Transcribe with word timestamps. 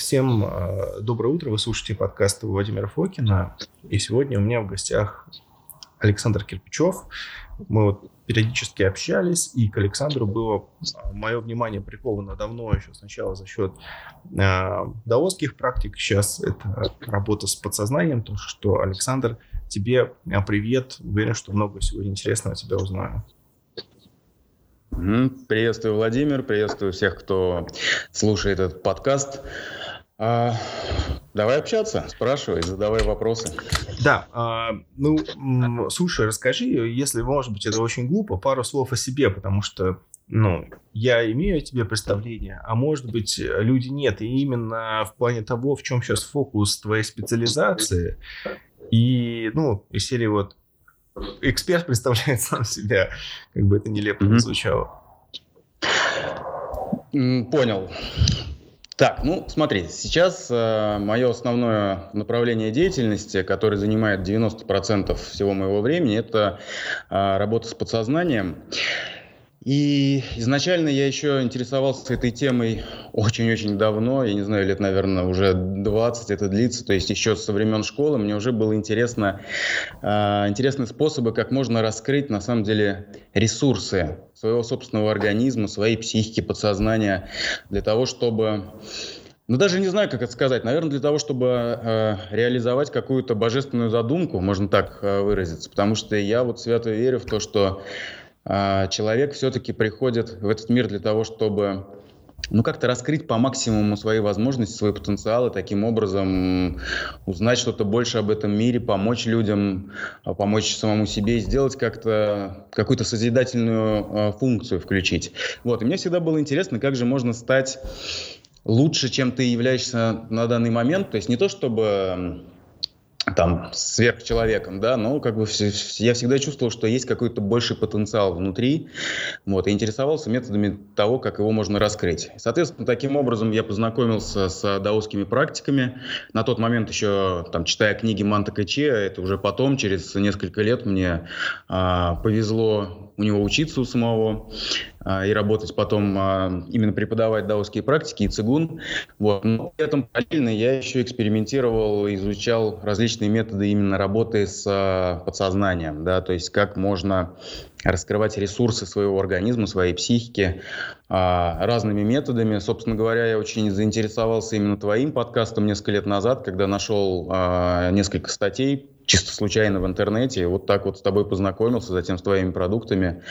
Всем 0.00 0.42
э, 0.46 1.02
доброе 1.02 1.28
утро. 1.28 1.50
Вы 1.50 1.58
слушаете 1.58 1.94
подкаст 1.94 2.42
Владимира 2.42 2.86
Фокина. 2.86 3.54
И 3.90 3.98
сегодня 3.98 4.38
у 4.38 4.40
меня 4.40 4.62
в 4.62 4.66
гостях 4.66 5.28
Александр 5.98 6.42
Кирпичев. 6.42 7.04
Мы 7.68 7.84
вот 7.84 8.10
периодически 8.24 8.82
общались, 8.82 9.52
и 9.54 9.68
к 9.68 9.76
Александру 9.76 10.26
было 10.26 10.64
а, 10.94 11.12
мое 11.12 11.38
внимание 11.38 11.82
приковано 11.82 12.34
давно, 12.34 12.72
еще 12.72 12.94
сначала 12.94 13.34
за 13.34 13.44
счет 13.46 13.74
э, 14.34 14.86
даосских 15.04 15.54
практик. 15.54 15.98
Сейчас 15.98 16.40
это 16.40 16.94
работа 17.02 17.46
с 17.46 17.54
подсознанием. 17.54 18.22
То, 18.22 18.36
что 18.36 18.80
Александр, 18.80 19.36
тебе 19.68 20.14
а, 20.32 20.40
привет. 20.40 20.96
Уверен, 21.00 21.34
что 21.34 21.52
много 21.52 21.82
сегодня 21.82 22.12
интересного 22.12 22.56
тебя 22.56 22.78
узнаю. 22.78 23.22
Приветствую, 24.90 25.94
Владимир, 25.94 26.42
приветствую 26.42 26.92
всех, 26.92 27.18
кто 27.18 27.66
слушает 28.12 28.60
этот 28.60 28.82
подкаст. 28.82 29.40
А, 30.22 30.52
давай 31.32 31.58
общаться, 31.58 32.04
спрашивай, 32.08 32.60
задавай 32.60 33.02
вопросы. 33.02 33.56
Да, 34.04 34.28
а, 34.32 34.72
ну, 34.98 35.88
слушай, 35.88 36.26
расскажи, 36.26 36.66
если, 36.66 37.22
может 37.22 37.54
быть, 37.54 37.64
это 37.64 37.80
очень 37.80 38.06
глупо, 38.06 38.36
пару 38.36 38.62
слов 38.62 38.92
о 38.92 38.96
себе, 38.96 39.30
потому 39.30 39.62
что, 39.62 40.02
ну, 40.28 40.68
я 40.92 41.24
имею 41.32 41.56
о 41.56 41.60
тебе 41.62 41.86
представление, 41.86 42.60
а 42.64 42.74
может 42.74 43.10
быть, 43.10 43.38
люди 43.38 43.88
нет. 43.88 44.20
И 44.20 44.26
именно 44.26 45.06
в 45.06 45.14
плане 45.16 45.40
того, 45.40 45.74
в 45.74 45.82
чем 45.82 46.02
сейчас 46.02 46.22
фокус 46.22 46.78
твоей 46.78 47.02
специализации, 47.02 48.18
и, 48.90 49.50
ну, 49.54 49.86
из 49.90 50.06
серии 50.06 50.26
вот 50.26 50.54
эксперт 51.40 51.86
представляет 51.86 52.42
сам 52.42 52.64
себя, 52.64 53.08
как 53.54 53.64
бы 53.64 53.78
это 53.78 53.88
нелепо 53.88 54.24
mm-hmm. 54.24 54.38
звучало. 54.38 55.02
Понял. 57.10 57.90
Так, 59.00 59.24
ну 59.24 59.46
смотри, 59.48 59.88
сейчас 59.88 60.48
э, 60.50 60.98
мое 60.98 61.30
основное 61.30 62.10
направление 62.12 62.70
деятельности, 62.70 63.42
которое 63.42 63.78
занимает 63.78 64.28
90% 64.28 65.14
всего 65.14 65.54
моего 65.54 65.80
времени, 65.80 66.18
это 66.18 66.60
э, 67.08 67.38
работа 67.38 67.66
с 67.68 67.72
подсознанием. 67.72 68.56
И 69.62 70.24
изначально 70.36 70.88
я 70.88 71.06
еще 71.06 71.42
интересовался 71.42 72.14
этой 72.14 72.30
темой 72.30 72.82
очень-очень 73.12 73.76
давно, 73.76 74.24
я 74.24 74.32
не 74.32 74.40
знаю, 74.40 74.66
лет, 74.66 74.80
наверное, 74.80 75.24
уже 75.24 75.52
20 75.52 76.30
это 76.30 76.48
длится, 76.48 76.82
то 76.82 76.94
есть 76.94 77.10
еще 77.10 77.36
со 77.36 77.52
времен 77.52 77.82
школы 77.82 78.16
мне 78.16 78.34
уже 78.34 78.52
было 78.52 78.74
интересно, 78.74 79.42
э, 80.00 80.06
интересны 80.48 80.86
способы, 80.86 81.34
как 81.34 81.50
можно 81.50 81.82
раскрыть, 81.82 82.30
на 82.30 82.40
самом 82.40 82.64
деле, 82.64 83.08
ресурсы 83.34 84.20
своего 84.32 84.62
собственного 84.62 85.10
организма, 85.10 85.68
своей 85.68 85.98
психики, 85.98 86.40
подсознания, 86.40 87.28
для 87.68 87.82
того, 87.82 88.06
чтобы 88.06 88.64
ну, 89.46 89.56
даже 89.56 89.80
не 89.80 89.88
знаю, 89.88 90.08
как 90.08 90.22
это 90.22 90.30
сказать. 90.30 90.62
Наверное, 90.62 90.90
для 90.90 91.00
того, 91.00 91.18
чтобы 91.18 91.46
э, 91.82 92.16
реализовать 92.30 92.92
какую-то 92.92 93.34
божественную 93.34 93.90
задумку, 93.90 94.38
можно 94.38 94.68
так 94.68 95.00
э, 95.02 95.22
выразиться. 95.22 95.68
Потому 95.68 95.96
что 95.96 96.14
я 96.14 96.44
вот 96.44 96.60
свято 96.60 96.90
верю 96.90 97.18
в 97.18 97.24
то, 97.24 97.40
что 97.40 97.82
человек 98.44 99.34
все-таки 99.34 99.72
приходит 99.72 100.40
в 100.40 100.48
этот 100.48 100.70
мир 100.70 100.88
для 100.88 100.98
того, 100.98 101.24
чтобы 101.24 101.86
ну, 102.50 102.62
как-то 102.62 102.86
раскрыть 102.86 103.26
по 103.26 103.38
максимуму 103.38 103.96
свои 103.96 104.18
возможности, 104.20 104.76
свои 104.76 104.92
потенциалы, 104.92 105.50
таким 105.50 105.84
образом 105.84 106.80
узнать 107.26 107.58
что-то 107.58 107.84
больше 107.84 108.18
об 108.18 108.30
этом 108.30 108.56
мире, 108.56 108.80
помочь 108.80 109.26
людям, 109.26 109.92
а, 110.24 110.34
помочь 110.34 110.76
самому 110.76 111.06
себе, 111.06 111.38
сделать 111.38 111.76
как-то 111.76 112.66
какую-то 112.70 113.04
созидательную 113.04 114.06
э, 114.10 114.32
функцию 114.32 114.80
включить. 114.80 115.32
Вот, 115.64 115.82
и 115.82 115.84
мне 115.84 115.96
всегда 115.96 116.20
было 116.20 116.40
интересно, 116.40 116.80
как 116.80 116.96
же 116.96 117.04
можно 117.04 117.32
стать 117.32 117.78
лучше, 118.64 119.08
чем 119.08 119.32
ты 119.32 119.44
являешься 119.44 120.22
на 120.30 120.46
данный 120.46 120.70
момент. 120.70 121.10
То 121.10 121.16
есть 121.16 121.28
не 121.28 121.36
то, 121.36 121.48
чтобы 121.48 122.42
там 123.36 123.70
сверхчеловеком, 123.72 124.80
да, 124.80 124.96
но 124.96 125.20
как 125.20 125.36
бы 125.36 125.46
я 125.98 126.14
всегда 126.14 126.38
чувствовал, 126.38 126.70
что 126.70 126.86
есть 126.86 127.06
какой-то 127.06 127.40
больший 127.40 127.76
потенциал 127.76 128.34
внутри, 128.34 128.88
вот, 129.46 129.66
и 129.66 129.70
интересовался 129.70 130.30
методами 130.30 130.78
того, 130.96 131.18
как 131.18 131.38
его 131.38 131.50
можно 131.52 131.78
раскрыть. 131.78 132.30
Соответственно, 132.38 132.86
таким 132.86 133.16
образом 133.16 133.50
я 133.50 133.62
познакомился 133.62 134.48
с 134.48 134.80
даосскими 134.80 135.24
практиками. 135.24 136.00
На 136.32 136.42
тот 136.42 136.58
момент 136.58 136.88
еще, 136.88 137.46
там, 137.52 137.64
читая 137.64 137.94
книги 137.94 138.22
Манта 138.22 138.52
Каче, 138.52 138.86
это 138.86 139.20
уже 139.20 139.38
потом, 139.38 139.76
через 139.76 140.14
несколько 140.14 140.62
лет 140.62 140.86
мне 140.86 141.28
а, 141.68 142.16
повезло 142.16 143.12
у 143.16 143.22
него 143.22 143.42
учиться 143.42 143.82
у 143.82 143.84
самого. 143.84 144.50
А, 145.02 145.24
и 145.24 145.32
работать 145.32 145.74
потом, 145.74 146.14
а, 146.18 146.62
именно 146.70 146.92
преподавать 146.92 147.46
даосские 147.46 147.82
практики 147.82 148.24
и 148.24 148.28
цигун. 148.28 148.80
Вот. 149.18 149.44
Но 149.44 149.72
при 149.74 149.86
этом 149.86 150.02
параллельно 150.02 150.50
я 150.50 150.76
еще 150.76 151.00
экспериментировал, 151.00 152.06
изучал 152.12 152.78
различные 152.82 153.30
методы 153.30 153.68
именно 153.70 153.96
работы 153.96 154.46
с 154.46 154.64
а, 154.66 155.20
подсознанием, 155.20 156.04
да, 156.04 156.20
то 156.20 156.34
есть 156.34 156.50
как 156.50 156.76
можно 156.76 157.32
раскрывать 157.82 158.36
ресурсы 158.36 158.84
своего 158.84 159.18
организма, 159.18 159.66
своей 159.66 159.94
психики 159.94 160.60
разными 161.08 162.02
методами. 162.02 162.58
Собственно 162.58 162.94
говоря, 162.94 163.24
я 163.24 163.38
очень 163.38 163.70
заинтересовался 163.70 164.56
именно 164.56 164.76
твоим 164.76 165.12
подкастом 165.12 165.64
несколько 165.64 165.92
лет 165.92 166.04
назад, 166.04 166.44
когда 166.44 166.66
нашел 166.66 167.24
несколько 167.90 168.28
статей 168.28 168.90
чисто 169.10 169.32
случайно 169.32 169.80
в 169.80 169.86
интернете, 169.86 170.46
вот 170.46 170.66
так 170.66 170.86
вот 170.86 170.98
с 170.98 171.02
тобой 171.02 171.28
познакомился, 171.28 171.90
затем 171.90 172.16
с 172.16 172.22
твоими 172.22 172.52
продуктами. 172.52 173.22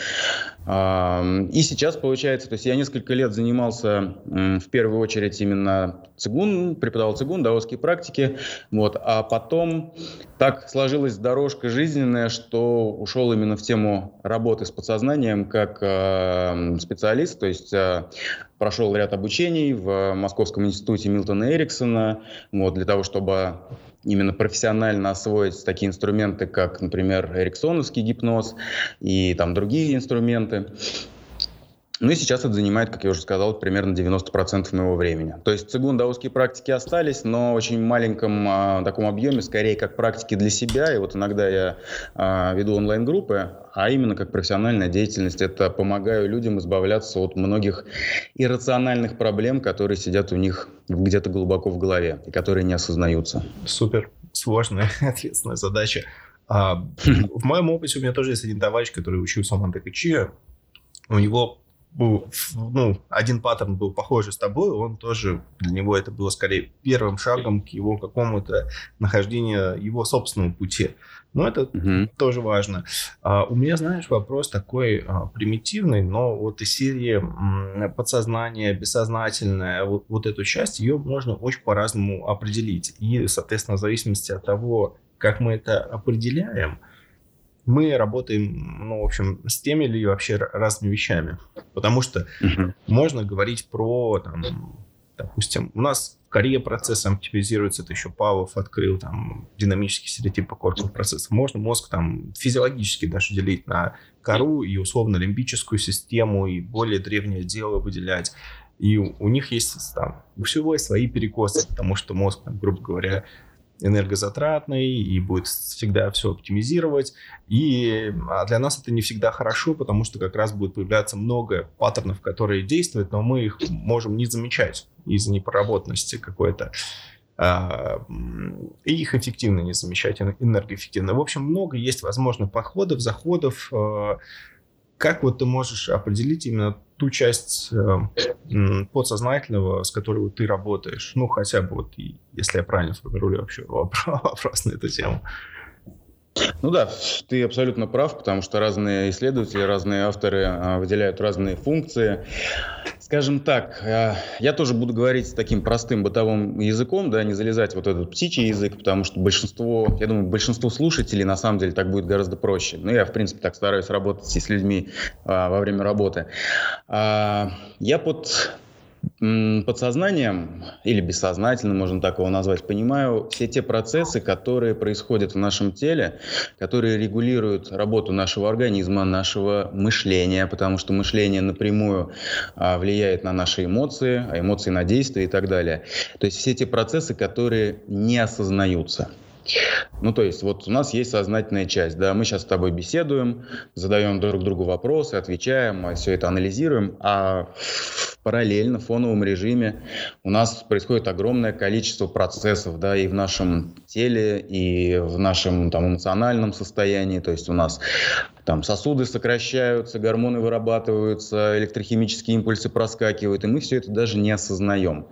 И 0.68 1.62
сейчас 1.62 1.96
получается, 1.96 2.50
то 2.50 2.52
есть 2.52 2.66
я 2.66 2.76
несколько 2.76 3.14
лет 3.14 3.32
занимался 3.32 4.16
в 4.26 4.68
первую 4.70 5.00
очередь 5.00 5.40
именно 5.40 6.04
цигун, 6.18 6.76
преподавал 6.76 7.16
цигун, 7.16 7.42
даосские 7.42 7.78
практики, 7.78 8.36
вот, 8.70 9.00
а 9.02 9.22
потом 9.22 9.94
так 10.36 10.68
сложилась 10.68 11.16
дорожка 11.16 11.70
жизненная, 11.70 12.28
что 12.28 12.92
ушел 12.92 13.32
именно 13.32 13.56
в 13.56 13.62
тему 13.62 14.20
работы 14.22 14.66
с 14.66 14.70
подсознанием 14.70 15.46
как 15.46 15.78
специалист, 16.78 17.40
то 17.40 17.46
есть 17.46 17.72
э, 17.72 18.04
прошел 18.58 18.94
ряд 18.94 19.14
обучений 19.14 19.72
в 19.72 20.12
Московском 20.12 20.66
институте 20.66 21.08
Милтона 21.08 21.50
Эриксона, 21.52 22.20
вот, 22.52 22.74
для 22.74 22.84
того, 22.84 23.02
чтобы 23.02 23.56
именно 24.04 24.32
профессионально 24.32 25.10
освоить 25.10 25.64
такие 25.64 25.88
инструменты, 25.88 26.46
как, 26.46 26.80
например, 26.80 27.32
эриксоновский 27.36 28.02
гипноз 28.02 28.54
и 29.00 29.34
там 29.34 29.54
другие 29.54 29.94
инструменты. 29.94 30.66
Ну 32.00 32.10
и 32.10 32.14
сейчас 32.14 32.40
это 32.40 32.54
занимает, 32.54 32.88
как 32.88 33.04
я 33.04 33.10
уже 33.10 33.20
сказал, 33.20 33.58
примерно 33.58 33.92
90% 33.92 34.74
моего 34.74 34.96
времени. 34.96 35.34
То 35.44 35.52
есть 35.52 35.70
цигун-даосские 35.70 36.30
практики 36.30 36.70
остались, 36.70 37.24
но 37.24 37.52
в 37.52 37.56
очень 37.56 37.78
маленьком 37.78 38.46
а, 38.48 38.82
таком 38.82 39.04
объеме, 39.04 39.42
скорее 39.42 39.76
как 39.76 39.96
практики 39.96 40.34
для 40.34 40.48
себя. 40.48 40.94
И 40.94 40.96
вот 40.96 41.14
иногда 41.14 41.46
я 41.46 41.76
а, 42.14 42.54
веду 42.54 42.74
онлайн-группы, 42.74 43.50
а 43.74 43.90
именно 43.90 44.16
как 44.16 44.32
профессиональная 44.32 44.88
деятельность. 44.88 45.42
Это 45.42 45.68
помогаю 45.68 46.26
людям 46.26 46.58
избавляться 46.58 47.20
от 47.20 47.36
многих 47.36 47.84
иррациональных 48.34 49.18
проблем, 49.18 49.60
которые 49.60 49.98
сидят 49.98 50.32
у 50.32 50.36
них 50.36 50.70
где-то 50.88 51.28
глубоко 51.28 51.68
в 51.68 51.76
голове 51.76 52.22
и 52.26 52.30
которые 52.30 52.64
не 52.64 52.72
осознаются. 52.72 53.44
Супер. 53.66 54.10
Сложная, 54.32 54.88
ответственная 55.02 55.56
задача. 55.56 56.04
А, 56.48 56.76
в 57.04 57.44
моем 57.44 57.68
опыте 57.68 57.98
у 57.98 58.02
меня 58.02 58.14
тоже 58.14 58.30
есть 58.30 58.44
один 58.44 58.58
товарищ, 58.58 58.90
который 58.90 59.22
учился 59.22 59.54
в 59.56 59.60
Монте-Качи. 59.60 60.28
У 61.10 61.18
него 61.18 61.60
ну, 61.94 63.00
один 63.08 63.40
паттерн 63.40 63.76
был 63.76 63.92
похожий 63.92 64.32
с 64.32 64.38
тобой, 64.38 64.70
он 64.70 64.96
тоже, 64.96 65.42
для 65.58 65.72
него 65.72 65.96
это 65.96 66.10
было 66.10 66.30
скорее 66.30 66.70
первым 66.82 67.18
шагом 67.18 67.62
к 67.62 67.68
его 67.68 67.98
какому-то 67.98 68.68
нахождению 68.98 69.82
его 69.82 70.04
собственного 70.04 70.52
пути. 70.52 70.90
Но 71.32 71.46
это 71.46 71.62
угу. 71.62 72.10
тоже 72.16 72.40
важно. 72.40 72.84
А, 73.22 73.44
у 73.44 73.54
меня, 73.54 73.76
знаешь, 73.76 74.10
вопрос 74.10 74.50
такой 74.50 75.04
а, 75.06 75.26
примитивный, 75.26 76.02
но 76.02 76.36
вот 76.36 76.60
из 76.60 76.74
серии 76.74 77.18
м, 77.18 77.92
подсознание, 77.92 78.74
бессознательное, 78.74 79.84
вот, 79.84 80.04
вот 80.08 80.26
эту 80.26 80.44
часть, 80.44 80.80
ее 80.80 80.98
можно 80.98 81.34
очень 81.34 81.62
по-разному 81.62 82.28
определить. 82.28 82.96
И, 82.98 83.26
соответственно, 83.28 83.76
в 83.76 83.80
зависимости 83.80 84.32
от 84.32 84.44
того, 84.44 84.96
как 85.18 85.38
мы 85.38 85.52
это 85.52 85.80
определяем, 85.80 86.80
мы 87.66 87.96
работаем, 87.96 88.88
ну, 88.88 89.02
в 89.02 89.04
общем, 89.04 89.40
с 89.48 89.60
теми 89.60 89.84
или 89.84 90.04
вообще 90.04 90.36
разными 90.36 90.92
вещами. 90.92 91.38
Потому 91.74 92.02
что 92.02 92.26
uh-huh. 92.42 92.74
можно 92.86 93.24
говорить 93.24 93.68
про, 93.70 94.18
там, 94.18 94.86
допустим, 95.16 95.70
у 95.74 95.80
нас 95.80 96.18
в 96.26 96.32
коре 96.32 96.60
процесс 96.60 97.04
оптимизируется, 97.06 97.82
это 97.82 97.92
еще 97.92 98.10
Павлов 98.10 98.56
открыл, 98.56 98.98
там, 98.98 99.48
динамический 99.58 100.08
стереотип 100.08 100.48
покорных 100.48 100.92
процессов. 100.92 101.30
Можно 101.30 101.60
мозг 101.60 101.90
там 101.90 102.32
физиологически 102.38 103.06
даже 103.06 103.34
делить 103.34 103.66
на 103.66 103.96
кору 104.22 104.62
и 104.62 104.76
условно-лимбическую 104.76 105.78
систему, 105.78 106.46
и 106.46 106.60
более 106.60 106.98
древнее 106.98 107.42
дело 107.42 107.78
выделять. 107.78 108.32
И 108.78 108.96
у, 108.96 109.14
у 109.18 109.28
них 109.28 109.52
есть 109.52 109.76
там, 109.94 110.22
у 110.36 110.44
всего 110.44 110.74
есть 110.74 110.86
свои 110.86 111.06
перекосы, 111.06 111.68
потому 111.68 111.96
что 111.96 112.14
мозг, 112.14 112.44
там, 112.44 112.58
грубо 112.58 112.80
говоря, 112.80 113.24
энергозатратной 113.82 114.86
и 114.86 115.20
будет 115.20 115.46
всегда 115.46 116.10
все 116.10 116.32
оптимизировать. 116.32 117.14
И 117.48 118.12
а 118.28 118.44
для 118.46 118.58
нас 118.58 118.80
это 118.80 118.92
не 118.92 119.00
всегда 119.00 119.30
хорошо, 119.30 119.74
потому 119.74 120.04
что 120.04 120.18
как 120.18 120.36
раз 120.36 120.52
будет 120.52 120.74
появляться 120.74 121.16
много 121.16 121.70
паттернов, 121.78 122.20
которые 122.20 122.62
действуют, 122.62 123.12
но 123.12 123.22
мы 123.22 123.44
их 123.44 123.58
можем 123.68 124.16
не 124.16 124.26
замечать 124.26 124.88
из-за 125.06 125.32
непроработанности 125.32 126.16
какой-то 126.16 126.72
а, 127.42 128.04
и 128.84 128.94
их 128.94 129.14
эффективно 129.14 129.60
не 129.60 129.72
замечать, 129.72 130.20
энергоэффективно. 130.20 131.14
В 131.14 131.20
общем, 131.20 131.42
много 131.42 131.78
есть 131.78 132.02
возможных 132.02 132.52
подходов, 132.52 133.00
заходов. 133.00 133.70
А, 133.72 134.18
как 134.98 135.22
вот 135.22 135.38
ты 135.38 135.46
можешь 135.46 135.88
определить 135.88 136.44
именно 136.44 136.76
ту 137.00 137.08
часть 137.08 137.72
э, 137.72 138.84
подсознательного, 138.92 139.82
с 139.84 139.90
которой 139.90 140.30
ты 140.30 140.46
работаешь? 140.46 141.12
Ну, 141.14 141.28
хотя 141.28 141.62
бы 141.62 141.76
вот, 141.76 141.94
если 141.96 142.58
я 142.58 142.62
правильно 142.62 142.92
формирую 142.92 143.40
вообще 143.40 143.64
вопрос 143.68 144.66
на 144.66 144.72
эту 144.72 144.88
тему. 144.88 145.22
Ну 146.62 146.70
да, 146.70 146.88
ты 147.28 147.42
абсолютно 147.42 147.86
прав, 147.86 148.18
потому 148.18 148.42
что 148.42 148.60
разные 148.60 149.10
исследователи, 149.10 149.62
разные 149.62 150.04
авторы 150.04 150.44
а, 150.44 150.78
выделяют 150.78 151.20
разные 151.20 151.56
функции. 151.56 152.24
Скажем 152.98 153.40
так, 153.40 153.82
а, 153.84 154.16
я 154.38 154.52
тоже 154.52 154.74
буду 154.74 154.92
говорить 154.92 155.34
таким 155.34 155.62
простым 155.62 156.02
бытовым 156.02 156.60
языком, 156.60 157.10
да, 157.10 157.24
не 157.24 157.32
залезать 157.32 157.74
вот 157.74 157.86
этот 157.86 158.10
птичий 158.10 158.48
язык, 158.48 158.76
потому 158.76 159.04
что 159.04 159.20
большинство, 159.20 159.96
я 159.98 160.06
думаю, 160.06 160.26
большинству 160.26 160.70
слушателей 160.70 161.24
на 161.24 161.36
самом 161.36 161.58
деле 161.58 161.72
так 161.72 161.90
будет 161.90 162.06
гораздо 162.06 162.36
проще. 162.36 162.78
Ну, 162.78 162.92
я, 162.92 163.04
в 163.04 163.12
принципе, 163.12 163.40
так 163.40 163.54
стараюсь 163.54 163.88
работать 163.88 164.26
с 164.26 164.48
людьми 164.48 164.90
а, 165.24 165.48
во 165.48 165.60
время 165.60 165.82
работы. 165.82 166.26
Я 166.88 167.98
под 168.04 168.52
подсознанием 169.20 170.64
или 170.84 171.00
бессознательно, 171.00 171.74
можно 171.74 172.00
так 172.00 172.18
его 172.18 172.28
назвать, 172.30 172.66
понимаю 172.66 173.28
все 173.30 173.46
те 173.46 173.62
процессы, 173.62 174.20
которые 174.20 174.74
происходят 174.74 175.34
в 175.34 175.38
нашем 175.38 175.72
теле, 175.72 176.20
которые 176.58 176.96
регулируют 176.98 177.70
работу 177.70 178.12
нашего 178.12 178.48
организма, 178.48 179.04
нашего 179.04 179.70
мышления, 179.72 180.46
потому 180.46 180.78
что 180.78 180.92
мышление 180.92 181.42
напрямую 181.42 182.12
а, 182.56 182.78
влияет 182.78 183.24
на 183.24 183.32
наши 183.32 183.66
эмоции, 183.66 184.24
а 184.30 184.38
эмоции 184.38 184.70
на 184.70 184.84
действия 184.84 185.24
и 185.24 185.28
так 185.28 185.48
далее. 185.48 185.84
То 186.18 186.26
есть 186.26 186.38
все 186.38 186.54
те 186.54 186.66
процессы, 186.66 187.14
которые 187.14 187.76
не 187.88 188.18
осознаются. 188.18 189.10
Ну, 190.02 190.12
то 190.12 190.22
есть, 190.22 190.42
вот 190.42 190.68
у 190.68 190.70
нас 190.70 190.94
есть 190.94 191.10
сознательная 191.10 191.66
часть, 191.66 191.98
да, 191.98 192.14
мы 192.14 192.24
сейчас 192.24 192.42
с 192.42 192.44
тобой 192.44 192.70
беседуем, 192.70 193.46
задаем 193.74 194.20
друг 194.20 194.42
другу 194.44 194.64
вопросы, 194.64 195.14
отвечаем, 195.14 195.94
все 195.96 196.12
это 196.12 196.28
анализируем, 196.28 196.96
а 197.00 197.48
параллельно 198.22 198.78
в 198.78 198.84
фоновом 198.84 199.24
режиме 199.24 199.82
у 200.22 200.30
нас 200.30 200.62
происходит 200.68 201.08
огромное 201.08 201.52
количество 201.52 202.06
процессов, 202.06 202.78
да, 202.78 202.96
и 202.96 203.06
в 203.06 203.14
нашем 203.14 203.74
теле, 203.86 204.40
и 204.40 204.98
в 204.98 205.18
нашем 205.18 205.70
там 205.70 205.88
эмоциональном 205.88 206.52
состоянии, 206.52 207.20
то 207.20 207.30
есть 207.30 207.48
у 207.48 207.52
нас 207.52 207.80
там 208.44 208.62
сосуды 208.62 209.06
сокращаются, 209.06 209.98
гормоны 209.98 210.40
вырабатываются, 210.40 211.58
электрохимические 211.58 212.36
импульсы 212.36 212.68
проскакивают, 212.68 213.44
и 213.44 213.46
мы 213.46 213.60
все 213.60 213.76
это 213.76 213.90
даже 213.90 214.18
не 214.18 214.30
осознаем. 214.30 215.06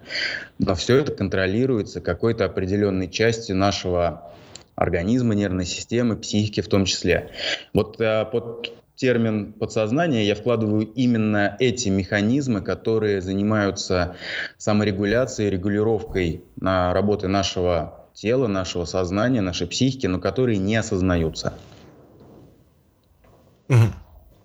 Но 0.58 0.75
все 0.75 0.99
это 0.99 1.12
контролируется 1.12 2.00
какой-то 2.00 2.44
определенной 2.44 3.08
частью 3.08 3.56
нашего 3.56 4.32
организма, 4.75 5.34
нервной 5.34 5.66
системы, 5.66 6.16
психики 6.16 6.61
в 6.61 6.69
том 6.69 6.84
числе. 6.84 7.31
Вот 7.75 8.00
а, 8.00 8.25
под 8.25 8.77
термин 8.98 9.52
подсознание 9.52 10.26
я 10.26 10.34
вкладываю 10.34 10.86
именно 10.86 11.56
эти 11.60 11.88
механизмы, 11.88 12.60
которые 12.60 13.22
занимаются 13.22 14.16
саморегуляцией, 14.58 15.50
регулировкой 15.50 16.44
на 16.56 16.92
работы 16.92 17.28
нашего 17.28 18.08
тела, 18.12 18.48
нашего 18.48 18.84
сознания, 18.84 19.40
нашей 19.40 19.68
психики, 19.68 20.06
но 20.06 20.18
которые 20.18 20.58
не 20.58 20.74
осознаются. 20.74 21.54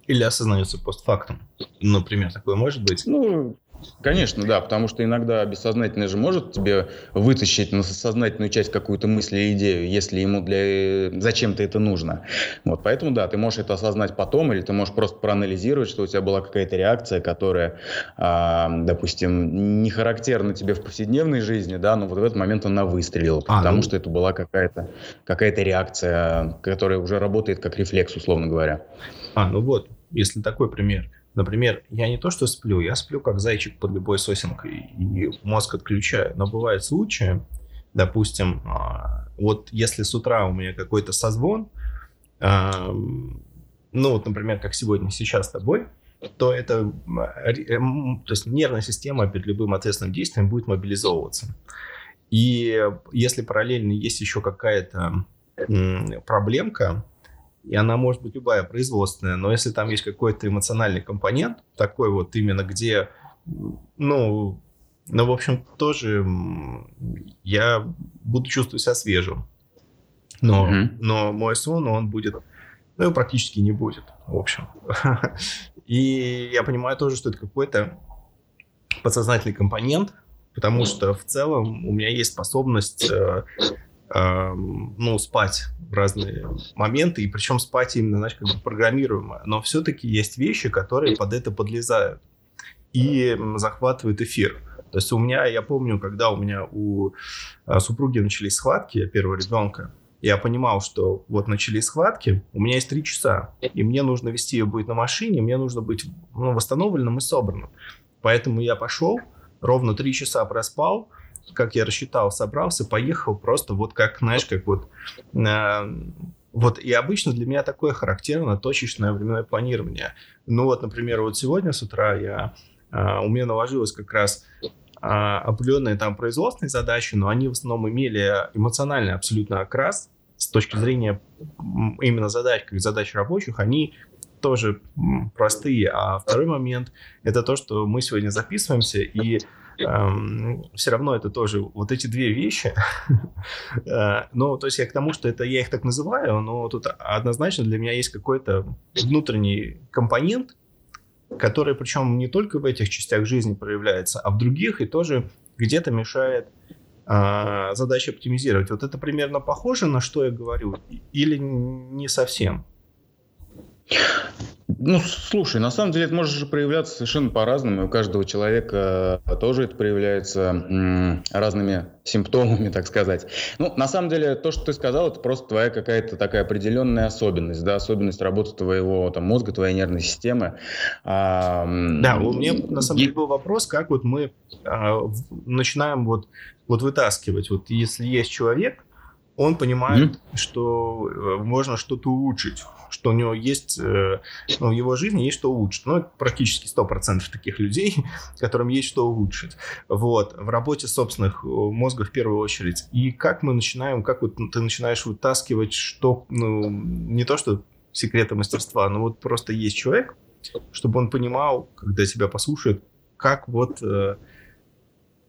Или 0.06 0.24
осознаются 0.24 0.78
постфактум. 0.78 1.40
Например, 1.82 2.32
такое 2.32 2.56
может 2.56 2.84
быть? 2.84 3.04
Ну, 3.08 3.58
Конечно, 4.02 4.46
да, 4.46 4.62
потому 4.62 4.88
что 4.88 5.04
иногда 5.04 5.44
бессознательное 5.46 6.08
же 6.08 6.18
может 6.18 6.52
тебе 6.52 6.88
вытащить 7.14 7.72
на 7.72 7.84
сознательную 7.84 8.50
часть 8.50 8.72
какую-то 8.72 9.08
мысль 9.08 9.38
или 9.38 9.54
идею, 9.54 9.90
если 9.90 10.20
ему 10.20 10.42
для 10.42 11.20
зачем-то 11.20 11.64
это 11.64 11.80
нужно. 11.80 12.26
Вот, 12.66 12.84
поэтому 12.84 13.12
да, 13.12 13.28
ты 13.28 13.38
можешь 13.38 13.60
это 13.60 13.74
осознать 13.74 14.16
потом, 14.16 14.54
или 14.54 14.62
ты 14.62 14.74
можешь 14.74 14.94
просто 14.94 15.18
проанализировать, 15.18 15.90
что 15.90 16.04
у 16.04 16.08
тебя 16.08 16.22
была 16.22 16.42
какая-то 16.42 16.76
реакция, 16.76 17.22
которая, 17.22 17.80
а, 18.18 18.70
допустим, 18.70 19.82
не 19.84 19.90
характерна 19.90 20.54
тебе 20.54 20.74
в 20.74 20.84
повседневной 20.84 21.42
жизни, 21.42 21.78
да, 21.78 21.96
но 21.96 22.08
вот 22.08 22.20
в 22.20 22.24
этот 22.24 22.38
момент 22.38 22.66
она 22.66 22.86
выстрелила, 22.86 23.44
а, 23.48 23.60
потому 23.60 23.78
ну... 23.78 23.84
что 23.84 23.96
это 23.96 24.10
была 24.10 24.34
какая-то 24.34 24.90
какая-то 25.26 25.62
реакция, 25.62 26.58
которая 26.62 27.00
уже 27.00 27.20
работает 27.20 27.60
как 27.60 27.78
рефлекс, 27.78 28.16
условно 28.16 28.48
говоря. 28.48 28.82
А, 29.36 29.48
ну 29.48 29.62
вот, 29.62 29.88
если 30.12 30.42
такой 30.42 30.70
пример– 30.70 31.10
Например, 31.36 31.84
я 31.90 32.08
не 32.10 32.18
то 32.18 32.30
что 32.30 32.46
сплю, 32.48 32.80
я 32.80 32.96
сплю 32.96 33.20
как 33.20 33.40
зайчик 33.40 33.80
под 33.80 33.92
любой 33.92 34.20
сосенкой 34.20 34.92
и 34.98 35.32
мозг 35.44 35.76
отключаю. 35.76 36.34
Но 36.36 36.46
бывают 36.46 36.84
случаи, 36.84 37.42
допустим, 37.94 38.62
а, 38.66 39.28
вот 39.38 39.70
если 39.72 40.04
с 40.04 40.14
утра 40.14 40.46
у 40.46 40.54
меня 40.54 40.74
какой-то 40.74 41.12
созвон, 41.12 41.70
ну 42.40 43.40
вот, 43.94 44.26
например, 44.26 44.60
как 44.60 44.74
сегодня 44.74 45.10
сейчас 45.10 45.48
с 45.48 45.52
тобой, 45.52 45.88
то 46.38 46.54
это, 46.54 46.92
то 47.06 48.30
есть 48.30 48.46
нервная 48.46 48.82
система 48.82 49.28
перед 49.28 49.46
любым 49.46 49.74
ответственным 49.74 50.14
действием 50.14 50.50
будет 50.50 50.68
мобилизовываться. 50.68 51.56
И 52.30 52.82
если 53.12 53.44
параллельно 53.44 53.92
есть 53.92 54.20
еще 54.20 54.42
какая-то 54.42 55.26
проблемка, 56.26 57.06
и 57.64 57.76
она 57.76 57.98
может 57.98 58.22
быть 58.22 58.36
любая 58.36 58.64
производственная, 58.64 59.38
но 59.38 59.52
если 59.52 59.72
там 59.72 59.90
есть 59.90 60.04
какой-то 60.04 60.48
эмоциональный 60.48 61.02
компонент, 61.02 61.60
такой 61.78 62.10
вот 62.10 62.36
именно, 62.36 62.64
где, 62.64 63.10
ну, 63.98 64.62
ну, 65.08 65.26
в 65.26 65.32
общем, 65.32 65.66
тоже 65.78 66.26
я 67.44 67.86
буду 68.24 68.50
чувствовать 68.50 68.82
себя 68.82 68.96
свежим. 68.96 69.48
Но, 70.42 70.70
mm-hmm. 70.70 70.98
но 71.00 71.32
мой 71.32 71.56
сон, 71.56 71.88
он 71.88 72.10
будет, 72.10 72.36
ну, 72.98 73.12
практически 73.14 73.60
не 73.60 73.72
будет, 73.72 74.04
в 74.28 74.38
общем. 74.38 74.68
И 75.86 76.50
я 76.54 76.64
понимаю 76.64 76.98
тоже, 76.98 77.16
что 77.16 77.30
это 77.30 77.40
какой-то 77.40 77.98
подсознательный 79.04 79.54
компонент, 79.54 80.14
потому 80.54 80.86
что 80.86 81.14
в 81.14 81.24
целом 81.24 81.88
у 81.88 81.92
меня 81.92 82.10
есть 82.10 82.34
способность 82.34 83.10
э, 83.10 83.44
ну, 84.14 85.18
спать 85.18 85.66
в 85.90 85.94
разные 85.94 86.48
моменты, 86.76 87.24
и 87.24 87.28
причем 87.28 87.60
спать 87.60 87.96
именно, 87.96 88.18
знаешь, 88.18 88.36
как 88.36 88.48
бы 88.48 88.60
программируемо. 88.62 89.42
Но 89.46 89.62
все-таки 89.62 90.08
есть 90.08 90.38
вещи, 90.38 90.70
которые 90.70 91.16
под 91.16 91.34
это 91.34 91.52
подлезают 91.52 92.22
и 92.94 93.36
захватывают 93.56 94.22
эфир. 94.22 94.62
То 94.92 95.00
есть 95.00 95.12
у 95.12 95.18
меня, 95.18 95.46
я 95.46 95.64
помню, 95.64 96.00
когда 96.00 96.30
у 96.30 96.38
меня 96.38 96.68
у 96.72 97.14
а, 97.66 97.80
супруги 97.80 98.20
начались 98.20 98.56
схватки 98.56 99.08
первого 99.08 99.36
ребенка, 99.36 99.92
я 100.22 100.38
понимал, 100.38 100.82
что 100.82 101.26
вот 101.28 101.48
начались 101.48 101.86
схватки, 101.86 102.44
у 102.54 102.62
меня 102.62 102.76
есть 102.76 102.90
три 102.90 103.04
часа, 103.04 103.56
и 103.62 103.84
мне 103.84 104.04
нужно 104.04 104.30
вести 104.30 104.58
ее 104.58 104.66
будет 104.66 104.88
на 104.88 104.94
машине, 104.94 105.42
мне 105.42 105.58
нужно 105.58 105.82
быть 105.82 106.06
ну, 106.34 106.54
восстановленным 106.54 107.18
и 107.18 107.22
собранным. 107.22 107.72
Поэтому 108.22 108.62
я 108.62 108.76
пошел, 108.76 109.20
ровно 109.60 109.96
три 109.96 110.14
часа 110.14 110.46
проспал, 110.46 111.10
как 111.54 111.76
я 111.76 111.86
рассчитал, 111.86 112.32
собрался, 112.32 112.86
поехал 112.86 113.36
просто 113.36 113.74
вот 113.74 113.94
как, 113.94 114.20
знаешь, 114.20 114.46
как 114.46 114.66
вот... 114.66 114.90
Э, 115.34 115.84
вот 116.54 116.78
и 116.78 116.92
обычно 116.94 117.34
для 117.34 117.48
меня 117.48 117.64
такое 117.64 117.94
характерно 117.94 118.58
точечное 118.58 119.12
временное 119.12 119.44
планирование. 119.44 120.14
Ну 120.46 120.66
вот, 120.66 120.84
например, 120.84 121.22
вот 121.22 121.36
сегодня 121.36 121.72
с 121.72 121.82
утра 121.82 122.14
я, 122.16 122.54
э, 122.92 123.20
у 123.20 123.28
меня 123.28 123.48
наложилось 123.48 123.92
как 123.92 124.14
раз 124.14 124.46
э, 124.62 125.08
определенные 125.08 125.96
там 125.96 126.16
производственные 126.16 126.70
задачи, 126.70 127.16
но 127.16 127.30
они 127.30 127.48
в 127.48 127.52
основном 127.52 127.90
имели 127.90 128.50
эмоциональный 128.54 129.14
абсолютно 129.14 129.62
окрас 129.62 130.12
с 130.38 130.48
точки 130.48 130.78
зрения 130.78 131.22
именно 132.02 132.30
задач, 132.30 132.66
как 132.66 132.80
задач 132.80 133.16
рабочих, 133.16 133.60
они 133.60 133.96
тоже 134.42 134.82
простые. 135.36 135.90
А 135.90 136.20
второй 136.20 136.46
момент– 136.46 136.92
это 137.24 137.42
то, 137.42 137.56
что 137.56 137.88
мы 137.88 138.02
сегодня 138.02 138.30
записываемся, 138.30 139.00
и 139.00 139.40
эм, 139.84 140.66
все 140.76 140.92
равно 140.92 141.16
это 141.16 141.30
тоже 141.30 141.62
вот 141.62 141.92
эти 141.92 142.08
две 142.08 142.32
вещи. 142.32 142.74
Э, 143.86 144.28
ну, 144.34 144.58
то 144.58 144.68
есть 144.68 144.80
я 144.80 144.86
к 144.86 144.94
тому, 144.94 145.14
что 145.14 145.28
это 145.28 145.44
я 145.44 145.62
их 145.62 145.70
так 145.70 145.84
называю, 145.84 146.40
но 146.40 146.70
тут 146.70 146.88
однозначно 146.88 147.64
для 147.64 147.78
меня 147.78 147.92
есть 147.92 148.10
какой-то 148.10 148.66
внутренний 148.94 149.82
компонент, 149.92 150.56
который 151.38 151.76
причем 151.76 152.18
не 152.18 152.28
только 152.28 152.60
в 152.60 152.66
этих 152.66 152.90
частях 152.90 153.26
жизни 153.26 153.54
проявляется, 153.54 154.20
а 154.20 154.30
в 154.32 154.38
других 154.38 154.82
и 154.82 154.86
тоже 154.86 155.30
где-то 155.58 155.92
мешает 155.92 156.48
э, 157.06 157.70
задаче 157.74 158.12
оптимизировать. 158.12 158.70
Вот 158.72 158.84
это 158.84 158.98
примерно 158.98 159.40
похоже 159.40 159.88
на 159.88 160.00
что 160.00 160.24
я 160.26 160.32
говорю 160.32 160.78
или 161.12 161.38
не 161.38 162.08
совсем? 162.08 162.66
Ну, 164.80 165.00
слушай, 165.00 165.60
на 165.60 165.72
самом 165.72 165.92
деле 165.92 166.06
это 166.06 166.14
может 166.14 166.34
же 166.36 166.46
проявляться 166.46 166.96
совершенно 166.96 167.30
по-разному. 167.30 167.86
У 167.86 167.90
каждого 167.90 168.26
человека 168.26 169.22
тоже 169.40 169.64
это 169.64 169.76
проявляется 169.76 171.24
разными 171.32 171.86
симптомами, 172.04 172.70
так 172.70 172.88
сказать. 172.88 173.28
Ну, 173.60 173.74
на 173.76 173.88
самом 173.88 174.10
деле, 174.10 174.36
то, 174.36 174.52
что 174.52 174.66
ты 174.66 174.74
сказал, 174.74 175.08
это 175.08 175.20
просто 175.20 175.48
твоя 175.50 175.70
какая-то 175.70 176.18
такая 176.18 176.44
определенная 176.44 177.06
особенность, 177.06 177.64
да, 177.64 177.76
особенность 177.76 178.22
работы 178.22 178.56
твоего 178.56 179.10
там, 179.10 179.24
мозга, 179.24 179.52
твоей 179.52 179.76
нервной 179.76 180.02
системы. 180.02 180.60
А, 181.04 181.66
да, 181.66 182.18
у 182.18 182.34
меня 182.34 182.54
на 182.54 182.82
самом 182.82 183.00
деле 183.00 183.14
был 183.14 183.28
вопрос, 183.28 183.68
как 183.68 183.90
вот 183.90 184.04
мы 184.04 184.32
а, 184.66 185.02
начинаем 185.46 186.06
вот, 186.06 186.28
вот 186.68 186.82
вытаскивать. 186.82 187.50
Вот 187.50 187.70
если 187.70 188.06
есть 188.06 188.32
человек, 188.32 188.84
он 189.36 189.56
понимает, 189.56 190.12
mm-hmm. 190.12 190.38
что 190.38 191.10
э, 191.10 191.44
можно 191.44 191.76
что-то 191.76 192.10
улучшить, 192.10 192.64
что 192.90 193.10
у 193.10 193.14
него 193.14 193.34
есть, 193.34 193.80
э, 193.80 194.22
ну, 194.60 194.68
в 194.68 194.72
его 194.72 194.96
жизни 194.96 195.24
есть 195.24 195.40
что 195.40 195.52
улучшить. 195.52 195.86
Ну, 195.88 196.06
практически 196.20 196.68
100% 196.68 197.32
таких 197.32 197.60
людей, 197.60 197.96
которым 198.40 198.68
есть 198.68 198.90
что 198.90 199.08
улучшить. 199.08 199.58
Вот, 199.88 200.36
в 200.38 200.50
работе 200.50 200.88
собственных 200.88 201.44
э, 201.44 201.48
мозга 201.48 202.04
в 202.04 202.12
первую 202.12 202.38
очередь. 202.38 202.86
И 202.92 203.12
как 203.12 203.42
мы 203.42 203.54
начинаем, 203.54 204.04
как 204.04 204.22
вот 204.22 204.36
ты 204.36 204.60
начинаешь 204.60 205.06
вытаскивать, 205.06 205.74
что, 205.74 206.26
ну, 206.30 206.70
не 206.70 207.26
то, 207.26 207.38
что 207.38 207.64
секреты 207.92 208.36
мастерства, 208.36 208.88
но 208.90 209.02
вот 209.02 209.20
просто 209.20 209.52
есть 209.52 209.78
человек, 209.78 210.16
чтобы 210.72 211.00
он 211.00 211.10
понимал, 211.10 211.70
когда 211.76 212.06
тебя 212.06 212.28
послушает, 212.28 212.84
как 213.18 213.48
вот, 213.48 213.82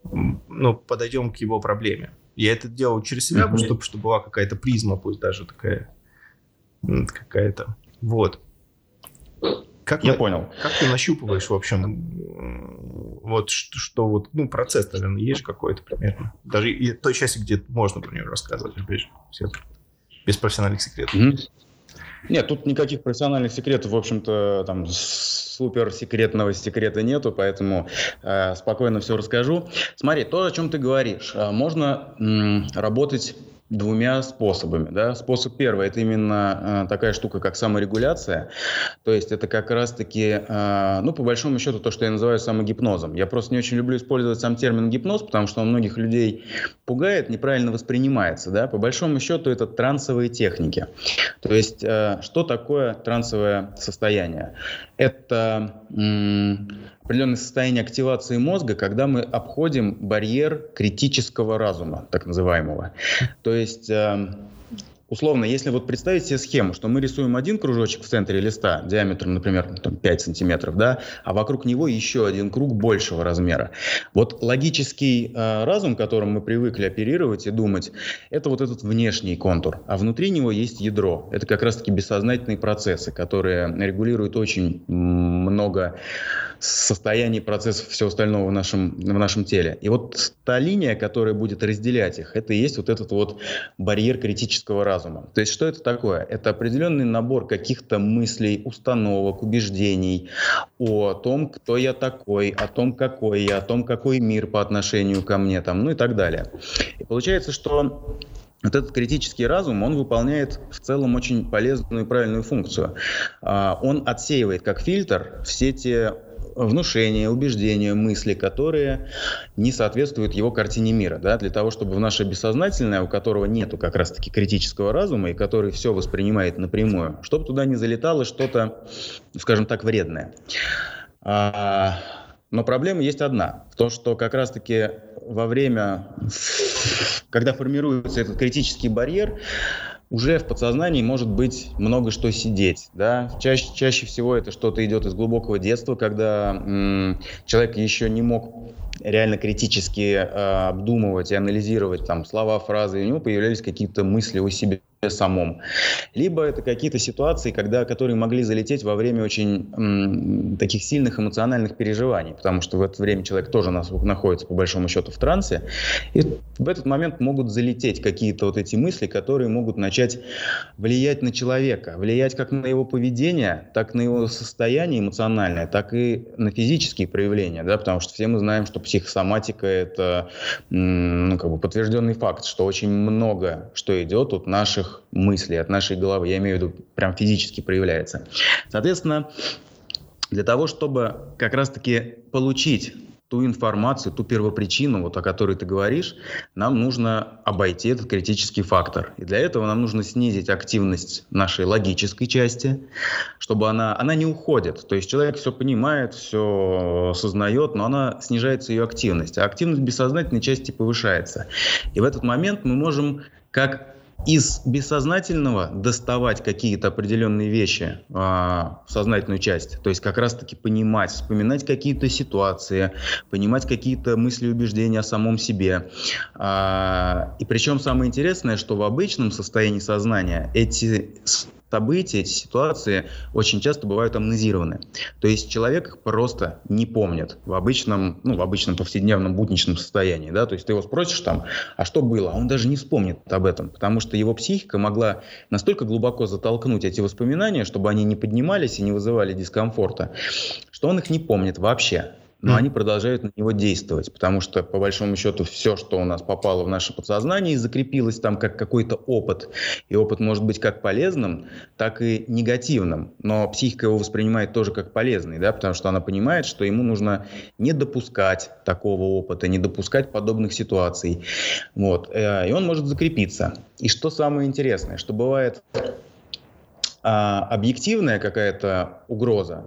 ну, 0.03 0.75
подойдем 0.75 1.31
к 1.31 1.37
его 1.37 1.61
проблеме. 1.61 2.11
Я 2.37 2.53
это 2.53 2.69
делал 2.69 3.01
через 3.03 3.29
себя, 3.29 3.45
mm-hmm. 3.45 3.59
чтобы, 3.59 3.83
чтобы 3.83 4.05
была 4.05 4.21
какая-то 4.21 4.57
призма, 4.57 4.97
пусть 4.97 5.21
даже 5.21 5.47
такая 5.47 5.95
какая-то. 6.83 7.77
Вот. 8.01 8.41
Как 9.85 10.03
Я 10.03 10.13
на, 10.13 10.19
понял. 10.19 10.53
Как 10.63 10.73
ты 10.79 10.89
нащупываешь, 10.89 11.49
в 11.49 11.55
общем, 11.55 13.21
вот 13.23 13.51
что, 13.51 13.79
что 13.79 14.09
вот, 14.09 14.31
ну, 14.33 14.49
процесс, 14.49 14.91
наверное, 14.93 15.21
есть 15.21 15.43
какой-то 15.43 15.83
примерно. 15.83 16.33
Даже 16.45 16.71
и 16.71 16.93
той 16.93 17.13
части, 17.13 17.39
где 17.39 17.63
можно 17.69 18.01
про 18.01 18.13
нее 18.13 18.25
рассказывать, 18.25 18.77
опять 18.79 19.01
же, 19.01 19.09
все 19.31 19.47
без 20.27 20.39
профессиональных 20.39 20.81
секретов. 20.81 21.15
Mm-hmm. 21.15 21.51
Нет, 22.29 22.49
тут 22.49 22.67
никаких 22.67 23.03
профессиональных 23.03 23.53
секретов, 23.53 23.93
в 23.93 23.97
общем-то, 23.97 24.65
там 24.67 24.87
супер 24.87 25.93
секретного 25.93 26.53
секрета 26.55 27.03
нету, 27.03 27.33
поэтому 27.33 27.87
э, 28.23 28.55
спокойно 28.57 29.01
все 29.01 29.17
расскажу. 29.17 29.69
Смотри, 29.97 30.25
то, 30.25 30.45
о 30.45 30.51
чем 30.51 30.71
ты 30.71 30.79
говоришь, 30.79 31.33
э, 31.35 31.51
можно 31.51 32.15
м, 32.19 32.67
работать 32.75 33.37
двумя 33.71 34.23
способами. 34.23 34.91
Да? 34.91 35.15
Способ 35.15 35.57
первый– 35.57 35.87
это 35.89 36.01
именно 36.01 36.85
э, 36.85 36.89
такая 36.89 37.13
штука, 37.13 37.41
как 37.41 37.57
саморегуляция. 37.57 38.51
То 39.05 39.13
есть 39.13 39.33
это 39.33 39.47
как 39.47 39.71
раз-таки, 39.71 40.43
э, 40.47 41.01
ну, 41.03 41.13
по 41.13 41.23
большому 41.23 41.59
счету, 41.59 41.79
то, 41.79 41.91
что 41.91 42.05
я 42.05 42.11
называю 42.11 42.39
самогипнозом. 42.39 43.15
Я 43.15 43.27
просто 43.27 43.55
не 43.55 43.59
очень 43.59 43.77
люблю 43.79 43.97
использовать 43.97 44.39
сам 44.39 44.57
термин 44.57 44.91
гипноз, 44.91 45.23
потому 45.23 45.47
что 45.47 45.63
он 45.63 45.71
многих 45.71 45.97
людей 45.97 46.45
пугает, 46.85 47.31
неправильно 47.31 47.73
воспринимается. 47.73 48.51
Да? 48.51 48.67
По 48.69 48.79
большому 48.79 49.19
счету 49.19 49.51
это 49.51 49.67
трансовые 49.67 50.29
техники. 50.29 50.87
То 51.41 51.55
есть 51.55 51.83
э, 51.83 52.19
что 52.21 52.43
такое 52.43 52.95
трансовое 52.95 53.75
состояние? 53.77 54.55
Это 54.99 55.83
м- 55.91 56.69
определенное 57.05 57.37
состояние 57.37 57.83
активации 57.83 58.39
мозга, 58.39 58.75
когда 58.75 59.07
мы 59.07 59.21
обходим 59.21 59.95
барьер 59.95 60.71
критического 60.75 61.59
разума, 61.59 62.09
так 62.11 62.25
называемого. 62.25 62.93
То 63.43 63.53
есть 63.53 63.91
эм, 63.91 64.49
условно, 65.09 65.45
если 65.45 65.71
вот 65.71 65.87
представить 65.87 66.27
себе 66.27 66.39
схему, 66.39 66.73
что 66.73 66.89
мы 66.89 67.01
рисуем 67.01 67.37
один 67.37 67.59
кружочек 67.59 68.03
в 68.03 68.09
центре 68.09 68.41
листа 68.41 68.83
диаметром, 68.83 69.35
например, 69.35 69.79
там, 69.81 69.97
5 69.97 70.21
сантиметров, 70.21 70.77
да, 70.77 71.01
а 71.25 71.33
вокруг 71.33 71.65
него 71.65 71.87
еще 71.87 72.27
один 72.27 72.51
круг 72.51 72.75
большего 72.75 73.23
размера. 73.23 73.71
Вот 74.15 74.43
логический 74.43 75.33
э, 75.35 75.65
разум, 75.65 75.97
которым 75.97 76.33
мы 76.33 76.41
привыкли 76.41 76.87
оперировать 76.87 77.47
и 77.47 77.51
думать, 77.51 77.93
это 78.31 78.49
вот 78.49 78.61
этот 78.61 78.83
внешний 78.83 79.37
контур, 79.37 79.83
а 79.87 79.97
внутри 79.97 80.31
него 80.31 80.51
есть 80.51 80.81
ядро. 80.81 81.29
Это 81.33 81.47
как 81.47 81.63
раз-таки 81.63 81.91
бессознательные 81.91 82.59
процессы, 82.59 83.13
которые 83.13 83.73
регулируют 83.87 84.37
очень 84.37 84.83
много 84.89 85.99
состояний 86.65 87.41
процессов 87.41 87.89
всего 87.89 88.09
остального 88.09 88.49
в 88.49 88.53
нашем, 88.53 88.97
в 88.97 89.19
нашем 89.19 89.45
теле. 89.45 89.79
И 89.81 89.89
вот 89.89 90.33
та 90.45 90.59
линия, 90.59 90.95
которая 90.95 91.35
будет 91.35 91.63
разделять 91.63 92.19
их, 92.19 92.37
это 92.37 92.55
и 92.55 92.57
есть 92.57 92.79
вот 92.79 92.89
этот 92.89 93.11
вот 93.11 93.41
барьер 93.77 94.19
критического 94.19 94.85
разума. 94.85 95.29
То 95.35 95.41
есть 95.43 95.53
что 95.53 95.67
это 95.67 95.83
такое? 95.83 96.23
Это 96.23 96.51
определенный 96.51 97.05
набор 97.05 97.47
каких-то 97.47 97.99
мыслей, 97.99 98.63
установок, 98.65 99.43
убеждений 99.43 100.31
о 100.79 101.15
том, 101.15 101.49
кто 101.49 101.77
я 101.77 101.93
такой, 101.93 102.51
о 102.51 102.67
том, 102.67 102.95
какой 102.95 103.43
я, 103.43 103.59
о 103.59 103.61
том, 103.61 103.85
какой 103.85 104.21
мир 104.21 104.47
по 104.47 104.61
отношению 104.61 105.23
ко 105.23 105.39
мне, 105.39 105.61
там, 105.61 105.85
ну 105.85 105.91
и 105.91 105.95
так 105.95 106.17
далее. 106.17 106.47
И 106.99 107.05
получается, 107.05 107.53
что 107.53 108.19
вот 108.65 108.75
этот 108.75 108.93
критический 108.93 109.47
разум, 109.47 109.83
он 109.83 109.95
выполняет 109.95 110.59
в 110.71 110.81
целом 110.81 111.15
очень 111.15 111.51
полезную 111.51 112.05
и 112.05 112.09
правильную 112.09 112.43
функцию. 112.43 112.95
А, 113.43 113.79
он 113.83 114.05
отсеивает 114.07 114.63
как 114.63 114.81
фильтр 114.81 115.43
все 115.45 115.73
те 115.73 116.15
внушения, 116.55 117.29
убеждения, 117.31 117.95
мысли, 117.95 118.35
которые 118.35 119.09
не 119.57 119.73
соответствуют 119.73 120.35
его 120.35 120.51
картине 120.51 120.93
мира. 120.93 121.19
Да? 121.19 121.37
Для 121.37 121.51
того, 121.51 121.71
чтобы 121.71 121.95
в 121.95 122.01
наше 122.01 122.25
бессознательное, 122.25 123.03
у 123.03 123.09
которого 123.09 123.45
нету 123.45 123.79
как 123.79 123.97
раз-таки 123.97 124.31
критического 124.31 124.93
разума 124.93 125.31
и 125.31 125.35
который 125.35 125.71
все 125.71 125.93
воспринимает 125.93 126.59
напрямую, 126.59 127.19
чтобы 127.23 127.45
туда 127.45 127.65
не 127.65 127.77
залетало 127.77 128.25
что-то, 128.25 128.87
скажем 129.37 129.67
так, 129.67 129.85
вредное. 129.85 130.35
А, 131.23 131.99
но 132.51 132.65
проблема 132.65 133.03
есть 133.03 133.21
одна. 133.21 133.65
В 133.73 133.77
том, 133.77 133.91
что 133.91 134.15
как 134.15 134.35
раз-таки 134.35 134.91
во 135.27 135.47
время, 135.47 136.09
когда 137.31 137.53
формируется 137.53 138.21
этот 138.21 138.37
критический 138.37 138.89
барьер, 138.89 139.41
уже 140.11 140.39
в 140.39 140.47
подсознании 140.47 141.03
может 141.03 141.29
быть 141.29 141.75
много 141.79 142.11
что 142.11 142.31
сидеть. 142.31 142.89
Да? 142.93 143.31
Чаще, 143.41 143.73
чаще 143.75 144.07
всего 144.07 144.37
это 144.37 144.53
что-то 144.53 144.85
идет 144.85 145.07
из 145.07 145.15
глубокого 145.15 145.59
детства, 145.59 145.97
когда 145.97 146.51
м- 146.55 147.21
человек 147.47 147.77
еще 147.77 148.09
не 148.11 148.23
мог 148.23 148.75
реально 149.01 149.39
критически 149.39 150.13
э, 150.15 150.69
обдумывать 150.69 151.33
и 151.33 151.35
анализировать 151.35 152.07
там 152.07 152.25
слова, 152.25 152.59
фразы, 152.61 153.01
и 153.01 153.05
у 153.05 153.09
него 153.09 153.21
появлялись 153.21 153.61
какие-то 153.63 154.05
мысли 154.05 154.39
о 154.39 154.49
себе 154.51 154.83
самом. 155.11 155.61
Либо 156.15 156.43
это 156.43 156.63
какие-то 156.63 156.99
ситуации, 156.99 157.51
когда, 157.51 157.85
которые 157.85 158.17
могли 158.17 158.43
залететь 158.43 158.83
во 158.85 158.95
время 158.95 159.23
очень 159.23 159.73
м, 159.77 160.57
таких 160.57 160.83
сильных 160.83 161.19
эмоциональных 161.19 161.77
переживаний, 161.77 162.33
потому 162.35 162.61
что 162.61 162.79
в 162.79 162.83
это 162.83 163.01
время 163.03 163.25
человек 163.25 163.51
тоже 163.51 163.71
нас, 163.71 163.91
находится 163.91 164.47
по 164.47 164.55
большому 164.55 164.89
счету 164.89 165.11
в 165.11 165.19
трансе, 165.19 165.63
и 166.13 166.23
в 166.59 166.69
этот 166.69 166.87
момент 166.87 167.21
могут 167.21 167.51
залететь 167.51 168.01
какие-то 168.01 168.47
вот 168.47 168.57
эти 168.57 168.77
мысли, 168.77 169.07
которые 169.07 169.49
могут 169.49 169.77
начать 169.77 170.21
влиять 170.77 171.23
на 171.23 171.33
человека, 171.33 171.95
влиять 171.97 172.35
как 172.35 172.53
на 172.53 172.67
его 172.67 172.85
поведение, 172.85 173.71
так 173.75 173.95
на 173.95 174.03
его 174.03 174.27
состояние 174.29 175.01
эмоциональное, 175.01 175.67
так 175.67 175.93
и 175.93 176.29
на 176.37 176.51
физические 176.51 177.09
проявления, 177.09 177.65
да, 177.65 177.77
потому 177.77 178.01
что 178.01 178.15
все 178.15 178.27
мы 178.27 178.39
знаем, 178.39 178.67
что 178.67 178.81
психосоматика 178.81 179.67
это 179.67 180.31
ну, 180.71 181.39
как 181.39 181.51
бы 181.51 181.59
подтвержденный 181.59 182.15
факт, 182.15 182.45
что 182.45 182.65
очень 182.65 182.91
много 182.91 183.71
что 183.75 184.03
идет 184.03 184.33
от 184.33 184.47
наших 184.47 184.94
мыслей, 185.11 185.57
от 185.57 185.69
нашей 185.69 185.97
головы. 185.97 186.29
Я 186.29 186.39
имею 186.39 186.59
в 186.59 186.63
виду, 186.63 186.75
прям 186.95 187.15
физически 187.17 187.61
проявляется. 187.61 188.27
Соответственно, 188.69 189.31
для 190.31 190.43
того, 190.43 190.67
чтобы 190.67 191.17
как 191.39 191.55
раз-таки 191.55 192.17
получить 192.33 192.95
ту 193.29 193.45
информацию, 193.45 194.13
ту 194.13 194.23
первопричину, 194.23 195.03
вот 195.03 195.17
о 195.17 195.23
которой 195.23 195.57
ты 195.57 195.67
говоришь, 195.67 196.15
нам 196.55 196.79
нужно 196.81 197.41
обойти 197.45 197.89
этот 197.89 198.09
критический 198.09 198.63
фактор. 198.63 199.13
И 199.17 199.25
для 199.25 199.39
этого 199.39 199.67
нам 199.67 199.81
нужно 199.81 200.03
снизить 200.03 200.49
активность 200.49 201.25
нашей 201.31 201.65
логической 201.65 202.27
части, 202.27 202.81
чтобы 203.39 203.69
она, 203.69 203.99
она 203.99 204.15
не 204.15 204.27
уходит. 204.27 204.87
То 204.87 204.95
есть 204.95 205.11
человек 205.11 205.37
все 205.37 205.51
понимает, 205.51 206.15
все 206.15 207.11
осознает, 207.11 207.75
но 207.75 207.87
она 207.87 208.21
снижается 208.21 208.73
ее 208.73 208.85
активность. 208.85 209.39
А 209.39 209.45
активность 209.45 209.81
бессознательной 209.81 210.41
части 210.41 210.71
повышается. 210.71 211.49
И 211.95 212.01
в 212.01 212.05
этот 212.05 212.23
момент 212.23 212.61
мы 212.65 212.75
можем 212.75 213.23
как 213.51 213.94
из 214.27 214.63
бессознательного 214.65 215.71
доставать 215.73 216.43
какие-то 216.43 216.89
определенные 216.89 217.51
вещи 217.51 218.01
а, 218.13 218.83
в 218.87 218.93
сознательную 218.93 219.39
часть, 219.39 219.83
то 219.83 219.91
есть 219.91 220.01
как 220.01 220.19
раз-таки 220.19 220.57
понимать, 220.57 221.11
вспоминать 221.11 221.65
какие-то 221.65 222.09
ситуации, 222.09 222.93
понимать 223.31 223.67
какие-то 223.67 224.17
мысли 224.17 224.47
и 224.47 224.51
убеждения 224.51 225.01
о 225.01 225.03
самом 225.03 225.39
себе. 225.39 225.91
А, 226.35 227.37
и 227.39 227.45
причем 227.45 227.79
самое 227.81 228.09
интересное, 228.09 228.57
что 228.57 228.77
в 228.77 228.83
обычном 228.83 229.31
состоянии 229.31 229.81
сознания 229.81 230.51
эти 230.55 231.11
события, 231.75 232.21
эти 232.21 232.29
ситуации 232.29 233.07
очень 233.33 233.61
часто 233.61 233.89
бывают 233.89 234.15
амнезированы. 234.15 234.79
То 235.19 235.27
есть 235.27 235.51
человек 235.51 235.89
их 235.89 235.99
просто 235.99 236.61
не 236.69 236.87
помнит 236.87 237.37
в 237.47 237.53
обычном, 237.53 238.21
ну, 238.23 238.37
в 238.37 238.43
обычном 238.43 238.77
повседневном 238.77 239.35
будничном 239.35 239.77
состоянии. 239.77 240.31
Да? 240.31 240.47
То 240.47 240.53
есть 240.53 240.67
ты 240.67 240.73
его 240.73 240.83
спросишь 240.83 241.19
там, 241.21 241.47
а 241.77 241.85
что 241.85 242.01
было? 242.01 242.31
А 242.31 242.37
он 242.37 242.47
даже 242.47 242.69
не 242.69 242.77
вспомнит 242.77 243.19
об 243.29 243.45
этом, 243.45 243.71
потому 243.71 243.99
что 243.99 244.17
его 244.17 244.35
психика 244.35 244.79
могла 244.79 245.23
настолько 245.51 245.85
глубоко 245.85 246.27
затолкнуть 246.27 246.85
эти 246.85 247.01
воспоминания, 247.01 247.65
чтобы 247.65 247.91
они 247.91 248.05
не 248.05 248.15
поднимались 248.15 248.79
и 248.79 248.83
не 248.83 248.93
вызывали 248.93 249.33
дискомфорта, 249.33 250.13
что 250.71 250.87
он 250.87 251.01
их 251.01 251.11
не 251.11 251.19
помнит 251.19 251.59
вообще 251.59 252.13
но 252.45 252.57
они 252.57 252.69
продолжают 252.69 253.23
на 253.23 253.31
него 253.37 253.53
действовать, 253.53 254.13
потому 254.13 254.41
что, 254.41 254.63
по 254.63 254.79
большому 254.79 255.17
счету, 255.17 255.45
все, 255.45 255.77
что 255.77 255.99
у 255.99 256.05
нас 256.05 256.21
попало 256.21 256.63
в 256.63 256.69
наше 256.69 256.93
подсознание 256.93 257.55
и 257.55 257.57
закрепилось 257.57 258.21
там 258.21 258.37
как 258.37 258.59
какой-то 258.59 258.97
опыт, 258.97 259.49
и 259.89 259.97
опыт 259.97 260.21
может 260.21 260.45
быть 260.45 260.61
как 260.61 260.83
полезным, 260.83 261.47
так 261.77 262.03
и 262.03 262.25
негативным, 262.29 263.15
но 263.23 263.49
психика 263.49 263.87
его 263.87 263.97
воспринимает 263.97 264.53
тоже 264.53 264.73
как 264.73 264.93
полезный, 264.93 265.39
да, 265.39 265.53
потому 265.53 265.73
что 265.73 265.89
она 265.89 266.01
понимает, 266.01 266.45
что 266.45 266.65
ему 266.65 266.83
нужно 266.83 267.27
не 267.57 267.73
допускать 267.73 268.51
такого 268.65 269.03
опыта, 269.05 269.49
не 269.49 269.59
допускать 269.59 270.13
подобных 270.13 270.53
ситуаций, 270.53 271.25
вот, 271.75 272.11
э, 272.13 272.49
и 272.49 272.53
он 272.53 272.67
может 272.67 272.87
закрепиться. 272.87 273.55
И 273.79 273.89
что 273.89 274.11
самое 274.11 274.47
интересное, 274.47 274.99
что 274.99 275.15
бывает 275.15 275.63
а, 277.03 277.47
объективная 277.51 278.19
какая-то 278.19 278.99
угроза, 279.09 279.65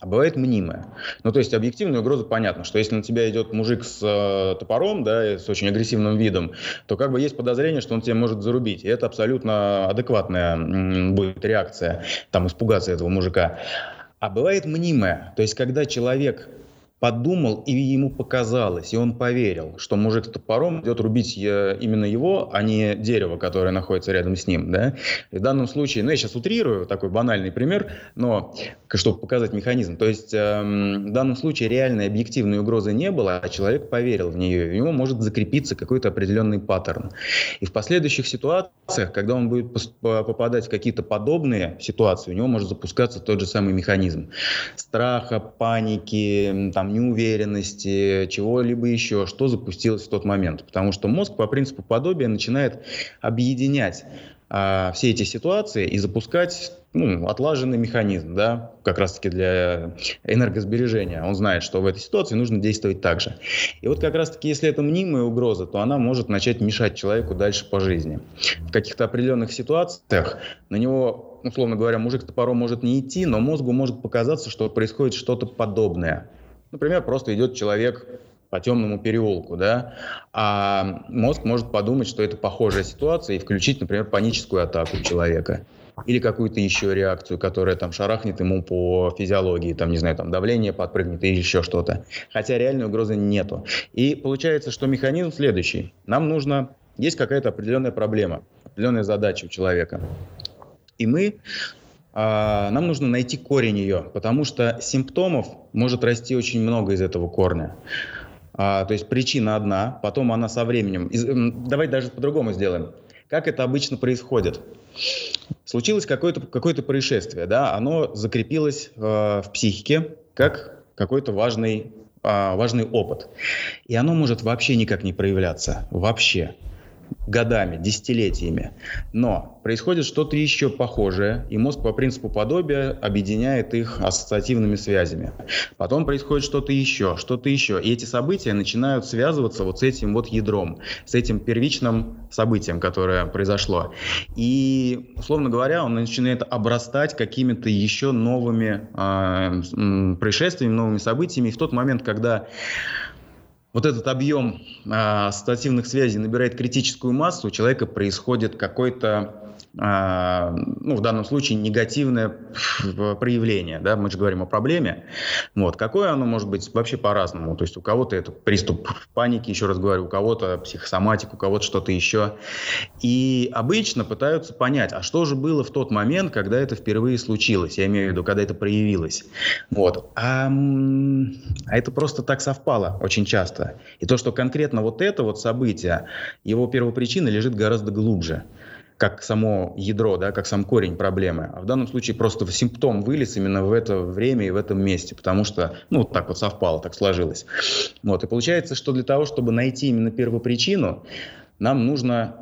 а 0.00 0.06
бывает 0.06 0.36
мнимая. 0.36 0.86
Ну, 1.24 1.32
то 1.32 1.38
есть 1.38 1.52
объективная 1.52 2.00
угроза 2.00 2.24
понятно, 2.24 2.64
что 2.64 2.78
если 2.78 2.94
на 2.94 3.02
тебя 3.02 3.28
идет 3.28 3.52
мужик 3.52 3.84
с 3.84 4.00
э, 4.02 4.56
топором, 4.58 5.04
да, 5.04 5.34
и 5.34 5.38
с 5.38 5.48
очень 5.48 5.68
агрессивным 5.68 6.16
видом, 6.16 6.52
то 6.86 6.96
как 6.96 7.12
бы 7.12 7.20
есть 7.20 7.36
подозрение, 7.36 7.82
что 7.82 7.94
он 7.94 8.00
тебя 8.00 8.14
может 8.14 8.42
зарубить. 8.42 8.82
И 8.84 8.88
это 8.88 9.06
абсолютно 9.06 9.88
адекватная 9.88 10.54
м, 10.54 11.14
будет 11.14 11.44
реакция, 11.44 12.04
там, 12.30 12.46
испугаться 12.46 12.90
этого 12.92 13.08
мужика. 13.08 13.58
А 14.18 14.30
бывает 14.30 14.64
мнимая, 14.64 15.32
то 15.36 15.42
есть 15.42 15.54
когда 15.54 15.84
человек 15.84 16.48
подумал, 17.00 17.64
и 17.66 17.72
ему 17.72 18.10
показалось, 18.10 18.92
и 18.92 18.96
он 18.96 19.14
поверил, 19.14 19.74
что 19.78 19.96
мужик 19.96 20.26
с 20.26 20.28
топором 20.28 20.82
идет 20.82 21.00
рубить 21.00 21.36
э, 21.38 21.78
именно 21.80 22.04
его, 22.04 22.50
а 22.52 22.62
не 22.62 22.94
дерево, 22.94 23.38
которое 23.38 23.70
находится 23.70 24.12
рядом 24.12 24.36
с 24.36 24.46
ним. 24.46 24.70
Да? 24.70 24.94
И 25.30 25.38
в 25.38 25.40
данном 25.40 25.66
случае, 25.66 26.04
ну 26.04 26.10
я 26.10 26.16
сейчас 26.16 26.36
утрирую, 26.36 26.84
такой 26.84 27.08
банальный 27.08 27.50
пример, 27.50 27.92
но 28.14 28.54
чтобы 28.88 29.18
показать 29.18 29.54
механизм. 29.54 29.96
То 29.96 30.06
есть 30.06 30.34
эм, 30.34 31.06
в 31.06 31.12
данном 31.12 31.36
случае 31.36 31.70
реальной 31.70 32.06
объективной 32.06 32.58
угрозы 32.58 32.92
не 32.92 33.10
было, 33.10 33.38
а 33.38 33.48
человек 33.48 33.88
поверил 33.88 34.30
в 34.30 34.36
нее, 34.36 34.68
и 34.68 34.70
у 34.80 34.84
него 34.84 34.92
может 34.92 35.22
закрепиться 35.22 35.74
какой-то 35.74 36.08
определенный 36.08 36.58
паттерн. 36.58 37.12
И 37.60 37.66
в 37.66 37.72
последующих 37.72 38.28
ситуациях, 38.28 39.12
когда 39.12 39.34
он 39.34 39.48
будет 39.48 39.72
попадать 40.02 40.66
в 40.66 40.70
какие-то 40.70 41.02
подобные 41.02 41.78
ситуации, 41.80 42.32
у 42.32 42.34
него 42.34 42.46
может 42.46 42.68
запускаться 42.68 43.20
тот 43.20 43.40
же 43.40 43.46
самый 43.46 43.72
механизм 43.72 44.30
страха, 44.76 45.40
паники, 45.40 46.70
там, 46.74 46.89
неуверенности, 46.90 48.26
чего-либо 48.26 48.86
еще, 48.86 49.26
что 49.26 49.48
запустилось 49.48 50.02
в 50.02 50.08
тот 50.08 50.24
момент. 50.24 50.64
Потому 50.64 50.92
что 50.92 51.08
мозг 51.08 51.36
по 51.36 51.46
принципу 51.46 51.82
подобия 51.82 52.28
начинает 52.28 52.80
объединять 53.20 54.04
а, 54.48 54.90
все 54.92 55.10
эти 55.10 55.22
ситуации 55.22 55.86
и 55.86 55.96
запускать 55.98 56.72
ну, 56.92 57.28
отлаженный 57.28 57.78
механизм, 57.78 58.34
да, 58.34 58.72
как 58.82 58.98
раз-таки 58.98 59.28
для 59.28 59.94
энергосбережения. 60.24 61.22
Он 61.22 61.36
знает, 61.36 61.62
что 61.62 61.80
в 61.80 61.86
этой 61.86 62.00
ситуации 62.00 62.34
нужно 62.34 62.58
действовать 62.58 63.00
так 63.00 63.20
же. 63.20 63.36
И 63.80 63.86
вот 63.86 64.00
как 64.00 64.14
раз-таки, 64.14 64.48
если 64.48 64.68
это 64.68 64.82
мнимая 64.82 65.22
угроза, 65.22 65.66
то 65.66 65.78
она 65.78 65.98
может 65.98 66.28
начать 66.28 66.60
мешать 66.60 66.96
человеку 66.96 67.34
дальше 67.34 67.64
по 67.68 67.78
жизни. 67.78 68.18
В 68.62 68.72
каких-то 68.72 69.04
определенных 69.04 69.52
ситуациях 69.52 70.38
на 70.68 70.76
него, 70.76 71.40
условно 71.44 71.76
говоря, 71.76 71.98
мужик 71.98 72.22
с 72.22 72.24
топором 72.24 72.56
может 72.56 72.82
не 72.82 72.98
идти, 72.98 73.26
но 73.26 73.38
мозгу 73.38 73.70
может 73.70 74.02
показаться, 74.02 74.50
что 74.50 74.68
происходит 74.68 75.14
что-то 75.14 75.46
подобное. 75.46 76.28
Например, 76.72 77.02
просто 77.02 77.34
идет 77.34 77.54
человек 77.54 78.06
по 78.48 78.60
темному 78.60 78.98
переулку, 78.98 79.56
да, 79.56 79.94
а 80.32 81.04
мозг 81.08 81.44
может 81.44 81.70
подумать, 81.70 82.08
что 82.08 82.22
это 82.22 82.36
похожая 82.36 82.82
ситуация 82.82 83.36
и 83.36 83.38
включить, 83.38 83.80
например, 83.80 84.04
паническую 84.04 84.62
атаку 84.62 84.96
человека 84.98 85.64
или 86.06 86.18
какую-то 86.18 86.60
еще 86.60 86.94
реакцию, 86.94 87.38
которая 87.38 87.76
там 87.76 87.92
шарахнет 87.92 88.40
ему 88.40 88.62
по 88.62 89.14
физиологии, 89.16 89.74
там, 89.74 89.90
не 89.90 89.98
знаю, 89.98 90.16
там 90.16 90.30
давление 90.30 90.72
подпрыгнет 90.72 91.22
или 91.22 91.36
еще 91.36 91.62
что-то. 91.62 92.04
Хотя 92.32 92.58
реальной 92.58 92.86
угрозы 92.86 93.16
нету. 93.16 93.66
И 93.92 94.14
получается, 94.14 94.70
что 94.70 94.86
механизм 94.86 95.32
следующий. 95.32 95.92
Нам 96.06 96.28
нужно, 96.28 96.70
есть 96.96 97.16
какая-то 97.16 97.50
определенная 97.50 97.92
проблема, 97.92 98.42
определенная 98.64 99.02
задача 99.02 99.44
у 99.46 99.48
человека. 99.48 100.00
И 100.98 101.06
мы 101.06 101.36
нам 102.12 102.86
нужно 102.86 103.08
найти 103.08 103.36
корень 103.36 103.78
ее, 103.78 104.10
потому 104.12 104.44
что 104.44 104.78
симптомов 104.80 105.46
может 105.72 106.02
расти 106.02 106.34
очень 106.34 106.60
много 106.60 106.92
из 106.92 107.00
этого 107.00 107.28
корня. 107.28 107.76
А, 108.62 108.84
то 108.84 108.92
есть 108.92 109.08
причина 109.08 109.56
одна, 109.56 109.98
потом 110.02 110.32
она 110.32 110.48
со 110.48 110.64
временем. 110.64 111.06
Из, 111.06 111.24
давай 111.24 111.88
даже 111.88 112.08
по-другому 112.08 112.52
сделаем. 112.52 112.92
Как 113.28 113.46
это 113.46 113.62
обычно 113.62 113.96
происходит? 113.96 114.60
Случилось 115.64 116.04
какое-то 116.04 116.40
какое 116.40 116.74
происшествие, 116.74 117.46
да, 117.46 117.74
оно 117.74 118.14
закрепилось 118.14 118.90
э, 118.96 119.00
в 119.00 119.50
психике 119.52 120.16
как 120.34 120.82
какой-то 120.96 121.32
важный, 121.32 121.92
э, 122.22 122.56
важный 122.56 122.84
опыт. 122.84 123.28
И 123.86 123.94
оно 123.94 124.14
может 124.14 124.42
вообще 124.42 124.76
никак 124.76 125.04
не 125.04 125.12
проявляться. 125.12 125.86
Вообще 125.90 126.56
годами, 127.26 127.76
десятилетиями. 127.76 128.72
Но 129.12 129.60
происходит 129.62 130.04
что-то 130.04 130.36
еще 130.36 130.68
похожее, 130.68 131.46
и 131.50 131.58
мозг 131.58 131.82
по 131.82 131.92
принципу 131.92 132.28
подобия 132.28 132.90
объединяет 132.90 133.74
их 133.74 134.00
ассоциативными 134.00 134.76
связями. 134.76 135.32
Потом 135.76 136.06
происходит 136.06 136.44
что-то 136.44 136.72
еще, 136.72 137.16
что-то 137.16 137.48
еще. 137.48 137.80
И 137.80 137.92
эти 137.92 138.04
события 138.04 138.52
начинают 138.52 139.04
связываться 139.06 139.64
вот 139.64 139.78
с 139.80 139.82
этим 139.82 140.14
вот 140.14 140.28
ядром, 140.28 140.80
с 141.04 141.14
этим 141.14 141.40
первичным 141.40 142.28
событием, 142.30 142.80
которое 142.80 143.26
произошло. 143.26 143.92
И, 144.36 145.14
условно 145.16 145.50
говоря, 145.50 145.84
он 145.84 145.94
начинает 145.94 146.42
обрастать 146.42 147.16
какими-то 147.16 147.68
еще 147.68 148.12
новыми 148.12 148.88
э, 148.94 150.16
происшествиями, 150.16 150.72
новыми 150.72 150.98
событиями. 150.98 151.48
И 151.48 151.52
в 151.52 151.58
тот 151.58 151.72
момент, 151.72 152.02
когда 152.02 152.46
вот 153.72 153.86
этот 153.86 154.06
объем 154.08 154.60
э, 154.84 154.90
ассоциативных 154.90 155.86
связей 155.86 156.18
набирает 156.18 156.56
критическую 156.56 157.12
массу, 157.12 157.48
у 157.48 157.50
человека 157.50 157.86
происходит 157.86 158.56
какой-то 158.56 159.49
ну, 159.72 160.96
в 160.96 161.00
данном 161.00 161.24
случае 161.24 161.58
негативное 161.58 162.28
проявление, 163.20 163.78
да, 163.78 163.96
мы 163.96 164.10
же 164.10 164.18
говорим 164.18 164.42
о 164.42 164.46
проблеме, 164.46 165.04
вот, 165.54 165.76
какое 165.76 166.10
оно 166.10 166.26
может 166.26 166.48
быть 166.48 166.74
вообще 166.74 166.96
по-разному, 166.96 167.56
то 167.56 167.62
есть 167.62 167.76
у 167.76 167.80
кого-то 167.80 168.16
это 168.16 168.32
приступ 168.32 168.88
паники, 169.14 169.50
еще 169.50 169.66
раз 169.66 169.78
говорю, 169.78 170.06
у 170.06 170.08
кого-то 170.08 170.58
психосоматик, 170.58 171.34
у 171.34 171.36
кого-то 171.36 171.64
что-то 171.64 171.92
еще, 171.92 172.34
и 173.00 173.48
обычно 173.52 174.04
пытаются 174.04 174.52
понять, 174.54 174.92
а 174.92 175.02
что 175.02 175.24
же 175.24 175.36
было 175.36 175.62
в 175.62 175.70
тот 175.70 175.92
момент, 175.92 176.32
когда 176.32 176.58
это 176.58 176.74
впервые 176.74 177.16
случилось, 177.16 177.78
я 177.78 177.86
имею 177.86 178.08
в 178.08 178.12
виду, 178.12 178.24
когда 178.24 178.42
это 178.42 178.54
проявилось, 178.54 179.24
вот, 179.70 180.10
а, 180.16 180.48
а 180.48 181.76
это 181.76 181.92
просто 181.92 182.24
так 182.24 182.40
совпало 182.40 182.98
очень 183.00 183.24
часто, 183.24 183.80
и 184.00 184.06
то, 184.06 184.16
что 184.16 184.32
конкретно 184.32 184.82
вот 184.82 185.00
это 185.00 185.22
вот 185.22 185.40
событие, 185.40 186.06
его 186.42 186.66
первопричина 186.66 187.28
лежит 187.28 187.54
гораздо 187.54 187.92
глубже, 187.92 188.42
как 189.00 189.22
само 189.22 189.72
ядро, 189.78 190.18
да, 190.18 190.30
как 190.30 190.46
сам 190.46 190.62
корень 190.62 190.94
проблемы. 190.94 191.50
А 191.54 191.62
в 191.62 191.64
данном 191.64 191.88
случае 191.88 192.14
просто 192.14 192.46
симптом 192.52 193.00
вылез 193.00 193.34
именно 193.34 193.64
в 193.64 193.72
это 193.72 194.00
время 194.00 194.46
и 194.46 194.50
в 194.50 194.56
этом 194.56 194.78
месте, 194.78 195.14
потому 195.14 195.44
что, 195.44 195.74
ну, 195.88 196.00
вот 196.00 196.12
так 196.12 196.28
вот 196.28 196.36
совпало, 196.36 196.82
так 196.82 196.92
сложилось. 196.92 197.46
Вот, 198.02 198.22
и 198.22 198.26
получается, 198.26 198.74
что 198.74 198.92
для 198.92 199.02
того, 199.02 199.24
чтобы 199.24 199.52
найти 199.52 199.88
именно 199.88 200.10
первопричину, 200.10 201.02
нам 201.58 201.86
нужно 201.86 202.36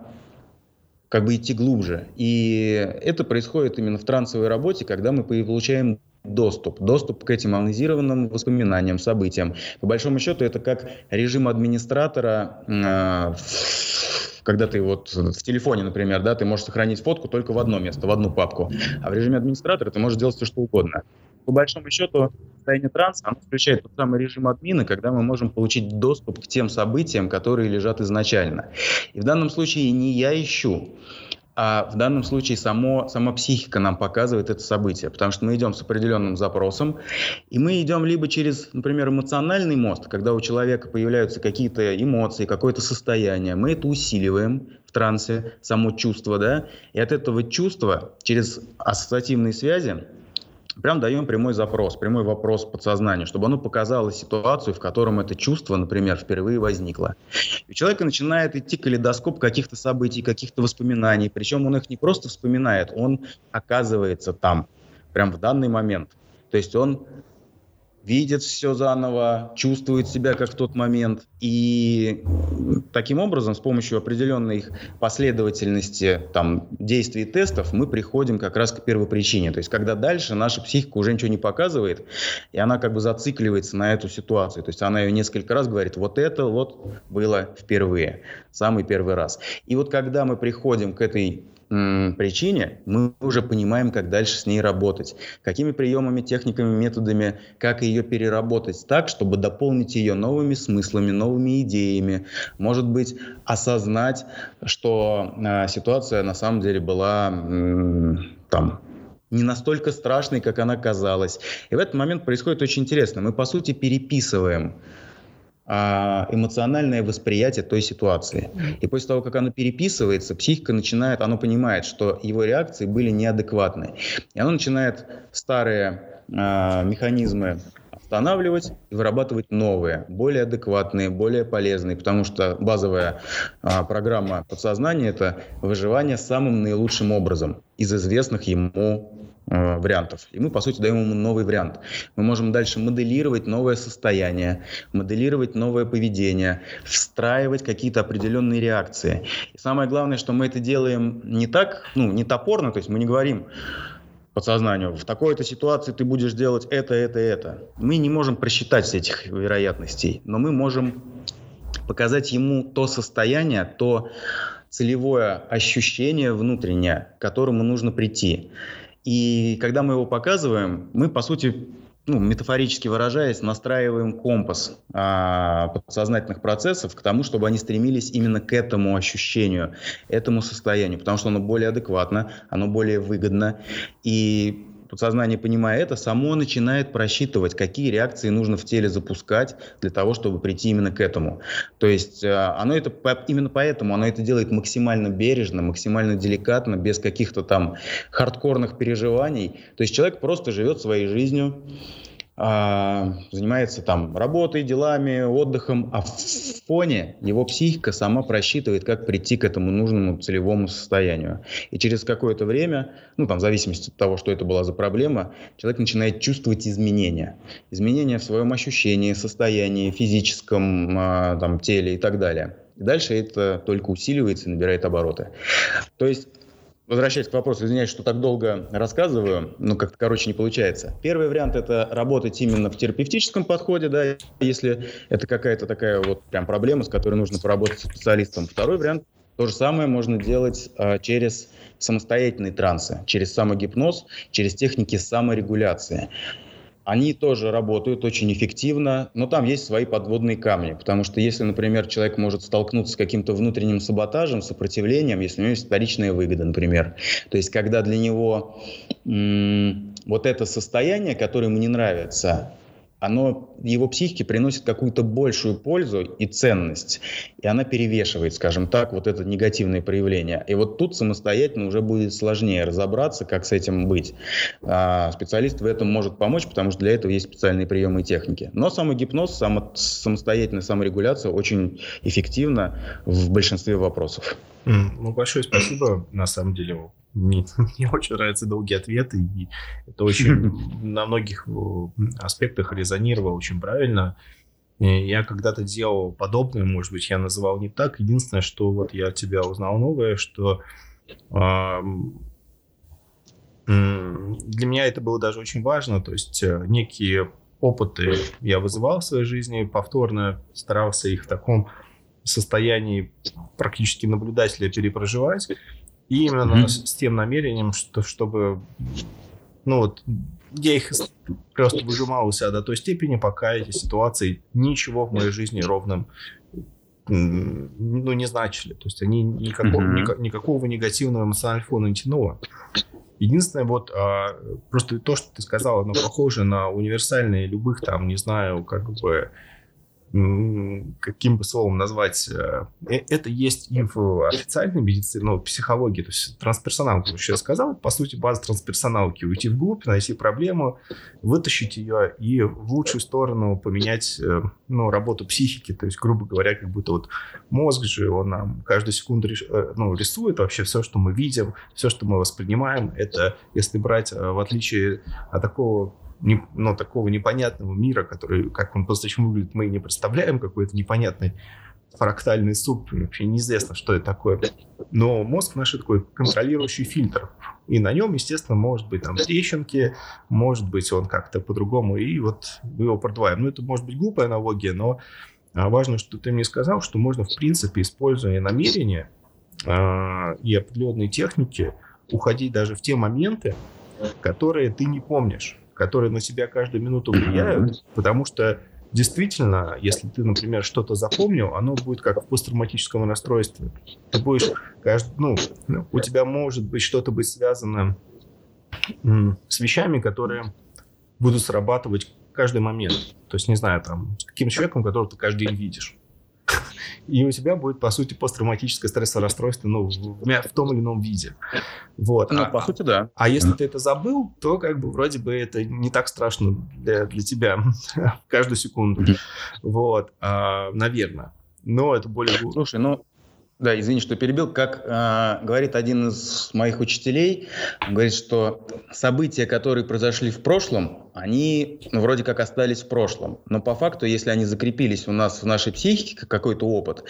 как 1.08 1.24
бы 1.26 1.36
идти 1.36 1.54
глубже. 1.54 2.08
И 2.16 2.72
это 3.02 3.22
происходит 3.22 3.78
именно 3.78 3.96
в 3.96 4.04
трансовой 4.04 4.48
работе, 4.48 4.84
когда 4.84 5.12
мы 5.12 5.22
получаем 5.22 6.00
доступ. 6.24 6.80
Доступ 6.80 7.22
к 7.22 7.30
этим 7.30 7.54
анализированным 7.54 8.28
воспоминаниям, 8.28 8.98
событиям. 8.98 9.54
По 9.78 9.86
большому 9.86 10.18
счету, 10.18 10.44
это 10.44 10.58
как 10.58 10.90
режим 11.10 11.46
администратора 11.46 12.64
э, 12.66 13.34
когда 14.48 14.66
ты 14.66 14.80
вот 14.80 15.14
в 15.14 15.42
телефоне, 15.42 15.82
например, 15.82 16.22
да, 16.22 16.34
ты 16.34 16.46
можешь 16.46 16.64
сохранить 16.64 17.02
фотку 17.02 17.28
только 17.28 17.52
в 17.52 17.58
одно 17.58 17.78
место, 17.78 18.06
в 18.06 18.10
одну 18.10 18.32
папку, 18.32 18.72
а 19.02 19.10
в 19.10 19.12
режиме 19.12 19.36
администратора 19.36 19.90
ты 19.90 19.98
можешь 19.98 20.18
делать 20.18 20.36
все, 20.36 20.46
что 20.46 20.62
угодно. 20.62 21.02
По 21.44 21.52
большому 21.52 21.90
счету, 21.90 22.32
состояние 22.56 22.88
транса, 22.88 23.24
оно 23.26 23.36
включает 23.46 23.82
тот 23.82 23.92
самый 23.94 24.18
режим 24.18 24.48
админа, 24.48 24.86
когда 24.86 25.12
мы 25.12 25.22
можем 25.22 25.50
получить 25.50 25.98
доступ 25.98 26.42
к 26.42 26.48
тем 26.48 26.70
событиям, 26.70 27.28
которые 27.28 27.68
лежат 27.68 28.00
изначально. 28.00 28.70
И 29.12 29.20
в 29.20 29.24
данном 29.24 29.50
случае 29.50 29.90
не 29.90 30.12
я 30.12 30.32
ищу, 30.32 30.94
а 31.60 31.90
в 31.90 31.96
данном 31.96 32.22
случае 32.22 32.56
само, 32.56 33.08
сама 33.08 33.32
психика 33.32 33.80
нам 33.80 33.96
показывает 33.96 34.48
это 34.48 34.60
событие, 34.60 35.10
потому 35.10 35.32
что 35.32 35.44
мы 35.44 35.56
идем 35.56 35.74
с 35.74 35.82
определенным 35.82 36.36
запросом, 36.36 37.00
и 37.50 37.58
мы 37.58 37.82
идем 37.82 38.04
либо 38.04 38.28
через, 38.28 38.72
например, 38.72 39.08
эмоциональный 39.08 39.74
мост, 39.74 40.06
когда 40.06 40.34
у 40.34 40.40
человека 40.40 40.86
появляются 40.86 41.40
какие-то 41.40 42.00
эмоции, 42.00 42.44
какое-то 42.44 42.80
состояние, 42.80 43.56
мы 43.56 43.72
это 43.72 43.88
усиливаем 43.88 44.68
в 44.86 44.92
трансе, 44.92 45.54
само 45.60 45.90
чувство, 45.90 46.38
да, 46.38 46.66
и 46.92 47.00
от 47.00 47.10
этого 47.10 47.42
чувства 47.42 48.14
через 48.22 48.60
ассоциативные 48.78 49.52
связи 49.52 50.04
прям 50.82 51.00
даем 51.00 51.26
прямой 51.26 51.54
запрос, 51.54 51.96
прямой 51.96 52.24
вопрос 52.24 52.64
подсознанию, 52.64 53.26
чтобы 53.26 53.46
оно 53.46 53.58
показало 53.58 54.12
ситуацию, 54.12 54.74
в 54.74 54.80
котором 54.80 55.20
это 55.20 55.34
чувство, 55.34 55.76
например, 55.76 56.16
впервые 56.16 56.58
возникло. 56.58 57.16
И 57.66 57.72
у 57.72 57.74
человека 57.74 58.04
начинает 58.04 58.56
идти 58.56 58.76
калейдоскоп 58.76 59.38
каких-то 59.38 59.76
событий, 59.76 60.22
каких-то 60.22 60.62
воспоминаний, 60.62 61.30
причем 61.30 61.66
он 61.66 61.76
их 61.76 61.90
не 61.90 61.96
просто 61.96 62.28
вспоминает, 62.28 62.92
он 62.94 63.20
оказывается 63.52 64.32
там, 64.32 64.68
прям 65.12 65.32
в 65.32 65.38
данный 65.38 65.68
момент. 65.68 66.10
То 66.50 66.56
есть 66.56 66.74
он 66.74 67.06
видит 68.08 68.42
все 68.42 68.72
заново, 68.72 69.52
чувствует 69.54 70.08
себя 70.08 70.32
как 70.32 70.50
в 70.50 70.54
тот 70.54 70.74
момент. 70.74 71.28
И 71.40 72.24
таким 72.92 73.18
образом, 73.18 73.54
с 73.54 73.60
помощью 73.60 73.98
определенной 73.98 74.64
последовательности 74.98 76.22
там, 76.32 76.68
действий 76.78 77.22
и 77.22 77.24
тестов, 77.26 77.74
мы 77.74 77.86
приходим 77.86 78.38
как 78.38 78.56
раз 78.56 78.72
к 78.72 78.82
первой 78.82 79.06
причине. 79.06 79.52
То 79.52 79.58
есть, 79.58 79.68
когда 79.68 79.94
дальше 79.94 80.34
наша 80.34 80.62
психика 80.62 80.96
уже 80.96 81.12
ничего 81.12 81.28
не 81.28 81.36
показывает, 81.36 82.06
и 82.52 82.58
она 82.58 82.78
как 82.78 82.94
бы 82.94 83.00
зацикливается 83.00 83.76
на 83.76 83.92
эту 83.92 84.08
ситуацию. 84.08 84.62
То 84.64 84.70
есть, 84.70 84.80
она 84.80 85.02
ее 85.02 85.12
несколько 85.12 85.52
раз 85.52 85.68
говорит, 85.68 85.98
вот 85.98 86.18
это 86.18 86.46
вот 86.46 86.80
было 87.10 87.50
впервые, 87.58 88.22
самый 88.50 88.84
первый 88.84 89.16
раз. 89.16 89.38
И 89.66 89.76
вот 89.76 89.90
когда 89.90 90.24
мы 90.24 90.38
приходим 90.38 90.94
к 90.94 91.02
этой 91.02 91.44
причине, 91.68 92.80
мы 92.86 93.12
уже 93.20 93.42
понимаем, 93.42 93.90
как 93.90 94.08
дальше 94.08 94.38
с 94.38 94.46
ней 94.46 94.60
работать, 94.60 95.16
какими 95.42 95.72
приемами, 95.72 96.22
техниками, 96.22 96.74
методами, 96.74 97.38
как 97.58 97.82
ее 97.82 98.02
переработать 98.02 98.86
так, 98.88 99.08
чтобы 99.08 99.36
дополнить 99.36 99.94
ее 99.94 100.14
новыми 100.14 100.54
смыслами, 100.54 101.10
новыми 101.10 101.62
идеями, 101.62 102.26
может 102.56 102.86
быть, 102.86 103.16
осознать, 103.44 104.24
что 104.64 105.34
э, 105.36 105.68
ситуация 105.68 106.22
на 106.22 106.34
самом 106.34 106.62
деле 106.62 106.80
была 106.80 107.30
э, 107.30 108.14
там 108.48 108.80
не 109.30 109.42
настолько 109.42 109.92
страшной, 109.92 110.40
как 110.40 110.58
она 110.58 110.76
казалась. 110.76 111.38
И 111.68 111.74
в 111.74 111.78
этот 111.78 111.94
момент 111.94 112.24
происходит 112.24 112.62
очень 112.62 112.84
интересно. 112.84 113.20
Мы, 113.20 113.32
по 113.32 113.44
сути, 113.44 113.72
переписываем 113.72 114.74
эмоциональное 115.68 117.02
восприятие 117.02 117.62
той 117.62 117.82
ситуации. 117.82 118.50
И 118.80 118.86
после 118.86 119.08
того, 119.08 119.22
как 119.22 119.36
оно 119.36 119.50
переписывается, 119.50 120.34
психика 120.34 120.72
начинает, 120.72 121.20
оно 121.20 121.36
понимает, 121.36 121.84
что 121.84 122.18
его 122.22 122.44
реакции 122.44 122.86
были 122.86 123.10
неадекватны. 123.10 123.94
И 124.34 124.40
оно 124.40 124.52
начинает 124.52 125.06
старые 125.30 126.22
а, 126.32 126.82
механизмы 126.84 127.60
останавливать 127.90 128.72
и 128.88 128.94
вырабатывать 128.94 129.50
новые, 129.50 130.06
более 130.08 130.44
адекватные, 130.44 131.10
более 131.10 131.44
полезные, 131.44 131.96
потому 131.96 132.24
что 132.24 132.56
базовая 132.58 133.20
а, 133.60 133.84
программа 133.84 134.44
подсознания– 134.48 135.08
это 135.10 135.42
выживание 135.60 136.16
самым 136.16 136.62
наилучшим 136.62 137.12
образом 137.12 137.62
из 137.76 137.92
известных 137.92 138.44
ему 138.44 139.18
Э, 139.18 139.27
вариантов. 139.48 140.26
И 140.32 140.40
мы, 140.40 140.50
по 140.50 140.60
сути, 140.60 140.80
даем 140.80 141.00
ему 141.00 141.14
новый 141.14 141.44
вариант. 141.44 141.80
Мы 142.16 142.22
можем 142.22 142.52
дальше 142.52 142.78
моделировать 142.78 143.46
новое 143.46 143.76
состояние, 143.76 144.64
моделировать 144.92 145.54
новое 145.54 145.84
поведение, 145.84 146.62
встраивать 146.84 147.64
какие-то 147.64 148.00
определенные 148.00 148.60
реакции. 148.60 149.26
И 149.54 149.58
самое 149.58 149.88
главное, 149.88 150.18
что 150.18 150.32
мы 150.32 150.46
это 150.46 150.60
делаем 150.60 151.22
не 151.24 151.46
так, 151.46 151.82
ну, 151.94 152.12
не 152.12 152.24
топорно, 152.24 152.72
то 152.72 152.78
есть 152.78 152.88
мы 152.88 152.98
не 152.98 153.06
говорим 153.06 153.46
подсознанию, 154.34 154.94
в 154.94 155.04
такой-то 155.04 155.42
ситуации 155.42 155.90
ты 155.90 156.04
будешь 156.04 156.32
делать 156.32 156.66
это, 156.70 156.94
это, 156.94 157.18
это. 157.18 157.64
Мы 157.76 157.96
не 157.96 158.08
можем 158.08 158.36
просчитать 158.36 158.94
этих 158.94 159.26
вероятностей, 159.26 160.22
но 160.24 160.38
мы 160.38 160.52
можем 160.52 161.02
показать 161.88 162.30
ему 162.30 162.62
то 162.62 162.86
состояние, 162.86 163.64
то 163.64 164.10
целевое 164.68 165.42
ощущение 165.50 166.32
внутреннее, 166.32 167.08
к 167.18 167.20
которому 167.20 167.64
нужно 167.64 167.90
прийти. 167.90 168.52
И 169.08 169.56
когда 169.58 169.82
мы 169.82 169.94
его 169.94 170.04
показываем, 170.04 170.90
мы, 170.92 171.08
по 171.08 171.22
сути, 171.22 171.68
ну, 172.06 172.18
метафорически 172.18 172.88
выражаясь, 172.88 173.40
настраиваем 173.40 174.12
компас 174.12 174.78
а, 174.92 175.68
подсознательных 175.68 176.42
процессов 176.42 176.94
к 176.94 177.00
тому, 177.00 177.22
чтобы 177.22 177.46
они 177.46 177.56
стремились 177.56 178.10
именно 178.10 178.42
к 178.42 178.52
этому 178.52 178.96
ощущению, 178.96 179.72
этому 180.08 180.42
состоянию, 180.42 180.98
потому 180.98 181.16
что 181.16 181.28
оно 181.28 181.40
более 181.40 181.70
адекватно, 181.70 182.32
оно 182.50 182.68
более 182.68 183.00
выгодно. 183.00 183.62
И 184.04 184.67
подсознание, 184.88 185.38
понимая 185.38 185.80
это, 185.80 185.96
само 185.96 186.34
начинает 186.34 186.92
просчитывать, 186.92 187.54
какие 187.54 187.90
реакции 187.90 188.28
нужно 188.28 188.56
в 188.56 188.64
теле 188.64 188.88
запускать 188.88 189.56
для 189.80 189.90
того, 189.90 190.14
чтобы 190.14 190.40
прийти 190.40 190.70
именно 190.70 190.90
к 190.90 191.00
этому. 191.00 191.40
То 191.78 191.86
есть 191.86 192.24
э, 192.24 192.32
оно 192.32 192.76
это 192.76 192.92
именно 193.28 193.48
поэтому 193.48 193.94
оно 193.94 194.06
это 194.06 194.22
делает 194.22 194.50
максимально 194.50 195.08
бережно, 195.08 195.62
максимально 195.62 196.16
деликатно, 196.16 196.76
без 196.76 196.98
каких-то 196.98 197.42
там 197.42 197.76
хардкорных 198.10 198.78
переживаний. 198.78 199.60
То 199.76 199.82
есть 199.82 199.94
человек 199.94 200.20
просто 200.20 200.52
живет 200.52 200.80
своей 200.80 201.06
жизнью, 201.06 201.62
занимается 202.38 203.82
там 203.82 204.16
работой, 204.16 204.62
делами, 204.62 205.22
отдыхом, 205.22 205.90
а 205.92 206.02
в 206.02 206.08
фоне 206.66 207.16
его 207.20 207.44
психика 207.44 207.90
сама 207.90 208.22
просчитывает, 208.22 208.84
как 208.84 209.06
прийти 209.06 209.36
к 209.36 209.44
этому 209.44 209.72
нужному 209.72 210.18
целевому 210.18 210.68
состоянию. 210.68 211.44
И 211.72 211.78
через 211.80 212.04
какое-то 212.04 212.44
время, 212.44 212.92
ну 213.16 213.26
там 213.26 213.38
в 213.38 213.40
зависимости 213.40 213.90
от 213.90 213.96
того, 213.96 214.16
что 214.16 214.30
это 214.30 214.44
была 214.44 214.62
за 214.62 214.72
проблема, 214.72 215.34
человек 215.56 215.80
начинает 215.80 216.20
чувствовать 216.20 216.68
изменения. 216.68 217.38
Изменения 217.72 218.18
в 218.18 218.24
своем 218.24 218.52
ощущении, 218.52 219.14
состоянии, 219.14 219.90
физическом 219.90 220.96
а, 220.96 221.36
там, 221.40 221.58
теле 221.58 221.94
и 221.94 221.98
так 221.98 222.20
далее. 222.20 222.56
И 222.76 222.84
дальше 222.84 223.14
это 223.14 223.60
только 223.66 223.90
усиливается 223.90 224.48
и 224.48 224.52
набирает 224.52 224.84
обороты. 224.84 225.30
То 225.96 226.06
есть 226.06 226.28
Возвращаясь 226.88 227.28
к 227.28 227.34
вопросу, 227.34 227.66
извиняюсь, 227.66 227.90
что 227.90 228.02
так 228.02 228.18
долго 228.18 228.66
рассказываю, 228.72 229.54
но 229.58 229.76
как-то 229.76 229.98
короче 229.98 230.30
не 230.30 230.32
получается. 230.32 230.94
Первый 231.02 231.28
вариант– 231.28 231.54
это 231.56 231.86
работать 231.90 232.40
именно 232.40 232.70
в 232.70 232.78
терапевтическом 232.78 233.44
подходе, 233.44 233.90
да, 233.90 234.16
если 234.40 234.88
это 235.10 235.26
какая-то 235.26 235.66
такая 235.66 236.00
вот 236.00 236.22
прям 236.24 236.46
проблема, 236.46 236.84
с 236.84 236.88
которой 236.88 237.16
нужно 237.16 237.38
поработать 237.38 237.80
с 237.80 237.82
специалистом. 237.82 238.46
Второй 238.46 238.78
вариант– 238.78 239.04
то 239.36 239.46
же 239.46 239.52
самое 239.52 239.86
можно 239.86 240.16
делать 240.16 240.70
а, 240.78 240.98
через 240.98 241.50
самостоятельные 241.78 242.52
трансы, 242.52 243.02
через 243.06 243.34
самогипноз, 243.34 244.06
через 244.30 244.54
техники 244.54 244.96
саморегуляции. 244.96 246.08
Они 246.88 247.12
тоже 247.12 247.50
работают 247.50 248.02
очень 248.06 248.32
эффективно, 248.32 249.10
но 249.12 249.26
там 249.26 249.44
есть 249.44 249.66
свои 249.66 249.84
подводные 249.84 250.38
камни, 250.38 250.72
потому 250.72 251.04
что 251.04 251.20
если, 251.20 251.42
например, 251.42 251.86
человек 251.86 252.16
может 252.16 252.42
столкнуться 252.42 252.94
с 252.94 252.96
каким-то 252.96 253.34
внутренним 253.34 253.78
саботажем, 253.78 254.40
сопротивлением, 254.40 255.20
если 255.20 255.42
у 255.42 255.44
него 255.44 255.50
есть 255.50 255.66
вторичная 255.66 256.14
выгода, 256.14 256.46
например, 256.46 256.94
то 257.28 257.36
есть 257.36 257.50
когда 257.50 257.82
для 257.82 257.98
него 257.98 258.58
м- 259.04 259.94
вот 260.06 260.24
это 260.24 260.46
состояние, 260.46 261.14
которое 261.14 261.48
ему 261.48 261.58
не 261.58 261.68
нравится, 261.68 262.54
оно 263.00 263.54
его 263.62 263.88
психике 263.88 264.24
приносит 264.24 264.64
какую-то 264.64 265.02
большую 265.02 265.56
пользу 265.56 266.02
и 266.02 266.26
ценность, 266.26 267.00
и 267.40 267.46
она 267.46 267.64
перевешивает, 267.64 268.34
скажем 268.34 268.66
так, 268.66 268.92
вот 268.92 269.06
это 269.06 269.24
негативное 269.24 269.82
проявление. 269.82 270.44
И 270.48 270.54
вот 270.54 270.78
тут 270.78 270.96
самостоятельно 270.96 271.66
уже 271.66 271.80
будет 271.80 272.12
сложнее 272.12 272.64
разобраться, 272.64 273.24
как 273.24 273.44
с 273.44 273.52
этим 273.52 273.88
быть. 273.88 274.14
А 274.62 275.12
специалист 275.12 275.60
в 275.60 275.66
этом 275.66 275.90
может 275.90 276.18
помочь, 276.18 276.46
потому 276.46 276.70
что 276.70 276.80
для 276.80 276.92
этого 276.92 277.12
есть 277.12 277.26
специальные 277.26 277.66
приемы 277.66 278.00
и 278.00 278.04
техники. 278.04 278.50
Но 278.52 278.70
самогипноз, 278.70 279.36
само, 279.36 279.72
самостоятельная 279.74 280.62
саморегуляция 280.62 281.30
очень 281.30 281.80
эффективна 282.02 282.78
в 283.04 283.30
большинстве 283.30 283.76
вопросов. 283.76 284.36
Ну, 284.64 285.12
большое 285.12 285.44
спасибо. 285.44 286.06
На 286.12 286.26
самом 286.26 286.54
деле, 286.54 286.90
мне, 287.14 287.44
очень 287.92 288.16
нравятся 288.16 288.46
долгие 288.46 288.76
ответы, 288.76 289.18
и 289.18 289.48
это 289.86 290.04
очень 290.04 290.82
на 290.82 291.06
многих 291.06 291.46
аспектах 292.18 292.72
резонировало 292.72 293.34
очень 293.34 293.60
правильно. 293.60 294.16
Я 294.78 295.24
когда-то 295.24 295.64
делал 295.64 296.12
подобное, 296.12 296.64
может 296.64 296.92
быть, 296.92 297.10
я 297.10 297.18
называл 297.18 297.58
не 297.58 297.68
так. 297.68 297.98
Единственное, 297.98 298.42
что 298.42 298.70
вот 298.70 298.94
я 298.94 299.08
от 299.08 299.16
тебя 299.16 299.42
узнал 299.42 299.76
новое, 299.76 300.14
что 300.14 300.62
э, 301.30 301.80
для 303.66 304.66
меня 304.66 304.86
это 304.86 305.00
было 305.00 305.18
даже 305.18 305.40
очень 305.40 305.62
важно. 305.62 306.00
То 306.00 306.12
есть 306.12 306.44
э, 306.44 306.62
некие 306.68 307.32
опыты 307.60 308.14
я 308.40 308.60
вызывал 308.60 309.00
в 309.00 309.04
своей 309.04 309.24
жизни 309.24 309.64
повторно, 309.64 310.40
старался 310.54 311.08
их 311.08 311.24
в 311.24 311.26
таком 311.26 311.68
состоянии 312.22 313.12
практически 313.56 314.06
наблюдателя 314.06 314.70
перепроживать. 314.70 315.48
И 316.08 316.24
именно 316.24 316.64
mm-hmm. 316.64 316.68
с, 316.68 316.90
с 316.90 316.94
тем 316.94 317.16
намерением, 317.16 317.72
что, 317.72 318.02
чтобы, 318.02 318.60
ну 319.64 319.78
вот, 319.78 320.02
я 320.52 320.74
их 320.74 320.90
просто 321.54 321.84
выжимал 321.84 322.28
у 322.28 322.32
себя 322.32 322.50
до 322.50 322.62
той 322.62 322.76
степени, 322.76 323.16
пока 323.16 323.54
эти 323.54 323.70
ситуации 323.70 324.42
ничего 324.54 325.04
в 325.04 325.12
моей 325.12 325.30
жизни 325.30 325.60
ровным 325.60 326.06
ну, 327.08 328.12
не 328.12 328.26
значили. 328.26 328.74
То 328.74 328.84
есть 328.84 329.02
они 329.02 329.22
никакого, 329.22 329.82
mm-hmm. 329.82 330.20
никакого 330.20 330.66
негативного 330.66 331.24
эмоционального 331.24 331.66
фона 331.66 331.86
не 331.86 331.94
тянуло. 331.94 332.38
Единственное, 333.18 333.64
вот 333.64 333.90
а, 333.90 334.36
просто 334.70 335.00
то, 335.00 335.16
что 335.16 335.34
ты 335.34 335.42
сказал, 335.42 335.80
оно 335.80 335.92
похоже 335.92 336.44
на 336.44 336.68
универсальные 336.68 337.46
любых 337.46 337.80
там, 337.80 338.06
не 338.06 338.16
знаю, 338.16 338.64
как 338.64 338.90
бы 339.00 339.30
каким 341.00 341.36
бы 341.36 341.44
словом 341.44 341.76
назвать, 341.76 342.28
э, 342.28 342.66
э, 342.88 343.00
это 343.10 343.28
есть 343.28 343.70
и 343.70 343.82
в 343.82 344.26
официальной 344.26 344.80
медицине, 344.80 345.24
ну, 345.24 345.40
психологии, 345.40 346.02
то 346.02 346.08
есть 346.08 346.38
трансперсоналка, 346.38 347.10
я 347.28 347.36
сказал, 347.36 347.74
по 347.74 347.90
сути, 347.90 348.16
база 348.16 348.40
трансперсоналки, 348.40 349.26
уйти 349.26 349.48
вглубь, 349.48 349.84
найти 349.84 350.14
проблему, 350.14 350.78
вытащить 351.22 351.76
ее 351.76 352.14
и 352.18 352.40
в 352.40 352.72
лучшую 352.72 353.02
сторону 353.02 353.58
поменять, 353.58 354.18
э, 354.20 354.42
ну, 354.68 354.90
работу 354.90 355.26
психики, 355.26 355.74
то 355.74 355.84
есть, 355.84 355.98
грубо 355.98 356.24
говоря, 356.24 356.54
как 356.54 356.70
будто 356.70 356.92
вот 356.92 357.08
мозг 357.50 357.84
же, 357.84 358.10
он 358.10 358.30
нам 358.30 358.62
каждую 358.62 358.92
секунду 358.92 359.28
ну, 359.76 359.94
рисует 359.94 360.38
вообще 360.38 360.62
все, 360.62 360.82
что 360.82 360.98
мы 360.98 361.12
видим, 361.12 361.54
все, 361.74 361.90
что 361.90 362.06
мы 362.06 362.18
воспринимаем, 362.18 362.92
это, 362.96 363.36
если 363.54 363.76
брать 363.76 364.12
в 364.12 364.38
отличие 364.40 365.02
от 365.30 365.42
такого 365.42 365.94
не, 366.20 366.42
ну, 366.54 366.74
такого 366.76 367.08
непонятного 367.08 367.72
мира, 367.74 368.02
который, 368.02 368.50
как 368.50 368.74
он 368.74 368.86
по-настоящему 368.86 369.30
выглядит, 369.30 369.54
мы 369.54 369.66
не 369.66 369.78
представляем, 369.78 370.38
какой-то 370.38 370.76
непонятный 370.76 371.34
фрактальный 371.96 372.54
суп, 372.54 372.92
вообще 372.92 373.24
неизвестно, 373.26 373.74
что 373.74 373.94
это 373.94 374.04
такое. 374.04 374.40
Но 374.90 375.24
мозг 375.24 375.56
наш 375.56 375.72
такой 375.72 376.04
контролирующий 376.04 376.84
фильтр. 376.84 377.30
И 377.66 377.78
на 377.78 377.92
нем, 377.92 378.14
естественно, 378.14 378.56
может 378.56 378.88
быть 378.88 379.02
там 379.02 379.16
трещинки, 379.16 379.94
может 380.28 380.68
быть 380.68 380.92
он 380.92 381.06
как-то 381.06 381.40
по-другому, 381.40 381.96
и 381.96 382.18
вот 382.18 382.60
мы 382.62 382.86
его 382.86 382.98
продуваем. 382.98 383.42
Ну, 383.42 383.48
это 383.48 383.62
может 383.62 383.84
быть 383.84 383.96
глупая 383.96 384.26
аналогия, 384.26 384.72
но 384.72 385.00
а, 385.54 385.68
важно, 385.68 385.98
что 385.98 386.18
ты 386.18 386.32
мне 386.32 386.44
сказал, 386.44 386.80
что 386.80 386.98
можно, 386.98 387.24
в 387.24 387.34
принципе, 387.34 387.82
используя 387.82 388.40
намерения 388.40 389.10
э, 389.66 390.36
и 390.42 390.54
определенные 390.54 391.08
техники, 391.08 391.74
уходить 392.10 392.52
даже 392.52 392.74
в 392.74 392.80
те 392.80 392.96
моменты, 392.96 393.54
которые 394.20 394.70
ты 394.70 394.84
не 394.84 395.00
помнишь 395.00 395.57
которые 395.78 396.10
на 396.10 396.20
себя 396.20 396.48
каждую 396.48 396.82
минуту 396.82 397.12
влияют, 397.12 397.84
потому 397.94 398.24
что 398.24 398.60
действительно, 398.92 399.78
если 399.80 400.08
ты, 400.08 400.24
например, 400.24 400.64
что-то 400.64 400.94
запомнил, 400.94 401.54
оно 401.54 401.74
будет 401.74 402.00
как 402.00 402.22
в 402.22 402.26
посттравматическом 402.26 403.08
расстройстве. 403.08 403.70
Ты 404.10 404.20
будешь, 404.20 404.50
каждый, 404.82 405.14
ну, 405.18 405.36
у 405.92 406.00
тебя 406.00 406.24
может 406.24 406.64
быть 406.64 406.82
что-то 406.82 407.12
быть 407.12 407.28
связано 407.28 407.96
с 409.48 409.60
вещами, 409.60 410.00
которые 410.00 410.52
будут 411.18 411.42
срабатывать 411.42 412.12
каждый 412.32 412.60
момент. 412.60 413.14
То 413.28 413.36
есть, 413.36 413.48
не 413.48 413.56
знаю, 413.56 413.82
там, 413.82 414.16
с 414.18 414.24
каким 414.24 414.48
человеком, 414.48 414.82
которого 414.82 415.08
ты 415.08 415.16
каждый 415.16 415.46
день 415.46 415.56
видишь 415.56 415.97
и 417.06 417.24
у 417.24 417.30
тебя 417.30 417.56
будет, 417.56 417.80
по 417.80 417.90
сути, 417.90 418.14
посттравматическое 418.14 418.88
стрессовое 418.88 419.24
расстройство 419.24 419.68
ну, 419.68 419.84
в, 419.84 419.90
в 419.90 420.52
том 420.54 420.72
или 420.72 420.80
ином 420.80 421.00
виде. 421.00 421.34
Вот. 421.96 422.30
Ну, 422.30 422.42
а, 422.42 422.46
по 422.46 422.60
сути, 422.62 422.82
да. 422.82 423.10
А 423.14 423.28
если 423.28 423.52
ты 423.52 423.64
это 423.64 423.78
забыл, 423.78 424.32
то 424.40 424.58
как 424.58 424.78
бы 424.78 424.90
вроде 424.90 425.18
бы 425.18 425.34
это 425.34 425.64
не 425.64 425.90
так 425.90 426.08
страшно 426.08 426.56
для, 426.76 427.06
для 427.06 427.22
тебя 427.22 427.64
каждую 428.28 428.56
секунду. 428.56 429.04
Вот, 429.62 430.12
а, 430.20 430.70
наверное. 430.72 431.32
Но 431.64 431.94
это 431.94 432.08
более... 432.08 432.38
Слушай, 432.52 432.80
ну, 432.80 433.04
да, 433.58 433.78
извини, 433.78 434.00
что 434.00 434.14
перебил. 434.14 434.52
Как 434.52 434.82
э, 434.84 435.44
говорит 435.44 435.74
один 435.74 436.08
из 436.08 436.50
моих 436.52 436.78
учителей, 436.78 437.48
он 437.84 437.94
говорит, 437.94 438.14
что 438.14 438.66
события, 438.92 439.46
которые 439.46 439.84
произошли 439.84 440.30
в 440.30 440.42
прошлом, 440.44 441.10
они 441.12 441.80
ну, 441.90 442.00
вроде 442.00 442.22
как 442.22 442.38
остались 442.38 442.82
в 442.82 442.88
прошлом. 442.88 443.40
Но 443.48 443.60
по 443.60 443.74
факту, 443.74 444.06
если 444.06 444.30
они 444.30 444.44
закрепились 444.44 445.08
у 445.08 445.12
нас 445.12 445.42
в 445.42 445.46
нашей 445.46 445.72
психике, 445.72 446.16
как 446.16 446.28
какой-то 446.28 446.68
опыт, 446.68 447.02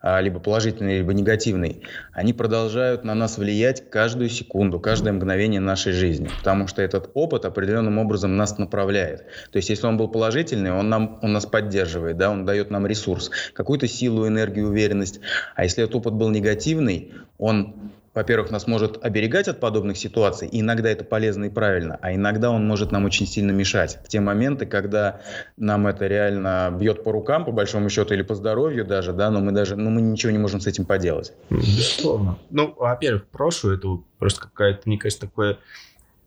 э, 0.00 0.22
либо 0.22 0.38
положительный, 0.38 0.98
либо 0.98 1.12
негативный, 1.12 1.82
они 2.12 2.32
продолжают 2.32 3.02
на 3.02 3.14
нас 3.16 3.36
влиять 3.36 3.90
каждую 3.90 4.28
секунду, 4.28 4.78
каждое 4.78 5.12
мгновение 5.12 5.60
нашей 5.60 5.92
жизни. 5.92 6.30
Потому 6.38 6.68
что 6.68 6.82
этот 6.82 7.10
опыт 7.14 7.44
определенным 7.44 7.98
образом 7.98 8.36
нас 8.36 8.58
направляет. 8.58 9.26
То 9.50 9.56
есть, 9.56 9.70
если 9.70 9.86
он 9.88 9.96
был 9.96 10.06
положительный, 10.06 10.70
он, 10.70 10.88
нам, 10.88 11.18
он 11.22 11.32
нас 11.32 11.46
поддерживает, 11.46 12.16
да, 12.16 12.30
он 12.30 12.44
дает 12.44 12.70
нам 12.70 12.86
ресурс, 12.86 13.32
какую-то 13.54 13.88
силу, 13.88 14.28
энергию, 14.28 14.68
уверенность. 14.68 15.18
А 15.56 15.64
если 15.64 15.82
это 15.82 15.95
опыт 15.96 16.14
был 16.14 16.30
негативный, 16.30 17.12
он 17.38 17.74
во-первых, 18.16 18.50
нас 18.50 18.66
может 18.66 19.04
оберегать 19.04 19.46
от 19.46 19.60
подобных 19.60 19.98
ситуаций, 19.98 20.48
и 20.48 20.62
иногда 20.62 20.88
это 20.88 21.04
полезно 21.04 21.44
и 21.44 21.50
правильно, 21.50 21.98
а 22.00 22.14
иногда 22.14 22.50
он 22.50 22.66
может 22.66 22.90
нам 22.90 23.04
очень 23.04 23.26
сильно 23.26 23.50
мешать. 23.50 23.98
В 24.02 24.08
те 24.08 24.20
моменты, 24.20 24.64
когда 24.64 25.20
нам 25.58 25.86
это 25.86 26.06
реально 26.06 26.74
бьет 26.80 27.04
по 27.04 27.12
рукам, 27.12 27.44
по 27.44 27.52
большому 27.52 27.90
счету, 27.90 28.14
или 28.14 28.22
по 28.22 28.34
здоровью 28.34 28.86
даже, 28.86 29.12
да, 29.12 29.30
но 29.30 29.40
мы 29.40 29.52
даже, 29.52 29.76
ну, 29.76 29.90
мы 29.90 30.00
ничего 30.00 30.32
не 30.32 30.38
можем 30.38 30.60
с 30.60 30.66
этим 30.66 30.86
поделать. 30.86 31.34
Безусловно. 31.50 32.38
Ну, 32.48 32.74
во-первых, 32.78 33.26
прошлое, 33.26 33.76
это 33.76 33.98
просто 34.18 34.40
какая-то, 34.40 34.80
мне 34.86 34.96
кажется, 34.96 35.26
такое 35.26 35.58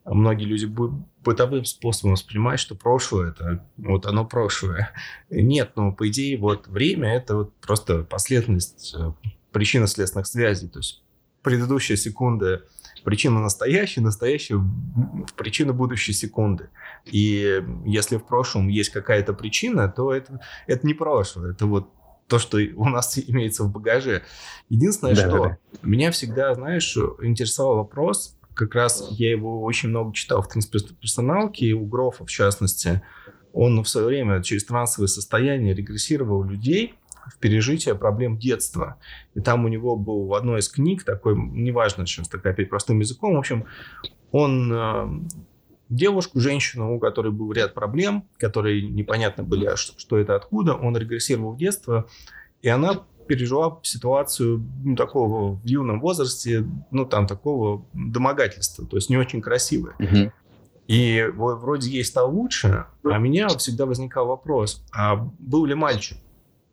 многие 0.05 0.45
люди 0.45 0.71
бытовым 1.23 1.65
способом 1.65 2.11
воспринимают, 2.11 2.61
что 2.61 2.75
прошлое 2.75 3.31
это 3.31 3.65
вот 3.77 4.05
оно 4.05 4.25
прошлое. 4.25 4.91
Нет, 5.29 5.71
ну 5.75 5.93
по 5.93 6.07
идее 6.07 6.37
вот 6.37 6.67
время 6.67 7.15
это 7.15 7.35
вот 7.35 7.53
просто 7.55 8.03
последовательность 8.03 8.95
э, 8.97 9.11
причинно-следственных 9.51 10.27
связей. 10.27 10.67
То 10.67 10.79
есть 10.79 11.03
предыдущая 11.41 11.97
секунда 11.97 12.63
причина 13.03 13.39
настоящей, 13.39 14.01
настоящая 14.01 14.61
причина 15.35 15.73
будущей 15.73 16.13
секунды. 16.13 16.69
И 17.05 17.63
если 17.85 18.17
в 18.17 18.25
прошлом 18.25 18.67
есть 18.67 18.89
какая-то 18.89 19.33
причина, 19.33 19.87
то 19.89 20.13
это, 20.13 20.41
это 20.67 20.85
не 20.85 20.93
прошлое, 20.93 21.51
это 21.51 21.65
вот 21.65 21.89
то, 22.27 22.39
что 22.39 22.57
у 22.75 22.85
нас 22.85 23.17
имеется 23.27 23.63
в 23.63 23.71
багаже. 23.71 24.23
Единственное, 24.69 25.15
да, 25.15 25.21
что 25.21 25.43
да. 25.43 25.57
меня 25.81 26.11
всегда, 26.11 26.53
знаешь, 26.53 26.95
интересовал 27.21 27.77
вопрос, 27.77 28.35
как 28.53 28.75
раз 28.75 29.07
я 29.11 29.31
его 29.31 29.63
очень 29.63 29.89
много 29.89 30.13
читал 30.13 30.41
в 30.41 30.49
трансперсоналке, 30.49 31.71
у 31.71 31.85
Грофа 31.85 32.25
в 32.25 32.29
частности, 32.29 33.01
он 33.53 33.81
в 33.81 33.87
свое 33.87 34.07
время 34.07 34.43
через 34.43 34.65
трансовое 34.65 35.07
состояние 35.07 35.73
регрессировал 35.73 36.43
людей, 36.43 36.95
в 37.29 37.37
пережитие 37.39 37.95
проблем 37.95 38.37
детства. 38.37 38.97
И 39.33 39.41
там 39.41 39.65
у 39.65 39.67
него 39.67 39.95
был 39.95 40.25
в 40.25 40.33
одной 40.33 40.59
из 40.59 40.69
книг 40.69 41.03
такой, 41.03 41.35
неважно, 41.35 42.05
сейчас 42.05 42.27
так 42.27 42.45
опять 42.45 42.69
простым 42.69 42.99
языком, 42.99 43.35
в 43.35 43.39
общем, 43.39 43.65
он 44.31 44.71
э, 44.71 45.07
девушку, 45.89 46.39
женщину, 46.39 46.95
у 46.95 46.99
которой 46.99 47.31
был 47.31 47.51
ряд 47.51 47.73
проблем, 47.73 48.25
которые 48.37 48.87
непонятно 48.89 49.43
были, 49.43 49.65
а 49.65 49.75
что, 49.75 49.99
что 49.99 50.17
это 50.17 50.35
откуда, 50.35 50.73
он 50.75 50.95
регрессировал 50.95 51.53
в 51.53 51.57
детство, 51.57 52.07
и 52.61 52.69
она 52.69 53.01
пережила 53.27 53.79
ситуацию 53.83 54.65
ну, 54.83 54.95
такого 54.95 55.55
в 55.55 55.65
юном 55.65 55.99
возрасте, 55.99 56.65
ну, 56.89 57.05
там, 57.05 57.27
такого 57.27 57.85
домогательства, 57.93 58.85
то 58.85 58.97
есть 58.97 59.09
не 59.09 59.17
очень 59.17 59.41
красивое. 59.41 59.93
Угу. 59.99 60.31
И 60.87 61.23
вроде 61.35 61.91
ей 61.91 62.03
стало 62.03 62.31
лучше, 62.31 62.85
а 63.03 63.17
у 63.17 63.19
меня 63.19 63.47
всегда 63.49 63.85
возникал 63.85 64.25
вопрос, 64.25 64.83
а 64.91 65.15
был 65.37 65.65
ли 65.65 65.75
мальчик? 65.75 66.17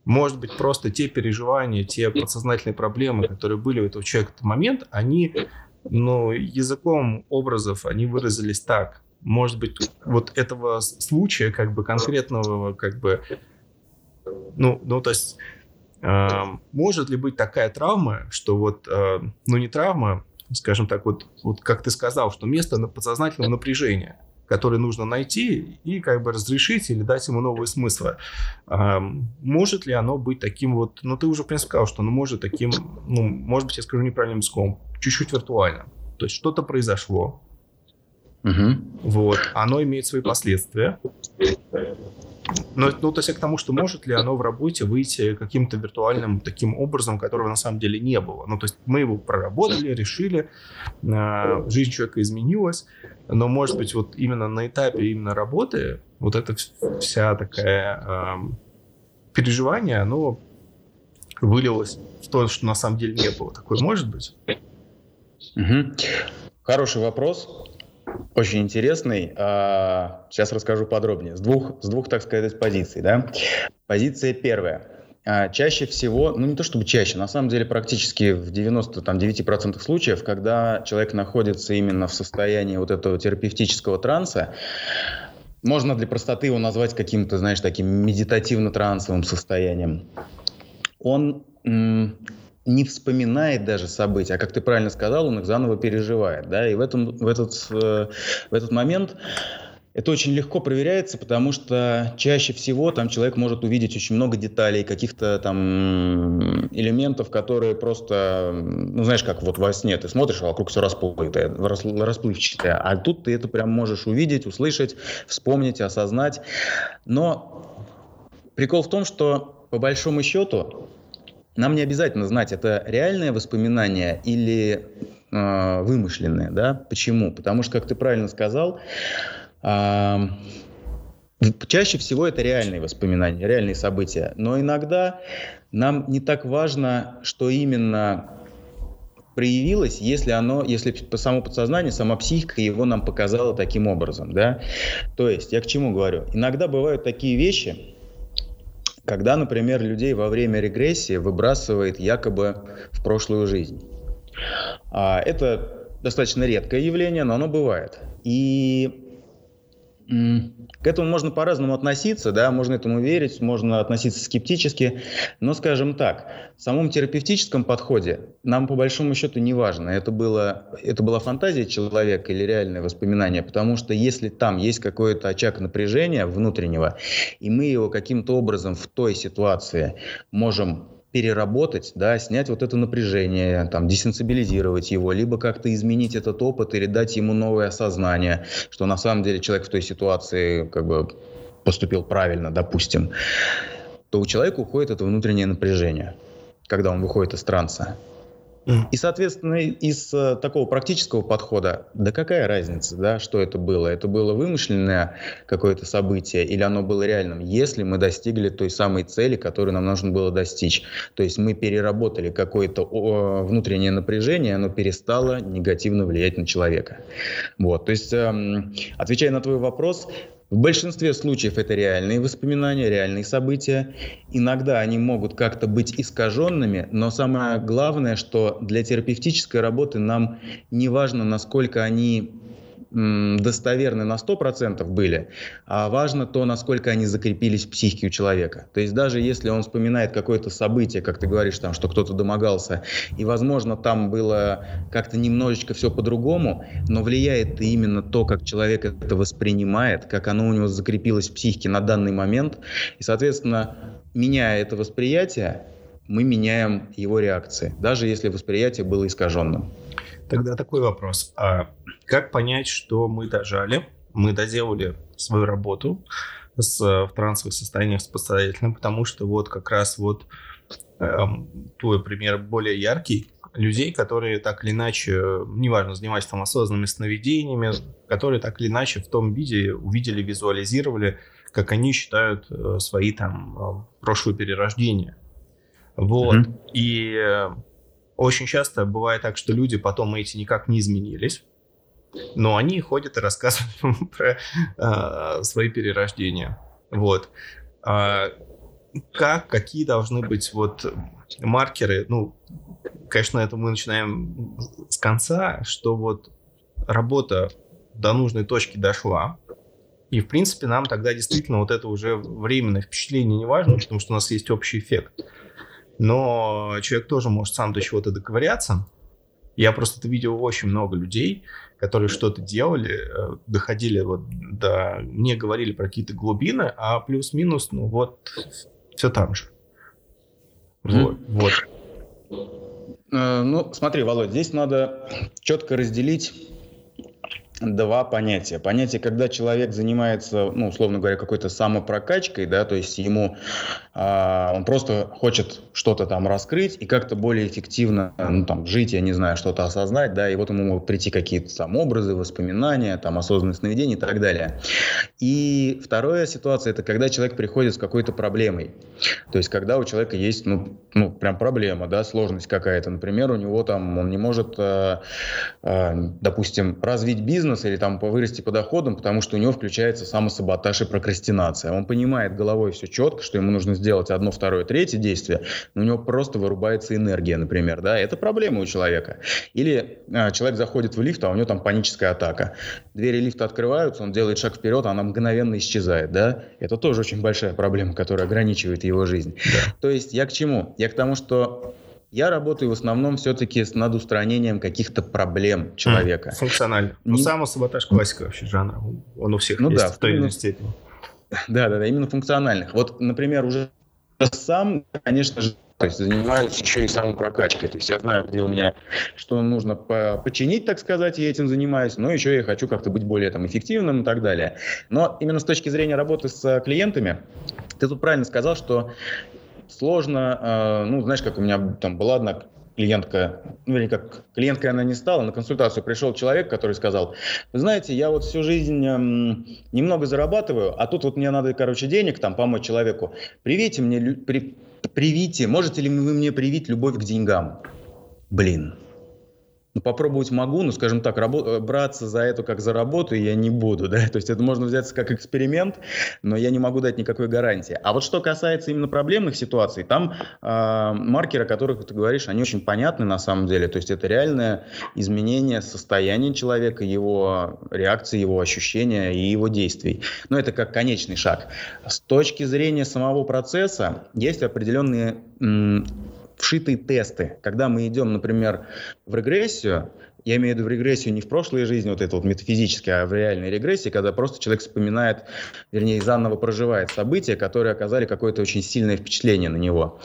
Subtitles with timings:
[0.07, 4.45] Может быть, просто те переживания, те подсознательные проблемы, которые были у этого человека в тот
[4.45, 5.35] момент, они,
[5.83, 9.03] ну, языком образов, они выразились так.
[9.21, 13.21] Может быть, вот этого случая, как бы конкретного, как бы,
[14.55, 15.39] ну, ну то есть,
[16.03, 16.29] э,
[16.71, 21.63] может ли быть такая травма, что вот, э, ну, не травма, скажем так, вот, вот
[21.63, 27.03] как ты сказал, что место подсознательного напряжения– который нужно найти и как бы разрешить или
[27.03, 28.17] дать ему новые смыслы.
[28.67, 29.01] А,
[29.41, 32.41] может ли оно быть таким вот, ну ты уже в принципе сказал, что оно может
[32.41, 32.71] таким,
[33.07, 35.87] ну может быть я скажу неправильным языком, чуть-чуть виртуально.
[36.19, 37.43] То есть что-то произошло,
[38.47, 38.77] Угу.
[39.03, 39.41] Вот.
[39.55, 41.01] Оно имеет свои последствия.
[42.75, 46.41] Но, ну, то есть к тому, что может ли оно в работе выйти каким-то виртуальным
[46.41, 48.47] таким образом, которого на самом деле не было.
[48.47, 50.49] Ну, то есть мы его проработали, решили,
[51.03, 52.87] э, жизнь человека изменилась,
[53.29, 56.55] но, может быть, вот именно на этапе именно работы вот эта
[57.01, 58.37] вся такая э,
[59.33, 60.41] переживание, оно
[61.41, 63.53] вылилось в то, что на самом деле не было.
[63.53, 64.37] Такое может быть?
[65.57, 65.93] Угу.
[66.63, 67.49] Хороший вопрос.
[68.35, 69.33] Очень интересный.
[69.37, 71.37] А, сейчас расскажу подробнее.
[71.37, 73.03] С двух, с двух, так сказать, позиций.
[73.03, 73.31] Да?
[73.87, 74.89] Позиция первая.
[75.25, 80.23] а, чаще всего, ну не то чтобы чаще, на самом деле практически в 99% случаев,
[80.23, 84.55] когда человек находится именно в состоянии вот этого терапевтического транса,
[85.63, 90.09] можно для простоты его назвать каким-то, знаешь, таким медитативно-трансовым состоянием.
[91.01, 91.45] Он
[92.67, 96.75] не вспоминает даже события, а как ты правильно сказал, он их заново переживает, да, и
[96.75, 98.07] в, этом, в, этот, э,
[98.51, 99.17] в этот момент
[99.97, 104.85] это очень легко проверяется, потому что чаще всего там человек может увидеть очень много деталей,
[104.85, 110.69] каких-то там элементов, которые просто, ну знаешь, как вот во сне ты смотришь, а вокруг
[110.69, 116.43] все расплывчатое, расплывчатое, а тут ты это прям можешь увидеть, услышать, вспомнить, осознать.
[117.07, 117.87] Но
[118.55, 120.91] прикол в том, что по большому счету
[121.57, 124.87] нам не обязательно знать, это реальное воспоминание или
[125.33, 126.75] э, вымышленное, да?
[126.75, 127.33] Почему?
[127.33, 128.81] Потому что, как ты правильно сказал,
[131.69, 134.33] Чаще всего это реальные воспоминания, реальные события.
[134.37, 135.21] Но иногда
[135.71, 138.31] нам не так важно, что именно
[139.35, 144.63] проявилось, если оно, если само подсознание, сама психика его нам показала таким образом, да.
[145.17, 146.25] То есть я к чему говорю?
[146.33, 147.96] Иногда бывают такие вещи,
[149.07, 152.57] когда, например, людей во время регрессии выбрасывает якобы
[152.91, 153.81] в прошлую жизнь.
[154.91, 157.99] А, это достаточно редкое явление, но оно бывает.
[158.25, 159.06] И
[160.09, 165.03] к этому можно по-разному относиться, да, можно этому верить, можно относиться скептически,
[165.41, 170.67] но, скажем так, в самом терапевтическом подходе нам по большому счету не важно, это, было,
[170.83, 176.25] это была фантазия человека или реальное воспоминание, потому что если там есть какой-то очаг напряжения
[176.25, 176.97] внутреннего,
[177.41, 179.97] и мы его каким-то образом в той ситуации
[180.31, 186.75] можем переработать, да, снять вот это напряжение, там, десенсибилизировать его, либо как-то изменить этот опыт
[186.75, 191.09] или дать ему новое осознание, что на самом деле человек в той ситуации как бы
[191.65, 193.13] поступил правильно, допустим,
[194.11, 196.17] то у человека уходит это внутреннее напряжение,
[196.67, 197.97] когда он выходит из транса.
[198.91, 203.87] И, соответственно, из э, такого практического подхода, да какая разница, да, что это было?
[203.87, 209.37] Это было вымышленное какое-то событие или оно было реальным, если мы достигли той самой цели,
[209.37, 210.83] которую нам нужно было достичь.
[211.15, 216.99] То есть мы переработали какое-то внутреннее напряжение, оно перестало негативно влиять на человека.
[217.59, 220.09] Вот, то есть, эм, отвечая на твой вопрос,
[220.49, 223.97] в большинстве случаев это реальные воспоминания, реальные события.
[224.31, 230.39] Иногда они могут как-то быть искаженными, но самое главное, что для терапевтической работы нам
[230.71, 232.46] не важно, насколько они
[232.97, 235.29] достоверны на 100% были,
[235.67, 238.69] а важно то, насколько они закрепились в психике у человека.
[238.73, 242.85] То есть даже если он вспоминает какое-то событие, как ты говоришь, там, что кто-то домогался,
[243.19, 249.15] и, возможно, там было как-то немножечко все по-другому, но влияет именно то, как человек это
[249.15, 252.59] воспринимает, как оно у него закрепилось в психике на данный момент.
[252.99, 253.77] И, соответственно,
[254.15, 255.65] меняя это восприятие,
[256.09, 259.73] мы меняем его реакции, даже если восприятие было искаженным.
[260.29, 261.33] Тогда такой вопрос.
[261.37, 261.71] А
[262.05, 266.05] как понять, что мы дожали, мы доделали свою работу
[266.59, 270.27] с, в трансовых состояниях с подсознательным, потому что вот как раз вот
[270.99, 277.73] эм, твой пример более яркий, людей, которые так или иначе, неважно, занимались там осознанными сновидениями,
[278.09, 281.19] которые так или иначе в том виде увидели, визуализировали,
[281.53, 285.17] как они считают э, свои там э, прошлые перерождения.
[285.97, 286.37] Вот.
[286.37, 286.71] Mm-hmm.
[286.75, 287.51] И э,
[288.17, 291.45] очень часто бывает так, что люди потом эти никак не изменились,
[292.35, 294.39] но они ходят и рассказывают про
[294.77, 296.59] э, свои перерождения.
[296.91, 297.29] Вот.
[297.83, 298.31] А,
[299.13, 300.87] как, какие должны быть вот
[301.41, 302.07] маркеры?
[302.09, 302.37] Ну,
[303.11, 306.31] конечно, это мы начинаем с конца, что вот
[306.87, 307.51] работа
[307.95, 309.39] до нужной точки дошла,
[310.11, 314.13] и, в принципе, нам тогда действительно вот это уже временное впечатление не важно, потому что
[314.13, 315.13] у нас есть общий эффект.
[315.99, 318.87] Но человек тоже может сам до чего-то доковыряться.
[319.57, 321.45] Я просто это видел очень много людей,
[321.79, 325.01] которые что-то делали, э, доходили вот до...
[325.03, 328.31] Не говорили про какие-то глубины, а плюс-минус, ну вот,
[328.95, 329.45] все там же.
[330.83, 331.17] Вот.
[331.29, 331.53] вот.
[333.13, 335.09] Э, ну, смотри, Володь, здесь надо
[335.41, 336.51] четко разделить
[337.61, 338.59] два понятия.
[338.59, 343.37] Понятие, когда человек занимается, ну, условно говоря, какой-то самопрокачкой, да, то есть ему
[343.99, 349.01] а, он просто хочет что-то там раскрыть и как-то более эффективно, ну, там, жить, я
[349.01, 353.17] не знаю, что-то осознать, да, и вот ему могут прийти какие-то там образы, воспоминания, там,
[353.17, 354.61] осознанное сновидение и так далее.
[355.19, 358.73] И вторая ситуация, это когда человек приходит с какой-то проблемой.
[359.33, 362.91] То есть, когда у человека есть, ну, ну прям проблема, да, сложность какая-то.
[362.91, 364.99] Например, у него там, он не может, э,
[365.63, 370.05] э, допустим, развить бизнес, бизнес или там вырасти по доходам, потому что у него включается
[370.05, 371.73] самосаботаж и прокрастинация.
[371.73, 375.43] Он понимает головой все четко, что ему нужно сделать одно, второе, третье действие,
[375.75, 379.19] но у него просто вырубается энергия, например, да, это проблема у человека.
[379.55, 382.55] Или а, человек заходит в лифт, а у него там паническая атака.
[382.95, 387.21] Двери лифта открываются, он делает шаг вперед, а она мгновенно исчезает, да, это тоже очень
[387.21, 389.37] большая проблема, которая ограничивает его жизнь.
[389.37, 389.75] Да.
[389.81, 390.75] То есть я к чему?
[390.79, 391.75] Я к тому, что
[392.17, 396.31] я работаю в основном все-таки над устранением каких-то проблем человека.
[396.31, 396.97] Функционально.
[397.05, 397.19] Ну, Не...
[397.19, 398.81] Ну, самосаботаж классика вообще жанра.
[399.19, 400.73] Он у всех ну, есть да, в той или иной степени.
[401.47, 402.73] Да, да, да, именно функциональных.
[402.73, 403.69] Вот, например, уже
[404.33, 407.69] сам, конечно же, то есть занимаюсь еще и самопрокачкой.
[407.69, 408.73] То есть я знаю, где у меня,
[409.15, 413.05] что нужно по починить, так сказать, и этим занимаюсь, но еще я хочу как-то быть
[413.05, 414.57] более там, эффективным и так далее.
[414.89, 417.19] Но именно с точки зрения работы с клиентами,
[417.79, 418.95] ты тут правильно сказал, что
[419.69, 420.39] сложно.
[420.41, 422.43] Э, ну, знаешь, как у меня там была одна
[422.77, 427.15] клиентка, ну, вернее, как клиенткой она не стала, на консультацию пришел человек, который сказал,
[427.53, 431.87] вы знаете, я вот всю жизнь эм, немного зарабатываю, а тут вот мне надо, короче,
[431.87, 433.15] денег там помочь человеку.
[433.43, 434.57] Привите мне, при,
[434.95, 437.63] привите, можете ли вы мне привить любовь к деньгам?
[438.29, 438.75] Блин,
[439.77, 443.51] ну, попробовать могу, но, скажем так, э, браться за это как за работу я не
[443.51, 445.75] буду, да, то есть это можно взяться как эксперимент,
[446.23, 447.79] но я не могу дать никакой гарантии.
[447.83, 452.41] А вот что касается именно проблемных ситуаций, там э, маркеры, о которых ты говоришь, они
[452.41, 454.65] очень понятны на самом деле, то есть это реальное
[454.95, 460.01] изменение состояния человека, его реакции, его ощущения и его действий.
[460.31, 461.49] Но это как конечный шаг.
[461.87, 465.17] С точки зрения самого процесса есть определенные
[466.37, 467.39] вшитые тесты.
[467.43, 468.67] Когда мы идем, например,
[469.07, 469.91] в регрессию,
[470.25, 473.07] я имею в виду в регрессию не в прошлой жизни, вот это вот метафизически, а
[473.07, 475.25] в реальной регрессии, когда просто человек вспоминает,
[475.71, 480.01] вернее, заново проживает события, которые оказали какое-то очень сильное впечатление на него,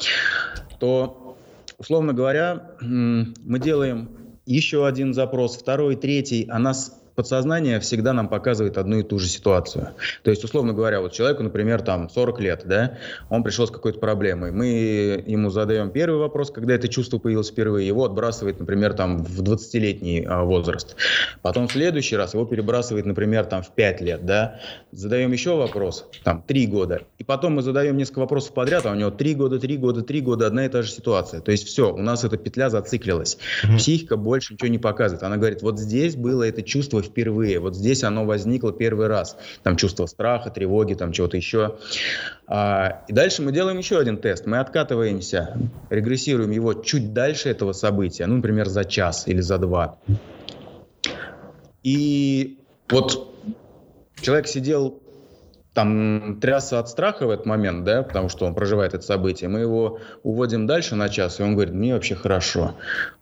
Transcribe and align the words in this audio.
то, 0.79 1.37
условно 1.79 2.13
говоря, 2.13 2.71
мы 2.81 3.59
делаем 3.59 4.09
еще 4.45 4.85
один 4.85 5.13
запрос, 5.13 5.57
второй, 5.57 5.95
третий, 5.95 6.47
а 6.49 6.59
нас 6.59 7.00
подсознание 7.15 7.79
всегда 7.79 8.13
нам 8.13 8.27
показывает 8.27 8.77
одну 8.77 8.99
и 8.99 9.03
ту 9.03 9.19
же 9.19 9.27
ситуацию. 9.27 9.89
То 10.23 10.31
есть, 10.31 10.43
условно 10.43 10.73
говоря, 10.73 11.01
вот 11.01 11.13
человеку, 11.13 11.43
например, 11.43 11.81
там 11.81 12.09
40 12.09 12.39
лет, 12.39 12.61
да, 12.65 12.97
он 13.29 13.43
пришел 13.43 13.67
с 13.67 13.71
какой-то 13.71 13.99
проблемой. 13.99 14.51
Мы 14.51 15.23
ему 15.25 15.49
задаем 15.49 15.91
первый 15.91 16.19
вопрос, 16.19 16.51
когда 16.51 16.73
это 16.73 16.87
чувство 16.87 17.17
появилось 17.17 17.49
впервые, 17.49 17.87
его 17.87 18.05
отбрасывает, 18.05 18.59
например, 18.59 18.93
там 18.93 19.23
в 19.23 19.41
20-летний 19.41 20.25
а, 20.27 20.43
возраст. 20.43 20.95
Потом 21.41 21.67
в 21.67 21.71
следующий 21.71 22.15
раз 22.15 22.33
его 22.33 22.45
перебрасывает, 22.45 23.05
например, 23.05 23.45
там 23.45 23.63
в 23.63 23.71
5 23.71 24.01
лет, 24.01 24.25
да. 24.25 24.59
Задаем 24.91 25.31
еще 25.31 25.55
вопрос, 25.55 26.05
там 26.23 26.41
3 26.41 26.67
года. 26.67 27.01
И 27.17 27.23
потом 27.23 27.55
мы 27.55 27.61
задаем 27.61 27.97
несколько 27.97 28.19
вопросов 28.19 28.53
подряд, 28.53 28.85
а 28.85 28.91
у 28.91 28.95
него 28.95 29.11
3 29.11 29.35
года, 29.35 29.59
3 29.59 29.77
года, 29.77 30.01
3 30.01 30.21
года, 30.21 30.47
одна 30.47 30.65
и 30.65 30.69
та 30.69 30.81
же 30.81 30.91
ситуация. 30.91 31.41
То 31.41 31.51
есть 31.51 31.67
все, 31.67 31.93
у 31.93 31.97
нас 31.97 32.23
эта 32.23 32.37
петля 32.37 32.69
зациклилась. 32.69 33.37
Психика 33.77 34.17
больше 34.17 34.53
ничего 34.53 34.69
не 34.69 34.79
показывает. 34.79 35.23
Она 35.23 35.37
говорит, 35.37 35.61
вот 35.61 35.79
здесь 35.79 36.15
было 36.15 36.43
это 36.43 36.61
чувство 36.61 37.00
впервые. 37.01 37.59
Вот 37.59 37.75
здесь 37.75 38.03
оно 38.03 38.25
возникло 38.25 38.71
первый 38.71 39.07
раз. 39.07 39.37
Там 39.63 39.77
чувство 39.77 40.05
страха, 40.05 40.49
тревоги, 40.49 40.93
там 40.93 41.11
чего-то 41.11 41.37
еще. 41.37 41.77
А, 42.47 43.03
и 43.07 43.13
дальше 43.13 43.41
мы 43.41 43.51
делаем 43.51 43.77
еще 43.77 43.97
один 43.99 44.17
тест. 44.17 44.45
Мы 44.45 44.59
откатываемся, 44.59 45.57
регрессируем 45.89 46.51
его 46.51 46.73
чуть 46.73 47.13
дальше 47.13 47.49
этого 47.49 47.73
события, 47.73 48.25
ну, 48.25 48.37
например, 48.37 48.67
за 48.67 48.85
час 48.85 49.27
или 49.27 49.41
за 49.41 49.57
два. 49.57 49.99
И 51.83 52.59
вот 52.89 53.35
человек 54.21 54.47
сидел 54.47 55.00
там 55.73 56.39
трясся 56.41 56.79
от 56.79 56.89
страха 56.89 57.25
в 57.25 57.29
этот 57.29 57.45
момент, 57.45 57.85
да, 57.85 58.03
потому 58.03 58.27
что 58.27 58.45
он 58.45 58.53
проживает 58.53 58.93
это 58.93 59.05
событие. 59.05 59.49
Мы 59.49 59.61
его 59.61 59.99
уводим 60.21 60.67
дальше 60.67 60.95
на 60.95 61.07
час, 61.07 61.39
и 61.39 61.43
он 61.43 61.53
говорит, 61.53 61.73
мне 61.73 61.93
вообще 61.93 62.13
хорошо. 62.13 62.75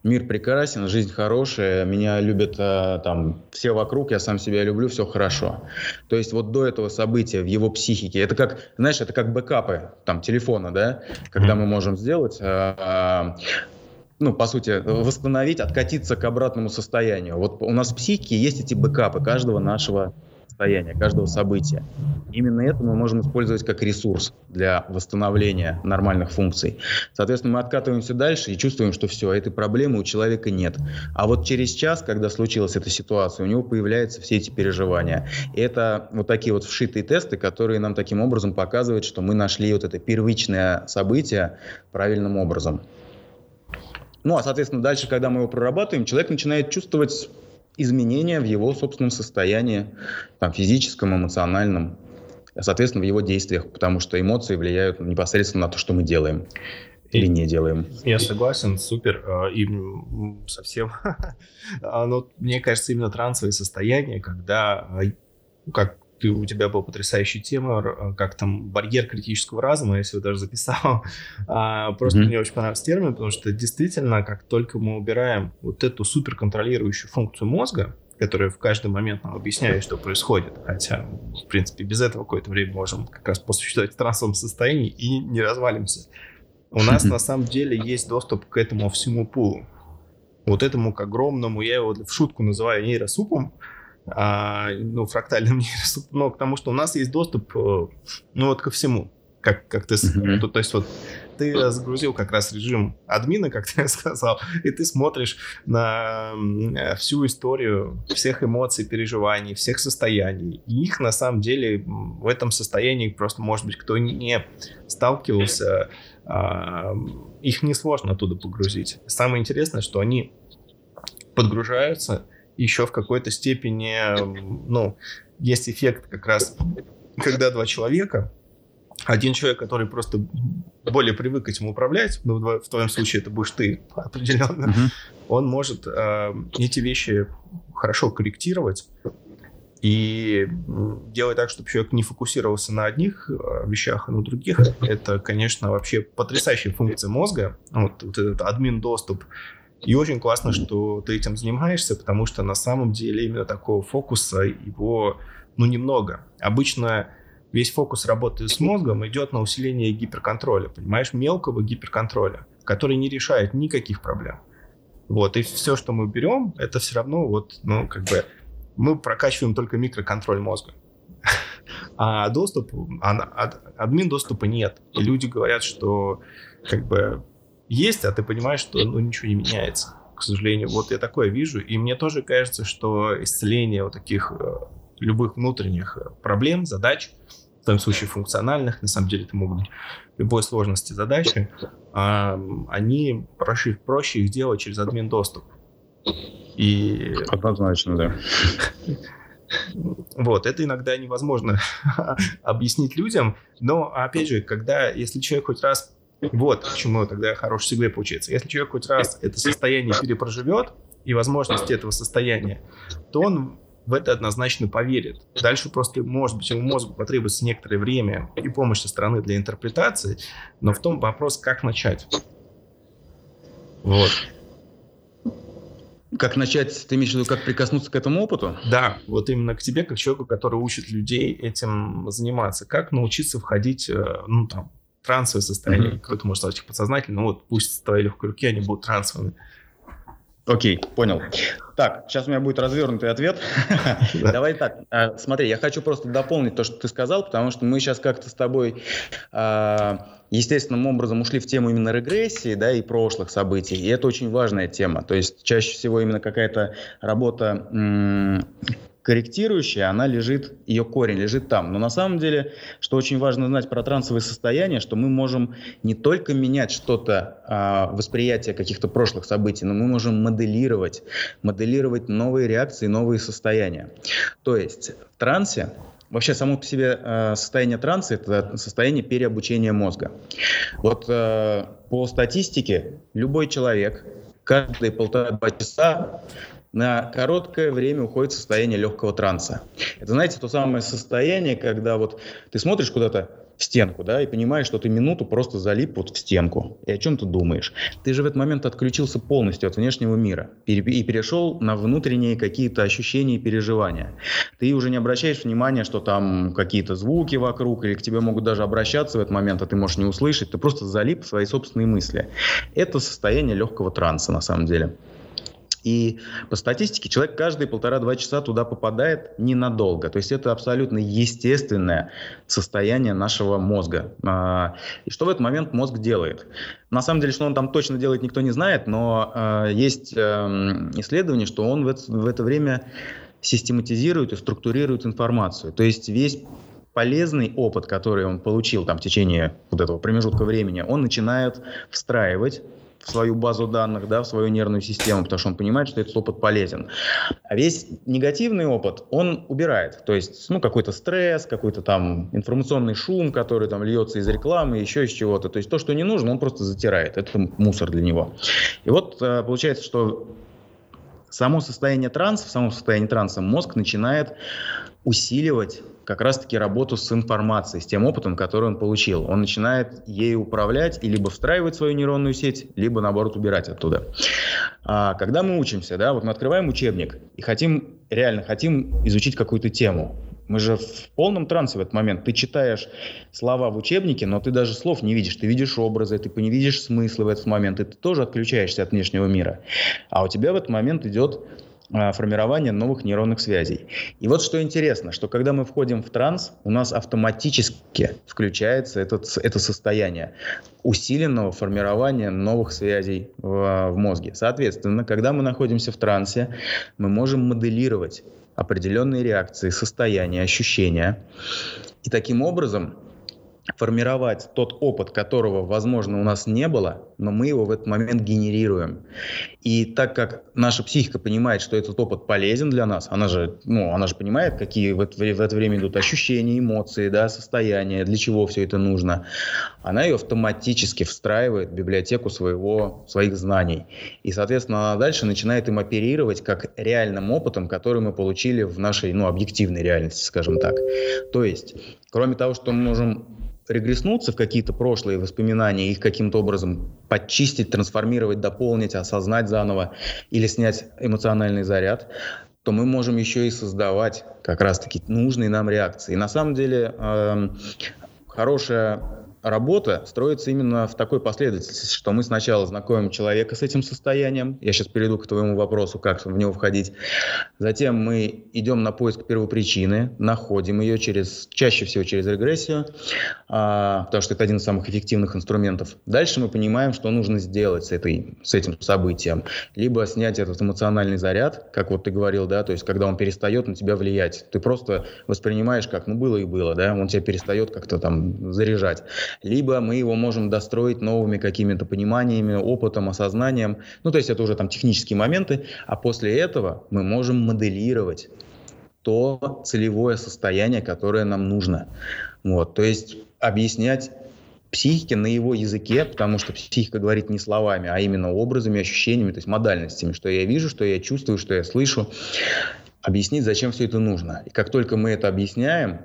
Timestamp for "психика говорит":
506.54-507.30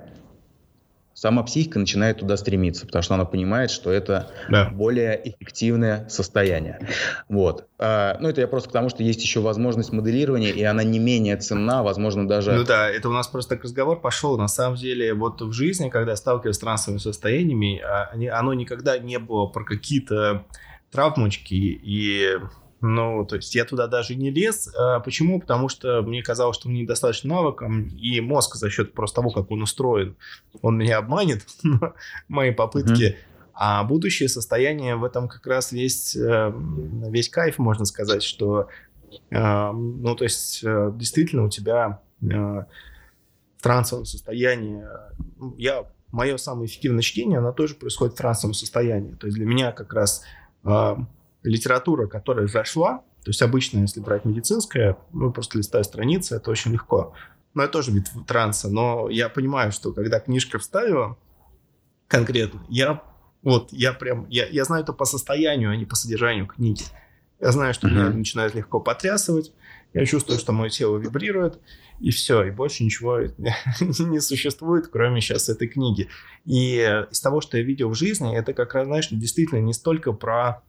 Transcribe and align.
сама 1.15 1.43
психика 1.43 1.79
начинает 1.79 2.19
туда 2.19 2.35
стремиться, 2.37 2.85
потому 2.85 3.01
что 3.01 3.15
она 3.15 3.25
понимает, 3.25 3.71
что 3.71 3.89
это 3.89 4.31
да. 4.49 4.69
более 4.69 5.29
эффективное 5.29 6.07
состояние. 6.09 6.87
Вот. 7.29 7.67
А, 7.79 8.17
ну, 8.19 8.27
это 8.27 8.41
я 8.41 8.47
просто 8.47 8.69
потому, 8.69 8.89
что 8.89 9.01
есть 9.01 9.23
еще 9.23 9.39
возможность 9.39 9.93
моделирования, 9.93 10.51
и 10.51 10.61
она 10.63 10.83
не 10.83 10.99
менее 10.99 11.37
ценна, 11.37 11.83
возможно, 11.83 12.27
даже... 12.27 12.51
Ну 12.51 12.65
да, 12.65 12.89
это 12.89 13.07
у 13.07 13.13
нас 13.13 13.27
просто 13.27 13.55
так 13.55 13.63
разговор 13.63 14.01
пошел. 14.01 14.37
На 14.37 14.49
самом 14.49 14.75
деле, 14.75 15.13
вот 15.13 15.41
в 15.41 15.53
жизни, 15.53 15.89
когда 15.89 16.17
сталкиваюсь 16.17 16.57
с 16.57 16.59
трансовыми 16.59 16.99
состояниями, 16.99 17.79
а, 17.79 18.11
оно 18.37 18.53
никогда 18.53 18.97
не 18.97 19.17
было 19.17 19.47
про 19.47 19.63
какие-то 19.63 20.45
травмочки 20.91 21.53
и 21.53 22.39
ну, 22.81 23.25
то 23.25 23.37
есть 23.37 23.55
я 23.55 23.65
туда 23.65 23.87
даже 23.87 24.15
не 24.15 24.29
лез. 24.29 24.73
А 24.77 24.99
почему? 24.99 25.39
Потому 25.39 25.69
что 25.69 26.01
мне 26.01 26.21
казалось, 26.21 26.57
что 26.57 26.69
мне 26.69 26.81
недостаточно 26.81 27.35
навыков, 27.35 27.71
и 27.97 28.21
мозг 28.21 28.55
за 28.55 28.69
счет 28.69 28.93
просто 28.93 29.21
того, 29.21 29.31
как 29.31 29.49
он 29.51 29.61
устроен, 29.61 30.15
он 30.61 30.77
меня 30.77 30.97
обманет, 30.97 31.45
мои 32.27 32.51
попытки. 32.51 33.03
Mm-hmm. 33.03 33.15
А 33.57 33.83
будущее 33.85 34.27
состояние 34.27 34.97
в 34.97 35.05
этом 35.05 35.29
как 35.29 35.47
раз 35.47 35.71
весь, 35.71 36.15
э, 36.15 36.53
весь 37.09 37.29
кайф, 37.29 37.57
можно 37.57 37.85
сказать, 37.85 38.21
что, 38.21 38.67
э, 39.31 39.71
ну, 39.71 40.13
то 40.15 40.25
есть 40.25 40.61
э, 40.61 40.91
действительно 40.93 41.45
у 41.45 41.49
тебя 41.49 42.01
в 42.21 42.67
трансовом 43.61 44.05
состоянии, 44.05 44.83
я, 45.57 45.85
мое 46.11 46.37
самое 46.37 46.67
эффективное 46.67 47.01
чтение, 47.01 47.39
оно 47.39 47.51
тоже 47.51 47.75
происходит 47.75 48.15
в 48.15 48.17
трансовом 48.17 48.53
состоянии. 48.53 49.13
То 49.13 49.27
есть 49.27 49.37
для 49.37 49.45
меня 49.45 49.71
как 49.71 49.93
раз 49.93 50.23
литература, 51.49 52.07
которая 52.07 52.47
зашла, 52.47 53.03
то 53.25 53.29
есть 53.29 53.41
обычно, 53.41 53.79
если 53.79 54.01
брать 54.01 54.23
медицинское, 54.23 54.97
ну, 55.11 55.31
просто 55.31 55.57
листая 55.57 55.81
страницы, 55.81 56.35
это 56.35 56.51
очень 56.51 56.71
легко. 56.71 57.13
Но 57.55 57.63
это 57.63 57.73
тоже 57.73 57.91
вид 57.91 58.07
транса. 58.27 58.69
Но 58.69 59.09
я 59.09 59.29
понимаю, 59.29 59.71
что 59.71 59.93
когда 59.93 60.19
книжка 60.19 60.59
вставила 60.59 61.17
конкретно, 62.07 62.61
я 62.69 63.01
вот, 63.41 63.71
я 63.71 63.93
прям, 63.93 64.27
я, 64.29 64.45
я 64.47 64.63
знаю 64.63 64.83
это 64.83 64.93
по 64.93 65.05
состоянию, 65.05 65.71
а 65.71 65.75
не 65.75 65.85
по 65.85 65.95
содержанию 65.95 66.45
книги. 66.45 66.83
Я 67.39 67.51
знаю, 67.51 67.73
что 67.73 67.87
uh-huh. 67.87 67.91
меня 67.91 68.09
начинает 68.09 68.53
легко 68.53 68.79
потрясывать, 68.79 69.51
я 69.93 70.05
чувствую, 70.05 70.37
что 70.37 70.51
мое 70.51 70.69
тело 70.69 70.97
вибрирует, 70.97 71.59
и 71.99 72.11
все, 72.11 72.43
и 72.43 72.51
больше 72.51 72.83
ничего 72.83 73.19
не 73.79 74.19
существует, 74.19 74.87
кроме 74.87 75.21
сейчас 75.21 75.49
этой 75.49 75.67
книги. 75.67 76.09
И 76.45 76.77
из 77.09 77.21
того, 77.21 77.41
что 77.41 77.57
я 77.57 77.63
видел 77.63 77.89
в 77.89 77.95
жизни, 77.95 78.37
это 78.37 78.53
как 78.53 78.75
раз, 78.75 78.85
знаешь, 78.85 79.07
действительно 79.09 79.59
не 79.59 79.73
столько 79.73 80.11
про 80.11 80.63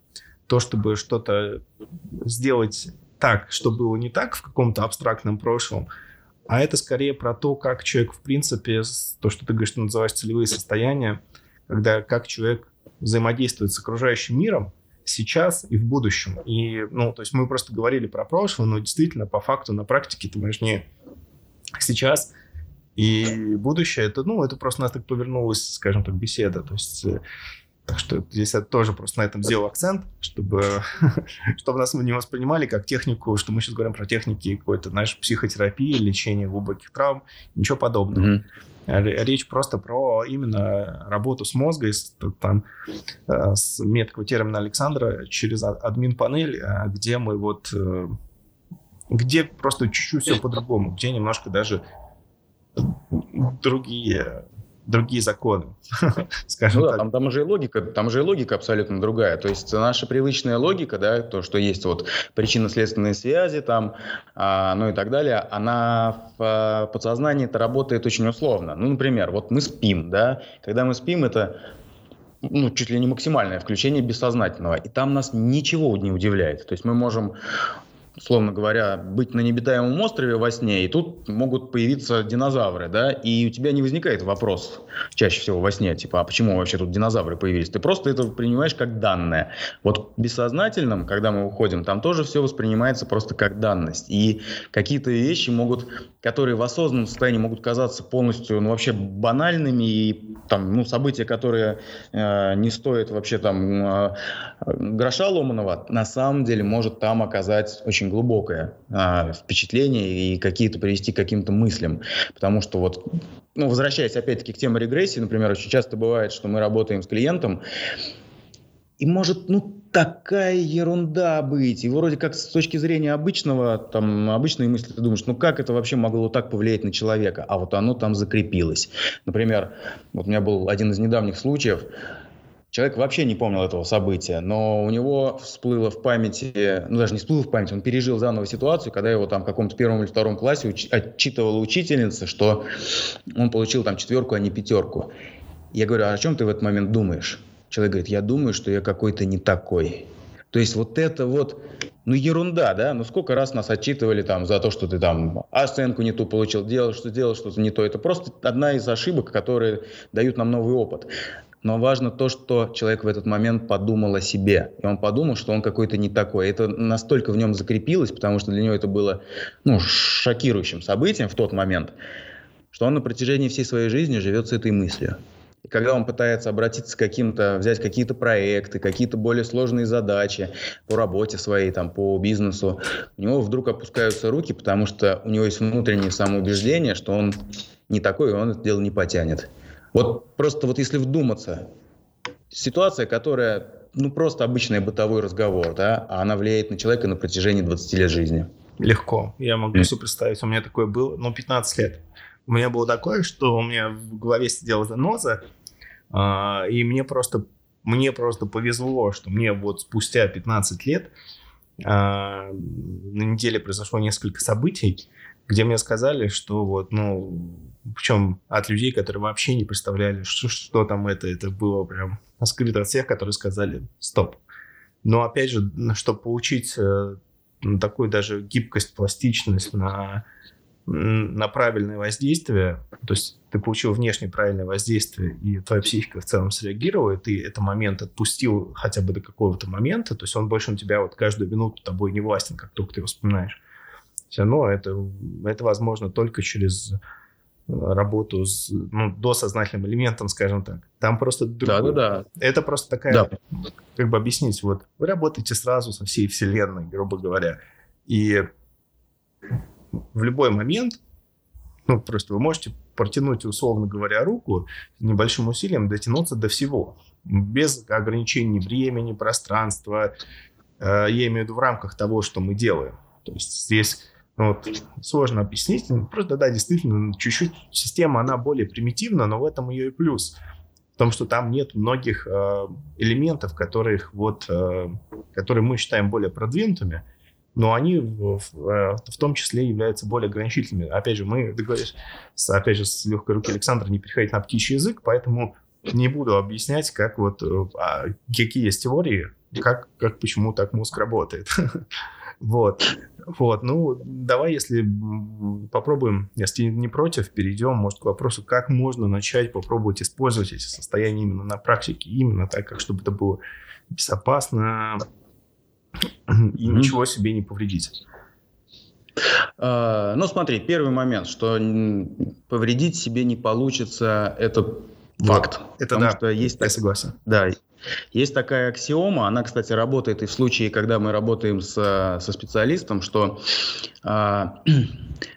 то, 0.46 0.60
чтобы 0.60 0.96
что-то 0.96 1.62
сделать 2.24 2.88
так, 3.18 3.50
что 3.50 3.70
было 3.70 3.96
не 3.96 4.10
так 4.10 4.36
в 4.36 4.42
каком-то 4.42 4.84
абстрактном 4.84 5.38
прошлом, 5.38 5.88
а 6.48 6.60
это 6.60 6.76
скорее 6.76 7.14
про 7.14 7.34
то, 7.34 7.56
как 7.56 7.82
человек, 7.82 8.12
в 8.12 8.20
принципе, 8.20 8.82
то, 9.20 9.30
что 9.30 9.44
ты 9.44 9.52
говоришь, 9.52 9.70
что 9.70 9.80
называешь 9.80 10.12
целевые 10.12 10.46
состояния, 10.46 11.20
когда 11.66 12.02
как 12.02 12.26
человек 12.26 12.68
взаимодействует 13.00 13.72
с 13.72 13.78
окружающим 13.78 14.38
миром 14.38 14.72
сейчас 15.04 15.66
и 15.68 15.76
в 15.76 15.84
будущем. 15.84 16.40
И, 16.44 16.86
ну, 16.90 17.12
то 17.12 17.22
есть 17.22 17.32
мы 17.32 17.48
просто 17.48 17.72
говорили 17.72 18.06
про 18.06 18.24
прошлое, 18.24 18.66
но 18.66 18.78
действительно, 18.78 19.26
по 19.26 19.40
факту, 19.40 19.72
на 19.72 19.84
практике 19.84 20.28
это 20.28 20.38
важнее 20.38 20.86
сейчас 21.78 22.32
и 22.94 23.56
будущее. 23.56 24.06
Это, 24.06 24.22
ну, 24.24 24.42
это 24.42 24.56
просто 24.56 24.82
нас 24.82 24.92
так 24.92 25.04
повернулась, 25.04 25.74
скажем 25.74 26.04
так, 26.04 26.14
беседа. 26.14 26.62
То 26.62 26.74
есть 26.74 27.04
э, 27.04 27.20
так 27.86 27.98
что 27.98 28.24
здесь 28.30 28.54
я 28.54 28.60
тоже 28.60 28.92
просто 28.92 29.20
на 29.20 29.24
этом 29.24 29.42
сделал 29.42 29.66
акцент, 29.66 30.04
чтобы, 30.20 30.82
чтобы 31.56 31.78
нас 31.78 31.94
не 31.94 32.12
воспринимали 32.12 32.66
как 32.66 32.84
технику, 32.84 33.36
что 33.36 33.52
мы 33.52 33.60
сейчас 33.60 33.74
говорим 33.74 33.94
про 33.94 34.06
техники 34.06 34.56
какой-то, 34.56 34.90
знаешь, 34.90 35.18
психотерапии, 35.18 35.94
лечения 35.98 36.48
глубоких 36.48 36.90
травм, 36.90 37.22
ничего 37.54 37.76
подобного. 37.76 38.42
Mm-hmm. 38.86 39.24
Речь 39.24 39.48
просто 39.48 39.78
про 39.78 40.24
именно 40.24 41.06
работу 41.08 41.44
с 41.44 41.54
мозгом, 41.54 41.90
там, 42.40 42.64
э, 43.26 43.54
с 43.54 43.80
меткого 43.80 44.24
термина 44.24 44.58
Александра 44.58 45.26
через 45.26 45.62
админ-панель, 45.62 46.60
э, 46.60 46.88
где 46.88 47.18
мы 47.18 47.36
вот 47.36 47.72
где 49.08 49.44
просто 49.44 49.88
чуть-чуть 49.88 50.22
все 50.22 50.40
по-другому, 50.40 50.92
где 50.92 51.12
немножко 51.12 51.50
даже 51.50 51.82
другие 53.62 54.44
другие 54.86 55.20
законы, 55.20 55.66
скажем 56.46 56.80
ну, 56.80 56.86
да, 56.86 56.92
так. 56.92 56.98
Там, 56.98 57.10
там 57.10 57.30
же 57.30 57.40
и 57.40 57.44
логика, 57.44 57.80
там 57.82 58.08
же 58.10 58.20
и 58.20 58.22
логика 58.22 58.54
абсолютно 58.54 59.00
другая. 59.00 59.36
То 59.36 59.48
есть 59.48 59.72
наша 59.72 60.06
привычная 60.06 60.58
логика, 60.58 60.98
да, 60.98 61.22
то, 61.22 61.42
что 61.42 61.58
есть 61.58 61.84
вот 61.84 62.08
причинно-следственные 62.34 63.14
связи, 63.14 63.60
там, 63.60 63.94
а, 64.34 64.74
ну 64.76 64.88
и 64.88 64.92
так 64.92 65.10
далее, 65.10 65.38
она 65.50 66.30
в 66.38 66.42
а, 66.42 66.86
подсознании 66.86 67.46
это 67.46 67.58
работает 67.58 68.06
очень 68.06 68.26
условно. 68.28 68.74
Ну, 68.76 68.88
например, 68.90 69.30
вот 69.30 69.50
мы 69.50 69.60
спим, 69.60 70.10
да, 70.10 70.42
когда 70.64 70.84
мы 70.84 70.94
спим, 70.94 71.24
это 71.24 71.60
ну, 72.42 72.70
чуть 72.70 72.90
ли 72.90 73.00
не 73.00 73.06
максимальное 73.06 73.58
включение 73.58 74.02
бессознательного. 74.02 74.74
И 74.74 74.88
там 74.88 75.14
нас 75.14 75.30
ничего 75.32 75.96
не 75.96 76.12
удивляет. 76.12 76.66
То 76.66 76.74
есть 76.74 76.84
мы 76.84 76.94
можем 76.94 77.32
условно 78.16 78.52
говоря, 78.52 78.96
быть 78.96 79.34
на 79.34 79.40
необитаемом 79.40 80.00
острове 80.00 80.36
во 80.36 80.50
сне, 80.50 80.84
и 80.84 80.88
тут 80.88 81.28
могут 81.28 81.70
появиться 81.70 82.22
динозавры, 82.22 82.88
да, 82.88 83.10
и 83.10 83.46
у 83.46 83.50
тебя 83.50 83.72
не 83.72 83.82
возникает 83.82 84.22
вопрос 84.22 84.80
чаще 85.14 85.40
всего 85.40 85.60
во 85.60 85.70
сне, 85.70 85.94
типа, 85.94 86.20
а 86.20 86.24
почему 86.24 86.56
вообще 86.56 86.78
тут 86.78 86.90
динозавры 86.90 87.36
появились? 87.36 87.68
Ты 87.68 87.78
просто 87.78 88.10
это 88.10 88.24
принимаешь 88.24 88.74
как 88.74 89.00
данное. 89.00 89.52
Вот 89.82 90.12
в 90.16 90.20
бессознательном, 90.20 91.06
когда 91.06 91.30
мы 91.30 91.46
уходим, 91.46 91.84
там 91.84 92.00
тоже 92.00 92.24
все 92.24 92.42
воспринимается 92.42 93.06
просто 93.06 93.34
как 93.34 93.60
данность. 93.60 94.10
И 94.10 94.42
какие-то 94.70 95.10
вещи 95.10 95.50
могут, 95.50 95.86
которые 96.22 96.56
в 96.56 96.62
осознанном 96.62 97.06
состоянии 97.06 97.38
могут 97.38 97.60
казаться 97.60 98.02
полностью, 98.02 98.60
ну, 98.60 98.70
вообще 98.70 98.92
банальными, 98.92 99.84
и 99.84 100.36
там, 100.48 100.72
ну, 100.72 100.84
события, 100.84 101.24
которые 101.24 101.78
э, 102.12 102.54
не 102.54 102.70
стоят 102.70 103.10
вообще 103.10 103.38
там 103.38 103.84
э, 103.84 104.14
гроша 104.66 105.28
ломаного, 105.28 105.86
на 105.88 106.04
самом 106.04 106.44
деле 106.44 106.62
может 106.62 107.00
там 107.00 107.22
оказать 107.22 107.82
очень 107.84 108.05
очень 108.06 108.10
глубокое 108.10 108.74
а, 108.90 109.32
впечатление 109.32 110.34
и 110.34 110.38
какие-то 110.38 110.78
привести 110.78 111.12
к 111.12 111.16
каким-то 111.16 111.52
мыслям. 111.52 112.02
Потому 112.34 112.60
что 112.60 112.78
вот 112.78 113.04
ну, 113.54 113.68
возвращаясь 113.68 114.16
опять-таки 114.16 114.52
к 114.52 114.58
теме 114.58 114.78
регрессии, 114.80 115.20
например, 115.20 115.50
очень 115.50 115.70
часто 115.70 115.96
бывает, 115.96 116.32
что 116.32 116.48
мы 116.48 116.60
работаем 116.60 117.02
с 117.02 117.06
клиентом, 117.06 117.62
и 118.98 119.06
может, 119.06 119.48
ну, 119.48 119.82
такая 119.92 120.54
ерунда 120.54 121.40
быть. 121.40 121.84
И 121.84 121.88
вроде 121.88 122.16
как 122.18 122.34
с 122.34 122.46
точки 122.48 122.76
зрения 122.76 123.14
обычного, 123.14 123.78
там, 123.78 124.30
обычной 124.30 124.68
мысли 124.68 124.92
ты 124.92 125.00
думаешь, 125.00 125.24
ну 125.26 125.34
как 125.34 125.58
это 125.58 125.72
вообще 125.72 125.96
могло 125.96 126.28
так 126.28 126.50
повлиять 126.50 126.84
на 126.84 126.92
человека? 126.92 127.44
А 127.48 127.56
вот 127.56 127.72
оно 127.72 127.94
там 127.94 128.14
закрепилось. 128.14 128.90
Например, 129.24 129.72
вот 130.12 130.26
у 130.26 130.28
меня 130.28 130.42
был 130.42 130.68
один 130.68 130.90
из 130.90 130.98
недавних 130.98 131.38
случаев, 131.38 131.84
Человек 132.76 132.98
вообще 132.98 133.24
не 133.24 133.34
помнил 133.34 133.62
этого 133.62 133.84
события, 133.84 134.40
но 134.40 134.84
у 134.84 134.90
него 134.90 135.40
всплыло 135.42 135.90
в 135.90 136.02
памяти, 136.02 136.84
ну 136.90 136.98
даже 136.98 137.14
не 137.14 137.18
всплыло 137.18 137.42
в 137.42 137.50
памяти, 137.50 137.72
он 137.72 137.80
пережил 137.80 138.18
заново 138.18 138.44
ситуацию, 138.44 138.92
когда 138.92 139.10
его 139.10 139.26
там 139.26 139.44
в 139.44 139.44
каком-то 139.46 139.74
первом 139.74 140.00
или 140.00 140.06
втором 140.06 140.36
классе 140.36 140.68
уч- 140.68 140.88
отчитывала 140.90 141.56
учительница, 141.58 142.26
что 142.26 142.66
он 143.34 143.50
получил 143.50 143.82
там 143.82 143.96
четверку, 143.96 144.34
а 144.34 144.40
не 144.40 144.50
пятерку. 144.50 145.10
Я 145.72 145.86
говорю, 145.86 146.04
а 146.04 146.12
о 146.12 146.18
чем 146.18 146.36
ты 146.36 146.44
в 146.44 146.50
этот 146.50 146.60
момент 146.60 146.92
думаешь? 146.92 147.40
Человек 147.70 147.92
говорит, 147.92 148.08
я 148.10 148.20
думаю, 148.20 148.52
что 148.52 148.70
я 148.70 148.82
какой-то 148.82 149.24
не 149.24 149.38
такой. 149.38 150.04
То 150.50 150.58
есть 150.58 150.76
вот 150.76 150.98
это 150.98 151.24
вот, 151.24 151.58
ну 152.04 152.12
ерунда, 152.12 152.74
да? 152.74 152.92
Ну 152.92 153.04
сколько 153.04 153.34
раз 153.34 153.54
нас 153.54 153.70
отчитывали 153.70 154.20
там 154.20 154.44
за 154.44 154.60
то, 154.60 154.70
что 154.70 154.86
ты 154.86 154.98
там 154.98 155.44
оценку 155.50 156.02
не 156.02 156.12
ту 156.12 156.26
получил, 156.26 156.62
делал, 156.62 156.92
что 156.92 157.08
делал 157.08 157.34
что-то 157.36 157.58
не 157.58 157.70
то. 157.70 157.82
Это 157.82 157.98
просто 157.98 158.32
одна 158.42 158.74
из 158.74 158.86
ошибок, 158.86 159.32
которые 159.32 159.80
дают 160.12 160.36
нам 160.36 160.50
новый 160.50 160.74
опыт. 160.74 161.06
Но 161.66 161.78
важно 161.78 162.12
то, 162.12 162.28
что 162.28 162.70
человек 162.72 163.02
в 163.02 163.08
этот 163.08 163.26
момент 163.26 163.66
подумал 163.66 164.14
о 164.14 164.20
себе. 164.20 164.70
И 164.80 164.86
он 164.86 164.98
подумал, 164.98 165.34
что 165.34 165.52
он 165.52 165.62
какой-то 165.62 165.96
не 165.96 166.08
такой. 166.08 166.48
Это 166.48 166.68
настолько 166.68 167.32
в 167.32 167.36
нем 167.36 167.54
закрепилось, 167.54 168.12
потому 168.12 168.38
что 168.38 168.52
для 168.52 168.62
него 168.62 168.72
это 168.72 168.86
было 168.86 169.24
ну, 169.64 169.80
шокирующим 169.80 170.80
событием 170.80 171.28
в 171.28 171.34
тот 171.34 171.52
момент, 171.52 171.92
что 172.70 172.86
он 172.86 172.94
на 172.94 173.00
протяжении 173.00 173.48
всей 173.48 173.64
своей 173.64 173.88
жизни 173.88 174.18
живет 174.18 174.46
с 174.46 174.52
этой 174.52 174.70
мыслью. 174.70 175.16
И 175.64 175.68
когда 175.68 175.92
он 175.92 176.04
пытается 176.04 176.50
обратиться 176.50 176.96
к 176.96 177.00
каким-то, 177.00 177.56
взять 177.58 177.80
какие-то 177.80 178.14
проекты, 178.14 178.78
какие-то 178.78 179.16
более 179.16 179.42
сложные 179.42 179.86
задачи 179.86 180.50
по 180.86 180.94
работе 180.94 181.36
своей, 181.36 181.72
там, 181.72 181.90
по 181.90 182.16
бизнесу, 182.18 182.80
у 183.16 183.20
него 183.20 183.40
вдруг 183.40 183.66
опускаются 183.66 184.30
руки, 184.30 184.52
потому 184.52 184.86
что 184.86 185.20
у 185.24 185.30
него 185.30 185.44
есть 185.44 185.58
внутреннее 185.58 186.12
самоубеждение, 186.12 186.94
что 186.94 187.12
он 187.12 187.34
не 187.88 187.98
такой, 187.98 188.30
и 188.30 188.34
он 188.34 188.52
это 188.52 188.60
дело 188.60 188.80
не 188.80 188.92
потянет. 188.92 189.48
Вот 189.92 190.36
просто 190.36 190.66
вот 190.66 190.78
если 190.78 190.98
вдуматься, 190.98 191.68
ситуация, 192.48 193.06
которая, 193.06 193.66
ну, 193.94 194.10
просто 194.10 194.44
обычный 194.44 194.80
бытовой 194.80 195.20
разговор, 195.20 195.74
да, 195.74 196.06
а 196.08 196.22
она 196.22 196.36
влияет 196.36 196.70
на 196.70 196.78
человека 196.78 197.08
на 197.08 197.16
протяжении 197.16 197.62
20 197.62 197.92
лет 197.94 198.10
жизни. 198.10 198.46
Легко. 198.78 199.34
Я 199.38 199.56
могу 199.56 199.82
себе 199.82 200.00
представить. 200.00 200.42
У 200.42 200.46
меня 200.46 200.60
такое 200.60 200.86
было, 200.86 201.16
ну, 201.16 201.32
15 201.32 201.78
лет. 201.78 202.00
У 202.46 202.52
меня 202.52 202.70
было 202.70 202.86
такое, 202.86 203.22
что 203.22 203.56
у 203.56 203.62
меня 203.62 203.88
в 203.88 204.18
голове 204.18 204.48
сидела 204.48 204.84
заноза, 204.84 205.42
э, 206.12 206.70
и 206.70 206.84
мне 206.84 207.02
просто, 207.02 207.44
мне 207.82 208.12
просто 208.12 208.46
повезло, 208.46 209.12
что 209.12 209.30
мне 209.30 209.52
вот 209.52 209.80
спустя 209.80 210.28
15 210.28 210.86
лет 210.86 211.10
э, 211.78 211.82
на 211.84 212.52
неделе 213.22 213.58
произошло 213.58 213.98
несколько 213.98 214.40
событий, 214.40 215.08
где 215.48 215.64
мне 215.64 215.78
сказали, 215.78 216.28
что 216.28 216.64
вот, 216.64 216.92
ну, 216.92 217.32
причем 217.94 218.40
от 218.48 218.68
людей, 218.68 218.92
которые 218.92 219.22
вообще 219.22 219.54
не 219.54 219.64
представляли, 219.64 220.22
что, 220.22 220.48
что 220.48 220.84
там 220.84 221.06
это, 221.06 221.26
это 221.26 221.50
было 221.50 221.84
прям 221.84 222.18
скрыто 222.44 222.80
от 222.80 222.88
всех, 222.88 223.06
которые 223.06 223.32
сказали 223.32 223.86
«стоп». 223.98 224.36
Но 225.04 225.22
опять 225.22 225.50
же, 225.50 225.70
чтобы 225.94 226.20
получить 226.20 226.74
э, 226.76 227.16
такую 227.80 228.08
даже 228.08 228.42
гибкость, 228.42 228.94
пластичность 228.94 229.72
на, 229.72 230.24
на 230.86 231.46
правильное 231.46 231.96
воздействие, 231.96 232.80
то 233.06 233.14
есть 233.14 233.38
ты 233.50 233.60
получил 233.60 233.92
внешне 233.92 234.28
правильное 234.28 234.64
воздействие, 234.64 235.36
и 235.42 235.60
твоя 235.60 235.80
психика 235.80 236.20
в 236.20 236.24
целом 236.24 236.50
среагировала, 236.50 237.12
и 237.12 237.16
ты 237.18 237.40
этот 237.40 237.58
момент 237.58 238.02
отпустил 238.02 238.72
хотя 238.74 239.00
бы 239.00 239.12
до 239.12 239.20
какого-то 239.20 239.70
момента, 239.70 240.16
то 240.16 240.24
есть 240.24 240.34
он 240.34 240.48
больше 240.48 240.72
на 240.72 240.76
тебя 240.76 241.00
вот 241.00 241.14
каждую 241.14 241.48
минуту 241.48 241.82
тобой 241.84 242.10
не 242.10 242.20
властен, 242.20 242.56
как 242.56 242.70
только 242.70 242.94
ты 242.94 243.00
его 243.00 243.06
вспоминаешь 243.06 243.62
все 244.28 244.42
равно 244.42 244.68
это, 244.68 244.94
это 245.44 245.64
возможно 245.64 246.10
только 246.10 246.42
через 246.42 246.92
работу 247.68 248.44
с 248.44 248.70
ну, 248.70 249.14
досознательным 249.16 249.86
элементом, 249.86 250.28
скажем 250.28 250.62
так. 250.62 250.88
Там 250.98 251.18
просто 251.18 251.46
другое. 251.46 251.92
Да, 251.92 251.92
да, 251.92 252.24
да. 252.34 252.46
Это 252.46 252.62
просто 252.62 252.90
такая, 252.90 253.12
да. 253.12 253.30
как 253.96 254.08
бы 254.08 254.16
объяснить, 254.16 254.62
вот 254.62 254.86
вы 254.98 255.06
работаете 255.06 255.54
сразу 255.54 255.92
со 255.92 256.04
всей 256.04 256.28
вселенной, 256.28 256.86
грубо 256.86 257.18
говоря, 257.18 257.58
и 258.06 258.44
в 259.90 260.22
любой 260.22 260.50
момент, 260.50 261.00
ну, 261.86 262.00
просто 262.00 262.34
вы 262.34 262.40
можете 262.40 262.72
протянуть, 262.94 263.44
условно 263.44 263.86
говоря, 263.86 264.24
руку 264.24 264.66
небольшим 265.00 265.48
усилием, 265.48 265.88
дотянуться 265.88 266.36
до 266.36 266.48
всего, 266.48 266.96
без 267.24 267.84
ограничений 267.88 268.60
времени, 268.60 269.12
пространства, 269.12 270.14
э, 270.78 271.06
я 271.10 271.26
имею 271.26 271.40
в 271.40 271.44
виду 271.44 271.54
в 271.54 271.58
рамках 271.58 271.96
того, 271.96 272.22
что 272.22 272.40
мы 272.40 272.54
делаем. 272.54 272.96
То 273.24 273.32
есть 273.32 273.64
здесь 273.66 274.08
вот, 274.36 274.68
сложно 275.00 275.40
объяснить. 275.40 275.88
Ну, 275.88 276.06
просто, 276.06 276.36
да, 276.36 276.50
действительно, 276.50 277.12
чуть-чуть 277.18 277.52
система, 277.70 278.20
она 278.20 278.36
более 278.36 278.66
примитивна, 278.66 279.26
но 279.26 279.38
в 279.38 279.44
этом 279.44 279.70
ее 279.70 279.88
и 279.88 279.90
плюс. 279.90 280.36
В 280.94 280.98
том, 280.98 281.10
что 281.10 281.26
там 281.26 281.50
нет 281.50 281.74
многих 281.74 282.26
э, 282.26 282.66
элементов, 282.96 283.54
которых 283.54 284.14
вот, 284.14 284.46
э, 284.48 284.88
которые 285.34 285.62
мы 285.62 285.76
считаем 285.76 286.10
более 286.10 286.30
продвинутыми, 286.30 287.02
но 287.54 287.72
они 287.72 287.98
в, 287.98 288.38
в, 288.38 288.68
э, 288.68 288.96
в 288.96 289.16
том 289.18 289.34
числе 289.34 289.66
являются 289.66 290.06
более 290.06 290.28
ограничительными. 290.28 290.88
Опять 290.88 291.16
же, 291.16 291.24
мы 291.24 291.52
договорились, 291.52 291.94
с, 292.34 292.50
опять 292.50 292.76
же, 292.76 292.84
с 292.84 293.04
легкой 293.06 293.36
руки 293.36 293.50
Александра 293.50 293.88
не 293.88 293.98
переходить 293.98 294.32
на 294.32 294.40
птичий 294.40 294.76
язык, 294.76 295.00
поэтому 295.02 295.56
не 295.82 296.08
буду 296.08 296.36
объяснять, 296.36 296.90
как 296.90 297.18
вот, 297.18 297.42
э, 297.42 297.66
а, 297.78 298.04
какие 298.28 298.64
есть 298.64 298.82
теории, 298.82 299.28
как, 299.60 299.88
как 299.98 300.18
почему 300.18 300.52
так 300.52 300.72
мозг 300.72 300.96
работает. 300.98 301.48
Вот. 302.40 302.98
Вот, 303.26 303.64
ну, 303.64 304.00
давай, 304.04 304.52
если 304.52 304.88
попробуем, 305.72 306.30
если 306.36 306.62
не 306.64 306.86
против, 306.86 307.30
перейдем, 307.30 307.74
может, 307.74 307.98
к 307.98 308.04
вопросу, 308.04 308.44
как 308.44 308.68
можно 308.68 309.08
начать 309.08 309.52
попробовать 309.52 310.00
использовать 310.00 310.52
эти 310.52 310.62
состояния 310.62 311.22
именно 311.22 311.42
на 311.42 311.56
практике, 311.56 312.08
именно 312.08 312.46
так, 312.46 312.68
как 312.68 312.78
чтобы 312.78 313.02
это 313.02 313.10
было 313.10 313.40
безопасно 313.90 314.98
и 316.28 316.68
ничего 316.68 317.04
себе 317.04 317.32
не 317.32 317.42
повредить. 317.42 318.06
Uh, 319.56 320.14
ну, 320.14 320.26
смотри, 320.26 320.60
первый 320.60 320.90
момент, 320.90 321.26
что 321.26 321.58
повредить 322.48 322.96
себе 322.96 323.24
не 323.24 323.34
получится, 323.34 324.36
это 324.38 324.74
факт. 325.18 325.60
Это 325.78 325.98
да, 325.98 326.10
что 326.10 326.28
есть, 326.28 326.60
я 326.60 326.68
согласен. 326.68 327.14
Да, 327.24 327.48
есть 328.12 328.34
такая 328.34 328.68
аксиома, 328.68 329.26
она, 329.26 329.42
кстати, 329.42 329.72
работает 329.72 330.22
и 330.22 330.26
в 330.26 330.32
случае, 330.32 330.70
когда 330.70 330.98
мы 330.98 331.12
работаем 331.12 331.60
с, 331.60 331.72
со 332.20 332.32
специалистом, 332.32 333.02
что 333.02 333.40
а, 334.02 334.62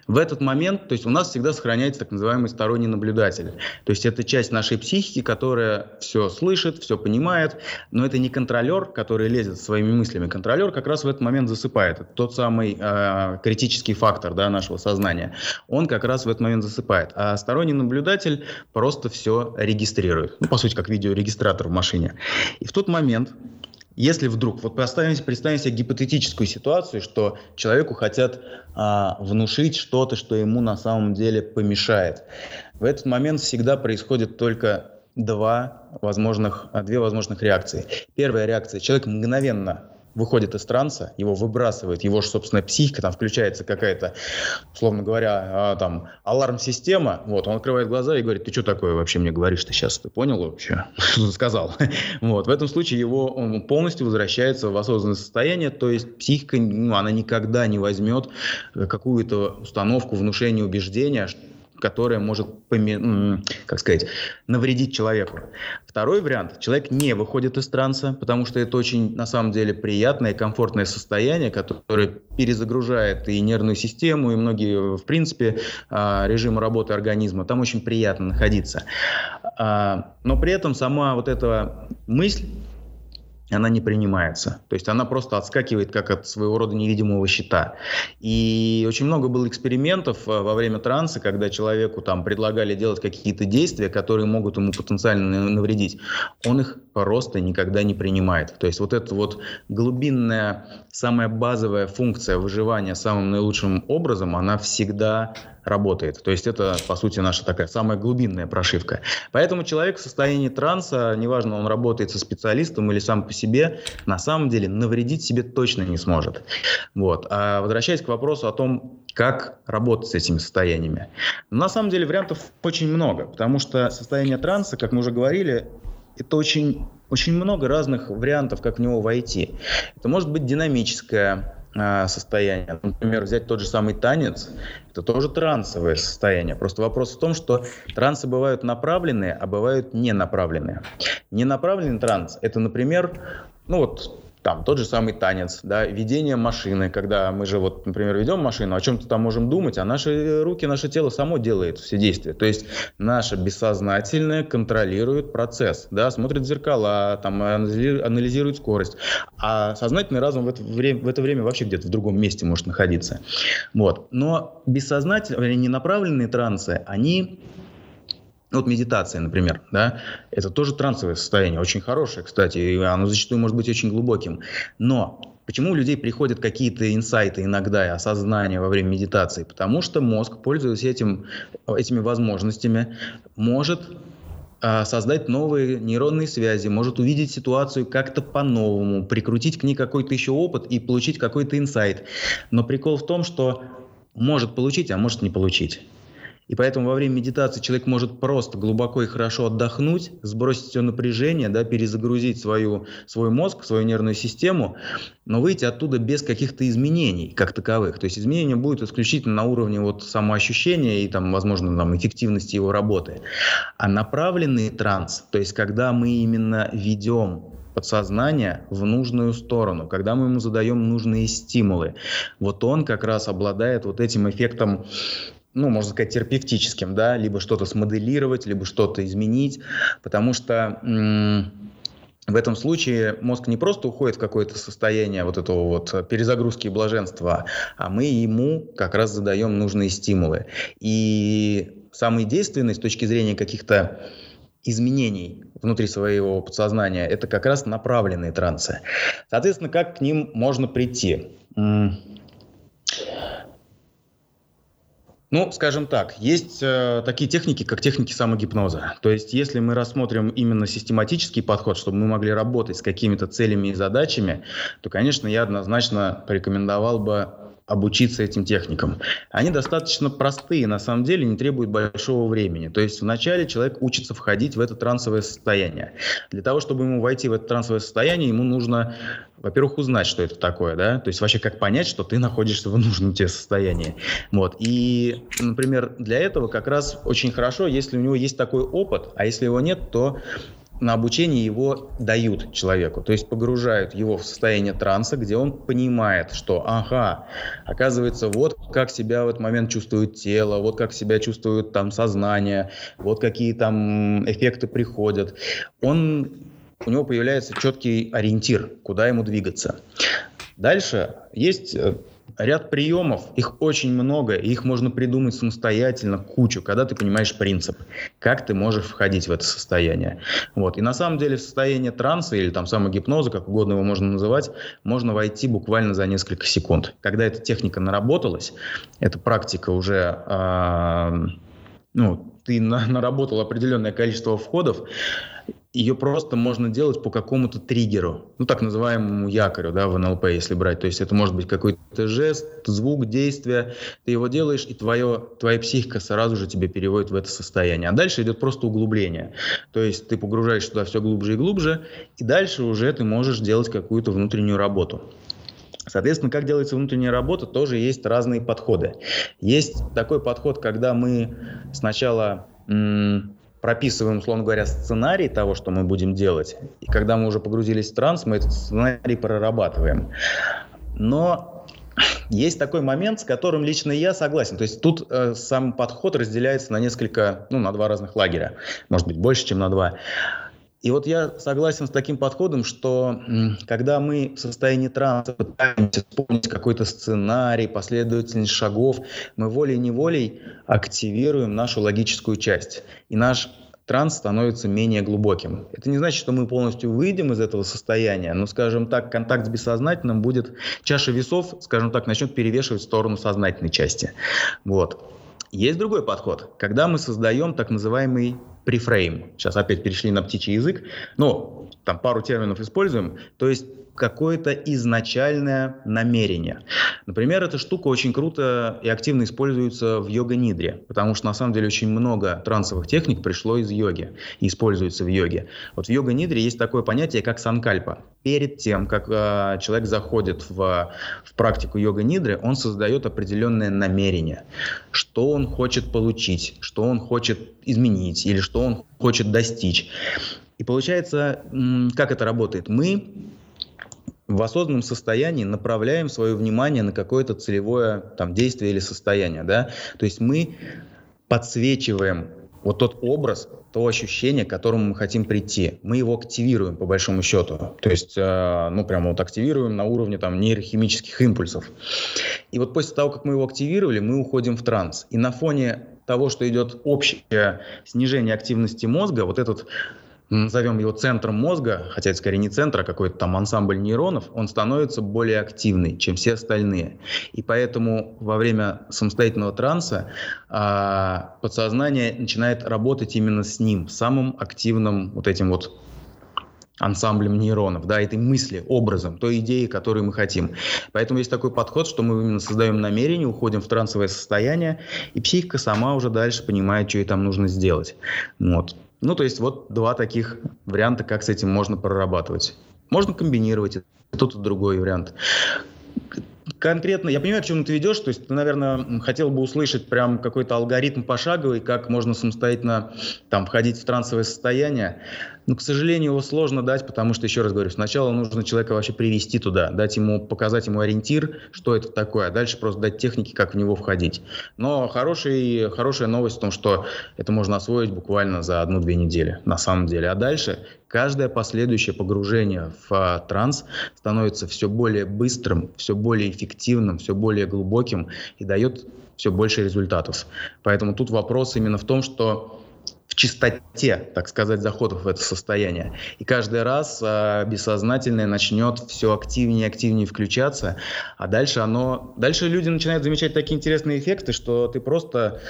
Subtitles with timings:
[0.09, 3.51] в этот момент, то есть у нас всегда сохраняется так называемый сторонний наблюдатель.
[3.83, 7.57] То есть это часть нашей психики, которая все слышит, все понимает,
[7.91, 10.25] но это не контролер, который лезет своими мыслями.
[10.27, 11.99] Контролер как раз в этот момент засыпает.
[11.99, 15.35] Это тот самый э, критический фактор да, нашего сознания.
[15.67, 17.11] Он как раз в этот момент засыпает.
[17.13, 20.37] А сторонний наблюдатель просто все регистрирует.
[20.39, 22.15] Ну, по сути, как видеорегистратор в машине.
[22.59, 23.29] И в тот момент
[23.99, 28.39] если вдруг, вот представим, представим себе гипотетическую ситуацию, что человеку хотят
[28.73, 32.23] а, внушить что-то, что ему на самом деле помешает.
[32.75, 37.87] В этот момент всегда происходит только два возможных, две возможных реакции.
[38.15, 38.79] Первая реакция.
[38.79, 39.89] Человек мгновенно
[40.19, 44.13] выходит из транса, его выбрасывает, его же собственная психика, там включается какая-то,
[44.73, 49.19] условно говоря, а, там, аларм-система, вот, он открывает глаза и говорит, ты что такое вообще
[49.19, 51.73] мне говоришь ты сейчас, ты понял вообще, что ты сказал?
[52.21, 56.95] Вот, в этом случае его, он полностью возвращается в осознанное состояние, то есть психика, ну,
[56.95, 58.29] она никогда не возьмет
[58.73, 61.27] какую-то установку, внушение, убеждения,
[61.79, 62.47] которое может,
[63.65, 64.05] как сказать,
[64.47, 65.39] навредить человеку.
[65.85, 66.59] Второй вариант.
[66.59, 70.85] Человек не выходит из транса, потому что это очень, на самом деле, приятное и комфортное
[70.85, 72.07] состояние, которое
[72.37, 75.59] перезагружает и нервную систему, и многие, в принципе,
[75.89, 77.45] а, режимы работы организма.
[77.45, 78.83] Там очень приятно находиться.
[79.57, 82.45] А, но при этом сама вот эта мысль
[83.51, 84.61] она не принимается.
[84.69, 87.75] То есть она просто отскакивает как от своего рода невидимого щита.
[88.19, 93.45] И очень много было экспериментов э, во время транса, когда человеку там предлагали делать какие-то
[93.45, 95.99] действия, которые могут ему потенциально навредить.
[96.45, 98.57] Он их просто никогда не принимает.
[98.59, 105.33] То есть вот эта вот глубинная, самая базовая функция выживания самым наилучшим образом, она всегда
[105.69, 106.21] работает.
[106.21, 109.01] То есть это, по сути, наша такая самая глубинная прошивка.
[109.31, 114.19] Поэтому человек в состоянии транса, неважно, он работает со специалистом или сам по себе, на
[114.19, 116.43] самом деле навредить себе точно не сможет.
[116.95, 117.27] Вот.
[117.29, 121.09] А возвращаясь к вопросу о том, как работать с этими состояниями.
[121.49, 125.67] На самом деле вариантов очень много, потому что состояние транса, как мы уже говорили,
[126.17, 129.55] это очень, очень много разных вариантов, как в него войти.
[129.95, 132.79] Это может быть динамическое состояние.
[132.81, 134.49] Например, взять тот же самый танец,
[134.91, 136.55] это тоже трансовое состояние.
[136.55, 137.63] Просто вопрос в том, что
[137.95, 140.81] трансы бывают направленные, а бывают ненаправленные.
[141.31, 143.21] Ненаправленный транс– это, например,
[143.67, 148.15] ну вот там тот же самый танец, да, ведение машины, когда мы же вот, например,
[148.15, 151.97] ведем машину, о чем-то там можем думать, а наши руки, наше тело само делает все
[151.97, 152.33] действия.
[152.33, 152.65] То есть
[152.97, 158.95] наше бессознательное контролирует процесс, да, смотрит в зеркала, там анализирует скорость,
[159.37, 162.65] а сознательный разум в это время, в это время вообще где-то в другом месте может
[162.65, 163.19] находиться.
[163.73, 164.07] Вот.
[164.11, 167.39] Но бессознательные, ненаправленные трансы, они
[168.51, 173.55] вот медитация, например, да, это тоже трансовое состояние, очень хорошее, кстати, и оно зачастую может
[173.55, 174.41] быть очень глубоким.
[174.79, 179.43] Но почему у людей приходят какие-то инсайты иногда и осознания во время медитации?
[179.43, 181.27] Потому что мозг, пользуясь этим,
[181.67, 182.97] этими возможностями,
[183.35, 183.81] может
[184.61, 190.31] а, создать новые нейронные связи, может увидеть ситуацию как-то по-новому, прикрутить к ней какой-то еще
[190.31, 192.03] опыт и получить какой-то инсайт.
[192.51, 193.63] Но прикол в том, что
[194.15, 195.81] может получить, а может не получить.
[196.49, 201.47] И поэтому во время медитации человек может просто глубоко и хорошо отдохнуть, сбросить все напряжение,
[201.47, 204.75] да, перезагрузить свою, свой мозг, свою нервную систему,
[205.25, 207.99] но выйти оттуда без каких-то изменений как таковых.
[207.99, 212.71] То есть изменения будут исключительно на уровне вот самоощущения и, там, возможно, там, эффективности его
[212.71, 213.21] работы.
[213.77, 217.43] А направленный транс, то есть когда мы именно ведем
[217.75, 221.93] подсознание в нужную сторону, когда мы ему задаем нужные стимулы.
[222.39, 224.85] Вот он как раз обладает вот этим эффектом
[225.53, 229.59] ну, можно сказать, терапевтическим, да, либо что-то смоделировать, либо что-то изменить,
[230.03, 230.79] потому что
[232.27, 236.69] в этом случае мозг не просто уходит в какое-то состояние вот этого вот перезагрузки и
[236.69, 237.45] блаженства,
[237.77, 240.45] а мы ему как раз задаем нужные стимулы.
[240.79, 243.99] И самый действенный с точки зрения каких-то
[244.63, 248.81] изменений внутри своего подсознания, это как раз направленные трансы.
[249.29, 251.37] Соответственно, как к ним можно прийти?
[255.31, 258.95] Ну, скажем так, есть э, такие техники, как техники самогипноза.
[259.01, 263.67] То есть, если мы рассмотрим именно систематический подход, чтобы мы могли работать с какими-то целями
[263.67, 264.43] и задачами,
[264.81, 267.29] то, конечно, я однозначно порекомендовал бы
[267.69, 268.99] обучиться этим техникам.
[269.29, 272.67] Они достаточно простые, на самом деле, не требуют большого времени.
[272.67, 275.93] То есть вначале человек учится входить в это трансовое состояние.
[276.31, 278.95] Для того, чтобы ему войти в это трансовое состояние, ему нужно,
[279.37, 282.77] во-первых, узнать, что это такое, да, то есть вообще как понять, что ты находишься в
[282.77, 283.95] нужном тебе состоянии.
[284.31, 284.55] Вот.
[284.59, 289.25] И, например, для этого как раз очень хорошо, если у него есть такой опыт, а
[289.25, 290.19] если его нет, то
[290.79, 296.31] на обучение его дают человеку, то есть погружают его в состояние транса, где он понимает,
[296.31, 297.25] что ага,
[297.65, 302.69] оказывается, вот как себя в этот момент чувствует тело, вот как себя чувствует там сознание,
[302.97, 305.35] вот какие там эффекты приходят.
[305.81, 306.31] Он,
[306.85, 309.81] у него появляется четкий ориентир, куда ему двигаться.
[310.57, 311.95] Дальше есть э,
[312.37, 317.77] ряд приемов, их очень много, и их можно придумать самостоятельно, кучу, когда ты понимаешь принцип,
[318.19, 320.19] как ты можешь входить в это состояние.
[320.55, 320.77] Вот.
[320.77, 324.51] И на самом деле в состояние транса или там самогипноза, как угодно его можно называть,
[324.83, 326.95] можно войти буквально за несколько секунд.
[327.01, 328.53] Когда эта техника наработалась,
[328.99, 331.27] эта практика уже, э,
[331.93, 334.89] ну, ты на, наработал определенное количество входов,
[335.71, 340.55] ее просто можно делать по какому-то триггеру, ну так называемому якорю, да, в НЛП, если
[340.55, 340.79] брать.
[340.79, 343.75] То есть это может быть какой-то жест, звук, действие.
[344.03, 347.89] Ты его делаешь, и твое, твоя психика сразу же тебя переводит в это состояние.
[347.91, 349.33] А дальше идет просто углубление.
[349.71, 351.85] То есть ты погружаешь туда все глубже и глубже,
[352.17, 355.03] и дальше уже ты можешь делать какую-то внутреннюю работу.
[355.89, 358.93] Соответственно, как делается внутренняя работа, тоже есть разные подходы.
[359.41, 361.35] Есть такой подход, когда мы
[361.73, 367.39] сначала м- прописываем, условно говоря, сценарий того, что мы будем делать, и когда мы уже
[367.39, 370.11] погрузились в транс, мы этот сценарий прорабатываем.
[370.95, 371.65] Но
[372.29, 374.57] есть такой момент, с которым лично я согласен.
[374.57, 378.53] То есть тут э, сам подход разделяется на несколько, ну, на два разных лагеря.
[378.87, 379.95] Может быть, больше, чем на два.
[380.81, 383.21] И вот я согласен с таким подходом, что
[383.67, 388.99] когда мы в состоянии транса пытаемся вспомнить какой-то сценарий, последовательность шагов,
[389.35, 392.83] мы волей-неволей активируем нашу логическую часть.
[393.09, 393.49] И наш
[393.85, 395.67] транс становится менее глубоким.
[395.73, 399.49] Это не значит, что мы полностью выйдем из этого состояния, но, скажем так, контакт с
[399.49, 400.53] бессознательным будет,
[400.83, 404.13] чаша весов, скажем так, начнет перевешивать в сторону сознательной части.
[404.63, 405.11] Вот.
[405.51, 408.37] Есть другой подход, когда мы создаем так называемый
[408.69, 409.31] префрейм.
[409.35, 410.83] Сейчас опять перешли на птичий язык.
[411.17, 413.17] Но там пару терминов используем.
[413.37, 413.65] То есть
[413.99, 416.61] какое-то изначальное намерение.
[417.05, 421.67] Например, эта штука очень круто и активно используется в йога-нидре, потому что на самом деле
[421.67, 425.47] очень много трансовых техник пришло из йоги и используется в йоге.
[425.75, 427.99] Вот в йога-нидре есть такое понятие, как санкальпа.
[428.23, 430.91] Перед тем, как э, человек заходит в,
[431.23, 434.43] в практику йога-нидры, он создает определенное намерение,
[434.91, 439.89] что он хочет получить, что он хочет изменить или что он хочет достичь.
[440.57, 441.41] И получается,
[441.95, 442.67] как это работает?
[442.67, 443.29] Мы
[444.29, 449.43] в осознанном состоянии направляем свое внимание на какое-то целевое там, действие или состояние.
[449.43, 449.71] Да?
[449.97, 450.55] То есть мы
[451.27, 452.29] подсвечиваем
[452.63, 455.79] вот тот образ, то ощущение, к которому мы хотим прийти.
[455.83, 457.75] Мы его активируем, по большому счету.
[457.81, 461.65] То есть, э, ну, прямо вот активируем на уровне там нейрохимических импульсов.
[462.51, 465.07] И вот после того, как мы его активировали, мы уходим в транс.
[465.09, 469.67] И на фоне того, что идет общее снижение активности мозга, вот этот
[470.29, 474.47] назовем его центром мозга, хотя это скорее не центр, а какой-то там ансамбль нейронов, он
[474.47, 476.99] становится более активный, чем все остальные.
[477.33, 480.11] И поэтому во время самостоятельного транса
[480.49, 485.71] а, подсознание начинает работать именно с ним, самым активным вот этим вот
[486.79, 490.51] ансамблем нейронов, да, этой мысли, образом, той идеи, которую мы хотим.
[490.93, 494.79] Поэтому есть такой подход, что мы именно создаем намерение, уходим в трансовое состояние,
[495.13, 497.95] и психика сама уже дальше понимает, что ей там нужно сделать.
[498.39, 498.75] Вот.
[499.01, 502.55] Ну, то есть вот два таких варианта, как с этим можно прорабатывать.
[502.89, 503.79] Можно комбинировать,
[504.17, 505.13] тот и другой вариант.
[506.57, 510.19] Конкретно, я понимаю, к чему ты ведешь, то есть ты, наверное, хотел бы услышать прям
[510.19, 512.91] какой-то алгоритм пошаговый, как можно самостоятельно
[513.29, 515.01] там входить в трансовое состояние.
[515.45, 518.93] Но, к сожалению, его сложно дать, потому что, еще раз говорю, сначала нужно человека вообще
[518.93, 523.33] привести туда, дать ему, показать ему ориентир, что это такое, а дальше просто дать техники,
[523.33, 524.21] как в него входить.
[524.57, 526.85] Но хороший, хорошая новость в том, что
[527.17, 530.09] это можно освоить буквально за одну-две недели, на самом деле.
[530.09, 533.65] А дальше каждое последующее погружение в а, транс
[533.95, 538.85] становится все более быстрым, все более эффективным, все более глубоким и дает
[539.19, 540.25] все больше результатов.
[540.63, 542.58] Поэтому тут вопрос именно в том, что
[543.09, 545.97] в чистоте, так сказать, заходов в это состояние.
[546.19, 550.77] И каждый раз э, бессознательное начнет все активнее и активнее включаться,
[551.17, 552.13] а дальше оно...
[552.17, 555.41] Дальше люди начинают замечать такие интересные эффекты, что ты просто...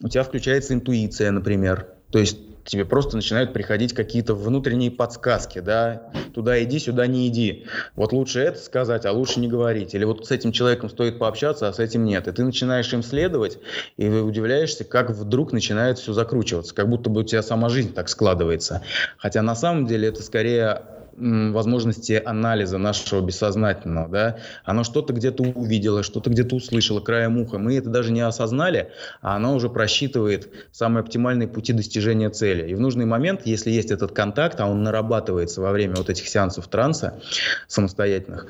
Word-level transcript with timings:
У 0.00 0.08
тебя 0.08 0.24
включается 0.24 0.72
интуиция, 0.72 1.30
например. 1.30 1.86
То 2.10 2.18
есть 2.18 2.38
тебе 2.64 2.84
просто 2.84 3.16
начинают 3.16 3.52
приходить 3.52 3.92
какие-то 3.92 4.34
внутренние 4.34 4.90
подсказки, 4.90 5.60
да, 5.60 6.10
туда 6.34 6.62
иди, 6.62 6.78
сюда 6.78 7.06
не 7.06 7.28
иди. 7.28 7.66
Вот 7.96 8.12
лучше 8.12 8.40
это 8.40 8.58
сказать, 8.58 9.04
а 9.06 9.12
лучше 9.12 9.40
не 9.40 9.48
говорить. 9.48 9.94
Или 9.94 10.04
вот 10.04 10.26
с 10.26 10.30
этим 10.30 10.52
человеком 10.52 10.90
стоит 10.90 11.18
пообщаться, 11.18 11.68
а 11.68 11.72
с 11.72 11.78
этим 11.78 12.04
нет. 12.04 12.28
И 12.28 12.32
ты 12.32 12.44
начинаешь 12.44 12.92
им 12.92 13.02
следовать, 13.02 13.58
и 13.96 14.08
удивляешься, 14.08 14.84
как 14.84 15.10
вдруг 15.10 15.52
начинает 15.52 15.98
все 15.98 16.12
закручиваться, 16.12 16.74
как 16.74 16.88
будто 16.88 17.10
бы 17.10 17.20
у 17.20 17.24
тебя 17.24 17.42
сама 17.42 17.68
жизнь 17.68 17.92
так 17.92 18.08
складывается. 18.08 18.82
Хотя 19.18 19.42
на 19.42 19.54
самом 19.54 19.86
деле 19.86 20.08
это 20.08 20.22
скорее 20.22 20.82
возможности 21.16 22.20
анализа 22.24 22.78
нашего 22.78 23.20
бессознательного, 23.20 24.08
да, 24.08 24.38
оно 24.64 24.84
что-то 24.84 25.12
где-то 25.12 25.42
увидело, 25.42 26.02
что-то 26.02 26.30
где-то 26.30 26.56
услышало 26.56 27.00
краем 27.00 27.38
уха, 27.38 27.58
мы 27.58 27.76
это 27.76 27.90
даже 27.90 28.12
не 28.12 28.20
осознали, 28.20 28.90
а 29.20 29.36
оно 29.36 29.54
уже 29.54 29.68
просчитывает 29.68 30.50
самые 30.72 31.02
оптимальные 31.02 31.48
пути 31.48 31.72
достижения 31.72 32.30
цели. 32.30 32.70
И 32.70 32.74
в 32.74 32.80
нужный 32.80 33.04
момент, 33.04 33.42
если 33.44 33.70
есть 33.70 33.90
этот 33.90 34.12
контакт, 34.12 34.60
а 34.60 34.66
он 34.66 34.82
нарабатывается 34.82 35.60
во 35.60 35.72
время 35.72 35.96
вот 35.96 36.10
этих 36.10 36.28
сеансов 36.28 36.68
транса 36.68 37.20
самостоятельных, 37.68 38.46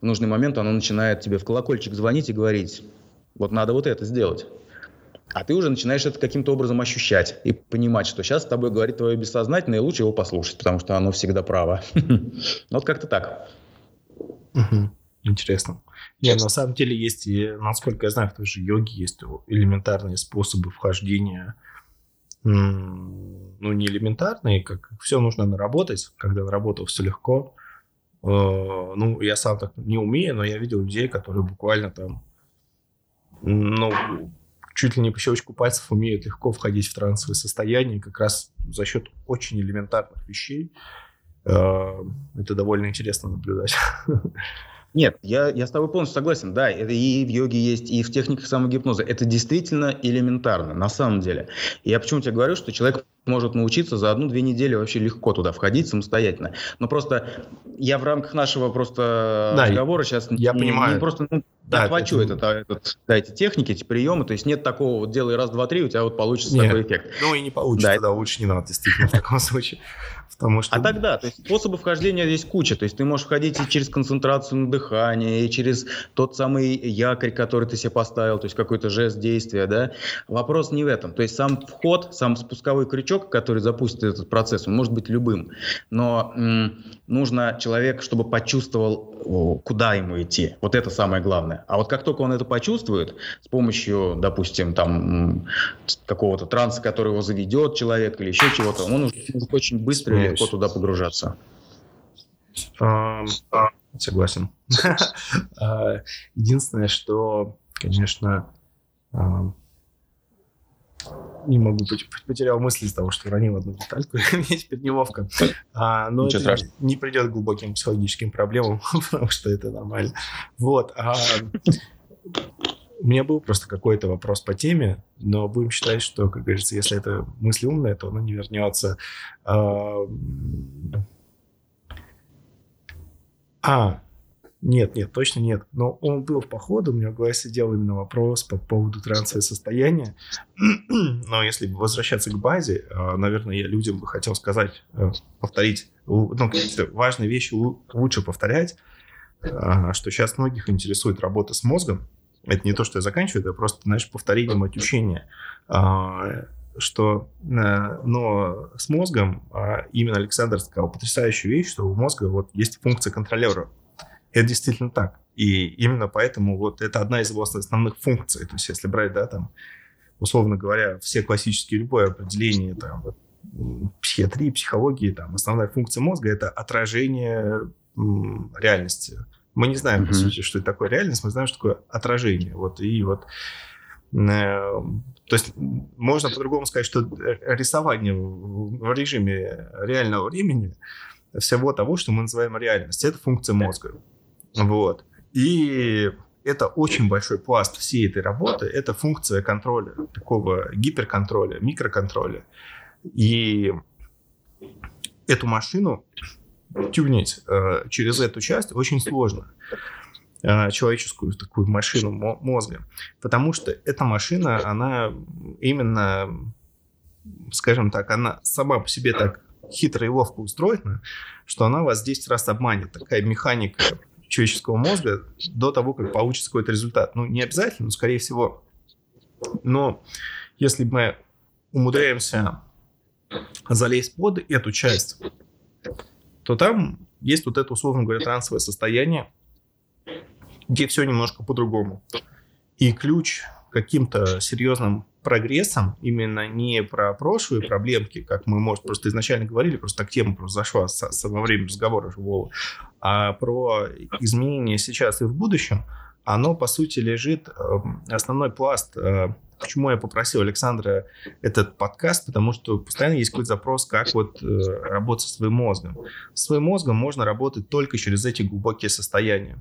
в 0.00 0.06
нужный 0.06 0.28
момент 0.28 0.58
оно 0.58 0.70
начинает 0.70 1.20
тебе 1.20 1.38
в 1.38 1.44
колокольчик 1.44 1.94
звонить 1.94 2.28
и 2.28 2.32
говорить, 2.32 2.82
вот 3.34 3.52
надо 3.52 3.72
вот 3.72 3.86
это 3.86 4.04
сделать. 4.04 4.46
А 5.34 5.42
ты 5.42 5.54
уже 5.54 5.68
начинаешь 5.68 6.06
это 6.06 6.20
каким-то 6.20 6.52
образом 6.52 6.80
ощущать 6.80 7.40
и 7.42 7.52
понимать, 7.52 8.06
что 8.06 8.22
сейчас 8.22 8.44
с 8.44 8.46
тобой 8.46 8.70
говорит 8.70 8.98
твое 8.98 9.16
бессознательное, 9.16 9.80
и 9.80 9.82
лучше 9.82 10.02
его 10.02 10.12
послушать, 10.12 10.58
потому 10.58 10.78
что 10.78 10.96
оно 10.96 11.10
всегда 11.10 11.42
право. 11.42 11.82
Вот 12.70 12.84
как-то 12.84 13.08
так. 13.08 13.50
Интересно. 15.24 15.82
Нет, 16.20 16.40
на 16.40 16.48
самом 16.48 16.74
деле 16.74 16.96
есть, 16.96 17.26
и, 17.26 17.50
насколько 17.50 18.06
я 18.06 18.10
знаю, 18.10 18.30
в 18.30 18.34
той 18.34 18.46
же 18.46 18.60
йоге 18.60 18.92
есть 18.92 19.22
элементарные 19.48 20.16
способы 20.16 20.70
вхождения. 20.70 21.54
Ну, 22.44 23.72
не 23.72 23.86
элементарные, 23.86 24.62
как 24.62 24.90
все 25.00 25.18
нужно 25.18 25.46
наработать. 25.46 26.12
Когда 26.16 26.44
наработал, 26.44 26.86
все 26.86 27.02
легко. 27.02 27.56
Э, 28.22 28.26
ну, 28.26 29.20
я 29.20 29.34
сам 29.34 29.58
так 29.58 29.72
не 29.76 29.98
умею, 29.98 30.36
но 30.36 30.44
я 30.44 30.58
видел 30.58 30.80
людей, 30.80 31.08
которые 31.08 31.42
буквально 31.42 31.90
там, 31.90 32.22
ну, 33.42 33.90
чуть 34.74 34.96
ли 34.96 35.02
не 35.02 35.10
по 35.10 35.18
щелчку 35.18 35.52
пальцев 35.52 35.90
умеют 35.90 36.24
легко 36.24 36.52
входить 36.52 36.88
в 36.88 36.94
трансовое 36.94 37.34
состояние, 37.34 38.00
как 38.00 38.18
раз 38.18 38.52
за 38.68 38.84
счет 38.84 39.06
очень 39.26 39.60
элементарных 39.60 40.28
вещей. 40.28 40.72
Э, 41.44 42.02
это 42.34 42.54
довольно 42.54 42.86
интересно 42.86 43.30
наблюдать. 43.30 43.74
Нет, 44.94 45.18
я, 45.22 45.48
я 45.48 45.66
с 45.66 45.72
тобой 45.72 45.88
полностью 45.88 46.14
согласен. 46.14 46.54
Да, 46.54 46.70
это 46.70 46.92
и 46.92 47.24
в 47.24 47.28
йоге 47.28 47.58
есть, 47.58 47.90
и 47.90 48.02
в 48.04 48.12
техниках 48.12 48.46
самогипноза. 48.46 49.02
Это 49.02 49.24
действительно 49.24 49.94
элементарно, 50.02 50.72
на 50.72 50.88
самом 50.88 51.20
деле. 51.20 51.48
Я 51.82 51.98
почему 51.98 52.20
тебе 52.20 52.30
говорю, 52.30 52.54
что 52.54 52.70
человек 52.70 53.04
может 53.26 53.54
научиться 53.54 53.96
за 53.96 54.12
одну-две 54.12 54.42
недели 54.42 54.74
вообще 54.74 55.00
легко 55.00 55.32
туда 55.32 55.50
входить 55.50 55.88
самостоятельно. 55.88 56.52
Но 56.78 56.86
просто 56.86 57.28
я 57.76 57.98
в 57.98 58.04
рамках 58.04 58.34
нашего 58.34 58.70
просто 58.70 59.54
да, 59.56 59.66
разговора 59.66 60.04
сейчас 60.04 60.30
я 60.30 60.52
не, 60.52 60.60
понимаю. 60.60 60.94
не 60.94 61.00
просто 61.00 61.26
ну, 61.28 61.42
да, 61.64 61.84
охвачу 61.84 62.20
это, 62.20 62.34
это, 62.34 62.46
этот, 62.46 62.98
да, 63.08 63.16
эти 63.16 63.32
техники, 63.32 63.72
эти 63.72 63.82
приемы. 63.82 64.24
То 64.24 64.32
есть 64.32 64.46
нет 64.46 64.62
такого 64.62 65.00
вот 65.00 65.10
делай 65.10 65.34
раз, 65.36 65.50
два, 65.50 65.66
три, 65.66 65.82
у 65.82 65.88
тебя 65.88 66.04
вот 66.04 66.16
получится 66.16 66.54
нет. 66.54 66.66
такой 66.66 66.82
эффект. 66.82 67.14
Ну 67.20 67.34
и 67.34 67.40
не 67.40 67.50
получится, 67.50 67.88
да, 67.88 67.94
тогда 67.94 68.10
лучше 68.10 68.40
не 68.40 68.46
надо 68.46 68.66
действительно 68.68 69.08
в 69.08 69.12
таком 69.12 69.38
случае. 69.40 69.80
Потому 70.32 70.62
что... 70.62 70.76
А 70.76 70.80
тогда, 70.80 71.18
то 71.18 71.26
есть 71.26 71.44
способов 71.44 71.80
вхождения 71.80 72.24
здесь 72.26 72.44
куча. 72.44 72.76
То 72.76 72.84
есть 72.84 72.96
ты 72.96 73.04
можешь 73.04 73.26
входить 73.26 73.60
и 73.60 73.68
через 73.68 73.88
концентрацию 73.88 74.60
на 74.60 74.70
дыхание, 74.70 75.44
и 75.44 75.50
через 75.50 75.86
тот 76.14 76.36
самый 76.36 76.76
якорь, 76.76 77.30
который 77.30 77.68
ты 77.68 77.76
себе 77.76 77.90
поставил, 77.90 78.38
то 78.38 78.46
есть 78.46 78.56
какой-то 78.56 78.90
жест 78.90 79.18
действия, 79.18 79.66
да. 79.66 79.92
Вопрос 80.28 80.72
не 80.72 80.84
в 80.84 80.88
этом. 80.88 81.12
То 81.12 81.22
есть 81.22 81.34
сам 81.36 81.64
вход, 81.66 82.14
сам 82.14 82.36
спусковой 82.36 82.88
крючок, 82.88 83.30
который 83.30 83.60
запустит 83.60 84.02
этот 84.02 84.28
процесс, 84.28 84.66
он 84.66 84.74
может 84.76 84.92
быть 84.92 85.08
любым. 85.08 85.50
Но 85.90 86.32
м- 86.36 86.84
нужно 87.06 87.56
человек, 87.60 88.02
чтобы 88.02 88.28
почувствовал, 88.28 89.13
куда 89.64 89.94
ему 89.94 90.20
идти. 90.22 90.56
Вот 90.60 90.74
это 90.74 90.90
самое 90.90 91.22
главное. 91.22 91.64
А 91.68 91.76
вот 91.76 91.88
как 91.88 92.04
только 92.04 92.22
он 92.22 92.32
это 92.32 92.44
почувствует, 92.44 93.14
с 93.42 93.48
помощью, 93.48 94.16
допустим, 94.18 94.74
там 94.74 95.46
какого-то 96.06 96.46
транса, 96.46 96.82
который 96.82 97.12
его 97.12 97.22
заведет 97.22 97.74
человек 97.74 98.20
или 98.20 98.28
еще 98.28 98.50
чего-то, 98.54 98.84
он 98.84 99.02
может 99.02 99.16
очень 99.52 99.78
быстро 99.78 100.16
и 100.18 100.28
легко 100.30 100.46
туда 100.46 100.68
погружаться. 100.68 101.36
Согласен. 103.98 104.50
А, 105.60 106.00
единственное, 106.34 106.88
что, 106.88 107.58
конечно, 107.74 108.46
не 111.46 111.58
могу, 111.58 111.84
потерял 112.26 112.58
мысли 112.58 112.86
из 112.86 112.94
того, 112.94 113.10
что 113.10 113.28
уронил 113.28 113.56
одну 113.56 113.74
детальку, 113.74 114.18
мне 114.32 114.56
теперь 114.56 114.80
неловко. 114.80 115.28
А, 115.72 116.10
но 116.10 116.24
Ничего 116.24 116.40
это 116.40 116.56
страшного. 116.56 116.74
не 116.80 116.96
придет 116.96 117.28
к 117.28 117.32
глубоким 117.32 117.74
психологическим 117.74 118.30
проблемам, 118.30 118.80
потому 119.10 119.28
что 119.28 119.50
это 119.50 119.70
нормально. 119.70 120.14
Вот. 120.58 120.92
А, 120.96 121.14
у 123.00 123.06
меня 123.06 123.24
был 123.24 123.40
просто 123.40 123.68
какой-то 123.68 124.08
вопрос 124.08 124.40
по 124.40 124.54
теме, 124.54 125.04
но 125.18 125.48
будем 125.48 125.70
считать, 125.70 126.02
что, 126.02 126.28
как 126.28 126.44
говорится, 126.44 126.74
если 126.74 126.96
это 126.96 127.26
мысль 127.40 127.66
умная, 127.66 127.94
то 127.94 128.08
она 128.08 128.20
не 128.20 128.32
вернется. 128.32 128.96
А, 129.44 130.06
а 133.62 134.03
нет, 134.64 134.96
нет, 134.96 135.12
точно 135.12 135.40
нет. 135.40 135.64
Но 135.72 135.98
он 136.00 136.22
был 136.22 136.40
в 136.40 136.48
походу, 136.48 136.90
у 136.90 136.94
меня 136.94 137.10
в 137.10 137.14
голове 137.14 137.34
сидел 137.34 137.74
именно 137.74 137.96
вопрос 137.96 138.42
по 138.44 138.56
поводу 138.56 139.00
трансового 139.02 139.42
состояния. 139.42 140.16
Но 140.88 141.42
если 141.42 141.70
возвращаться 141.70 142.30
к 142.30 142.38
базе, 142.38 142.86
а, 142.90 143.18
наверное, 143.18 143.56
я 143.56 143.66
людям 143.66 143.98
бы 143.98 144.06
хотел 144.06 144.34
сказать, 144.34 144.82
э, 144.94 145.12
повторить, 145.38 145.90
ну, 146.06 146.34
какие-то 146.34 146.86
важные 146.92 147.28
вещи 147.28 147.52
лучше 147.92 148.22
повторять, 148.22 148.76
а, 149.42 149.92
что 149.92 150.10
сейчас 150.10 150.38
многих 150.38 150.70
интересует 150.70 151.20
работа 151.20 151.52
с 151.52 151.62
мозгом, 151.62 152.08
это 152.44 152.62
не 152.64 152.72
то, 152.72 152.84
что 152.84 152.98
я 152.98 153.02
заканчиваю, 153.02 153.42
это 153.42 153.52
просто, 153.52 153.82
знаешь, 153.82 154.10
повторение 154.10 154.56
мать 154.56 154.78
учения. 154.78 155.28
А, 155.68 156.46
что, 156.78 157.28
э, 157.42 158.00
но 158.04 158.70
с 158.76 158.88
мозгом 158.88 159.42
а, 159.52 159.86
именно 159.92 160.16
Александр 160.16 160.58
сказал 160.58 160.90
потрясающую 160.90 161.52
вещь, 161.52 161.70
что 161.70 161.86
у 161.86 161.94
мозга 161.94 162.24
вот 162.24 162.48
есть 162.54 162.80
функция 162.82 163.12
контролера. 163.12 163.68
Это 164.34 164.48
действительно 164.48 164.90
так. 164.90 165.20
И 165.36 165.66
именно 165.66 166.08
поэтому 166.08 166.58
вот 166.58 166.82
это 166.82 167.00
одна 167.00 167.20
из 167.20 167.30
его 167.30 167.42
основных 167.42 167.96
функций. 167.98 168.46
То 168.46 168.54
есть 168.54 168.68
если 168.68 168.88
брать, 168.88 169.12
да, 169.12 169.26
там, 169.26 169.50
условно 170.18 170.56
говоря, 170.56 170.98
все 170.98 171.22
классические, 171.22 171.80
любое 171.80 172.08
определение 172.08 172.74
там, 172.74 173.02
вот, 173.02 173.16
психиатрии, 174.02 174.50
психологии, 174.50 175.12
там, 175.12 175.36
основная 175.36 175.68
функция 175.68 176.00
мозга– 176.00 176.28
это 176.30 176.48
отражение 176.50 177.70
реальности. 177.96 179.18
Мы 179.54 179.68
не 179.68 179.76
знаем, 179.76 180.02
mm-hmm. 180.02 180.08
по 180.08 180.14
сути, 180.14 180.40
что 180.40 180.58
это 180.58 180.66
такое 180.66 180.88
реальность, 180.88 181.22
мы 181.22 181.30
знаем, 181.30 181.46
что 181.46 181.58
такое 181.58 181.78
отражение. 181.88 182.54
Вот, 182.54 182.80
и 182.80 183.02
вот 183.04 183.24
э, 184.12 184.16
то 184.16 185.36
есть 185.36 185.52
можно 185.56 186.28
по-другому 186.28 186.66
сказать, 186.66 186.86
что 186.86 187.08
рисование 187.46 188.14
в 188.14 188.92
режиме 188.94 189.68
реального 189.82 190.28
времени 190.28 190.74
всего 191.38 191.72
того, 191.72 191.96
что 191.96 192.10
мы 192.10 192.22
называем 192.22 192.56
реальностью, 192.56 193.10
это 193.10 193.18
функция 193.18 193.54
мозга. 193.54 193.94
Вот. 194.54 195.04
И 195.32 196.10
это 196.44 196.66
очень 196.66 197.08
большой 197.08 197.38
пласт 197.38 197.76
всей 197.76 198.08
этой 198.08 198.22
работы. 198.22 198.66
Это 198.66 198.94
функция 198.94 199.42
контроля, 199.42 199.92
такого 200.12 200.70
гиперконтроля, 200.74 201.58
микроконтроля. 201.60 202.44
И 203.02 203.72
эту 205.26 205.46
машину 205.46 206.04
тюнить 206.92 207.40
э, 207.46 207.88
через 207.88 208.20
эту 208.20 208.40
часть 208.40 208.72
очень 208.72 209.00
сложно 209.00 209.52
э, 210.42 210.70
человеческую 210.70 211.32
такую 211.32 211.68
машину 211.68 212.10
мозга, 212.10 212.84
потому 213.20 213.52
что 213.52 213.70
эта 213.70 214.04
машина, 214.04 214.60
она 214.64 215.12
именно, 215.60 216.52
скажем 217.52 217.90
так, 217.90 218.10
она 218.10 218.40
сама 218.42 218.80
по 218.80 218.88
себе 218.88 219.12
так 219.12 219.40
хитро 219.70 220.04
и 220.04 220.08
ловко 220.08 220.40
устроена, 220.40 221.00
что 221.46 221.64
она 221.64 221.82
вас 221.82 222.02
10 222.02 222.28
раз 222.28 222.48
обманет. 222.48 222.92
Такая 222.92 223.22
механика 223.22 223.98
человеческого 224.34 224.76
мозга 224.76 225.24
до 225.50 225.70
того, 225.70 225.94
как 225.94 226.12
получится 226.12 226.50
какой-то 226.50 226.72
результат. 226.72 227.14
Ну, 227.14 227.24
не 227.24 227.40
обязательно, 227.40 227.86
но 227.86 227.90
скорее 227.90 228.18
всего. 228.18 228.64
Но 229.62 230.02
если 230.58 230.82
мы 230.82 231.16
умудряемся 231.72 232.60
залезть 233.68 234.16
под 234.16 234.38
эту 234.50 234.72
часть, 234.72 235.22
то 236.42 236.56
там 236.56 237.06
есть 237.20 237.46
вот 237.46 237.58
это, 237.58 237.72
условно 237.72 238.02
говоря, 238.02 238.20
трансовое 238.24 238.58
состояние, 238.58 239.30
где 240.68 240.88
все 240.88 241.04
немножко 241.04 241.44
по-другому. 241.44 242.02
И 242.78 242.92
ключ 242.92 243.42
каким-то 243.74 244.40
серьезным 244.40 245.04
прогрессом, 245.24 245.96
именно 246.00 246.46
не 246.46 246.82
про 246.84 247.12
прошлые 247.12 247.66
проблемки, 247.66 248.22
как 248.22 248.46
мы, 248.46 248.60
может, 248.60 248.84
просто 248.84 249.08
изначально 249.08 249.46
говорили, 249.46 249.76
просто 249.76 250.04
так 250.04 250.10
тема 250.10 250.36
просто 250.36 250.60
зашла 250.60 250.86
со, 250.86 251.10
со, 251.10 251.28
во 251.28 251.42
время 251.42 251.64
разговора 251.64 252.10
живого, 252.12 252.50
а 253.00 253.32
про 253.32 253.88
изменения 254.20 254.78
сейчас 254.78 255.22
и 255.22 255.24
в 255.24 255.34
будущем, 255.34 255.82
оно, 256.24 256.54
по 256.54 256.68
сути, 256.68 257.00
лежит, 257.00 257.48
эм, 257.48 258.02
основной 258.08 258.50
пласт 258.50 258.96
э, 258.96 259.34
Почему 259.56 259.88
я 259.88 259.96
попросил 259.96 260.42
Александра 260.42 261.06
этот 261.40 261.78
подкаст? 261.78 262.26
Потому 262.26 262.52
что 262.52 262.76
постоянно 262.78 263.14
есть 263.14 263.30
какой-то 263.30 263.48
запрос, 263.48 263.86
как 263.86 264.12
вот 264.12 264.42
э, 264.42 264.46
работать 264.82 265.28
со 265.28 265.34
своим 265.34 265.54
мозгом. 265.54 265.96
С 266.34 266.44
своим 266.44 266.64
мозгом 266.64 266.96
можно 266.96 267.24
работать 267.24 267.68
только 267.68 267.96
через 267.96 268.26
эти 268.26 268.42
глубокие 268.42 268.90
состояния. 268.90 269.56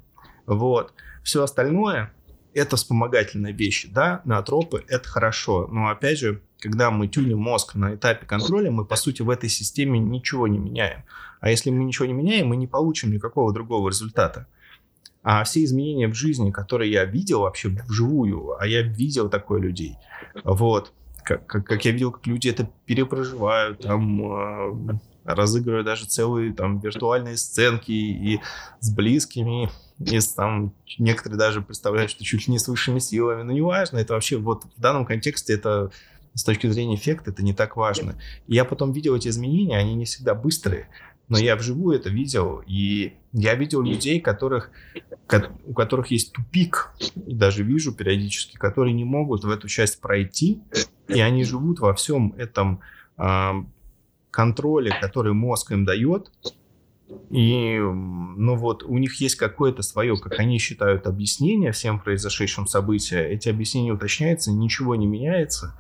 Вот. 0.46 0.94
Все 1.24 1.44
остальное– 1.44 2.12
это 2.54 2.76
вспомогательные 2.76 3.54
вещи. 3.54 3.90
Да, 3.92 4.22
наотропы– 4.26 4.84
это 4.88 5.08
хорошо. 5.08 5.68
Но, 5.72 5.90
опять 5.90 6.20
же, 6.20 6.42
когда 6.60 6.92
мы 6.92 7.08
тюним 7.08 7.40
мозг 7.40 7.76
на 7.76 7.96
этапе 7.96 8.26
контроля, 8.26 8.72
мы, 8.72 8.86
по 8.86 8.96
сути, 8.96 9.22
в 9.22 9.30
этой 9.30 9.50
системе 9.50 10.00
ничего 10.00 10.48
не 10.48 10.58
меняем. 10.58 11.04
А 11.42 11.50
если 11.50 11.70
мы 11.70 11.84
ничего 11.84 12.06
не 12.06 12.14
меняем, 12.14 12.48
мы 12.48 12.56
не 12.56 12.68
получим 12.68 13.12
никакого 13.12 13.54
другого 13.54 13.90
результата. 13.90 14.48
А 15.24 15.44
все 15.44 15.64
изменения 15.64 16.08
в 16.08 16.14
жизни, 16.14 16.52
которые 16.52 16.92
я 16.92 17.06
видел 17.06 17.42
вообще 17.42 17.70
вживую, 17.70 18.58
а 18.60 18.68
я 18.68 18.82
видел 18.82 19.30
такое 19.30 19.62
людей, 19.62 19.96
вот, 20.44 20.92
как, 21.24 21.46
как, 21.48 21.66
как 21.66 21.86
я 21.86 21.92
видел, 21.92 22.12
как 22.12 22.28
люди 22.28 22.50
это 22.50 22.70
перепроживают, 22.86 23.80
там, 23.80 24.22
э, 24.22 25.00
разыгрывают 25.24 25.86
даже 25.86 26.06
целые 26.06 26.54
там 26.54 26.80
виртуальные 26.80 27.38
сценки 27.38 27.92
и 27.92 28.42
с 28.80 28.94
близкими, 28.94 29.70
и 30.00 30.20
с, 30.20 30.34
там 30.34 30.74
некоторые 30.98 31.38
даже 31.38 31.62
представляют, 31.62 32.12
что 32.12 32.24
чуть 32.24 32.48
ли 32.48 32.54
не 32.54 32.60
с 32.60 32.68
высшими 32.68 33.00
силами, 33.00 33.44
но 33.44 33.52
неважно, 33.52 33.98
это 33.98 34.14
вообще 34.14 34.38
вот 34.38 34.66
в 34.76 34.80
данном 34.80 35.06
контексте 35.06 35.54
это 35.54 35.92
с 36.34 36.44
точки 36.44 36.68
зрения 36.68 36.96
эффекта 36.96 37.32
это 37.32 37.44
не 37.44 37.54
так 37.54 37.76
важно. 37.76 38.16
И 38.48 38.56
я 38.56 38.66
потом 38.66 38.92
видел 38.92 39.16
эти 39.16 39.28
изменения, 39.28 39.78
они 39.78 39.94
не 39.94 40.06
всегда 40.06 40.34
быстрые, 40.34 40.90
но 41.30 41.38
я 41.38 41.56
вживую 41.56 41.98
это 41.98 42.10
видел, 42.10 42.64
и 42.68 43.14
я 43.32 43.56
видел 43.56 43.82
людей, 43.82 44.20
которых, 44.20 44.72
у 45.66 45.74
которых 45.74 46.08
есть 46.12 46.34
тупик, 46.34 46.92
и 47.26 47.34
даже 47.34 47.64
вижу 47.64 47.94
периодически, 47.94 48.58
которые 48.58 48.94
не 48.94 49.06
могут 49.06 49.44
в 49.44 49.50
эту 49.50 49.68
часть 49.68 50.02
пройти, 50.02 50.62
и 51.08 51.20
они 51.22 51.44
живут 51.44 51.80
во 51.80 51.94
всем 51.94 52.34
этом 52.38 52.82
э, 53.18 53.52
контроле, 54.32 54.96
который 55.00 55.34
мозг 55.34 55.72
им 55.72 55.86
дает, 55.86 56.32
и, 57.30 57.78
ну 57.80 58.56
вот, 58.56 58.84
у 58.84 58.98
них 58.98 59.16
есть 59.22 59.36
какое-то 59.36 59.82
свое, 59.82 60.16
как 60.18 60.40
они 60.40 60.58
считают, 60.60 61.08
объяснение 61.08 61.72
всем 61.72 62.00
произошедшим 62.00 62.68
событиям. 62.68 63.22
Эти 63.24 63.50
объяснения 63.50 63.92
уточняются, 63.92 64.52
ничего 64.52 64.96
не 64.96 65.08
меняется. 65.08 65.80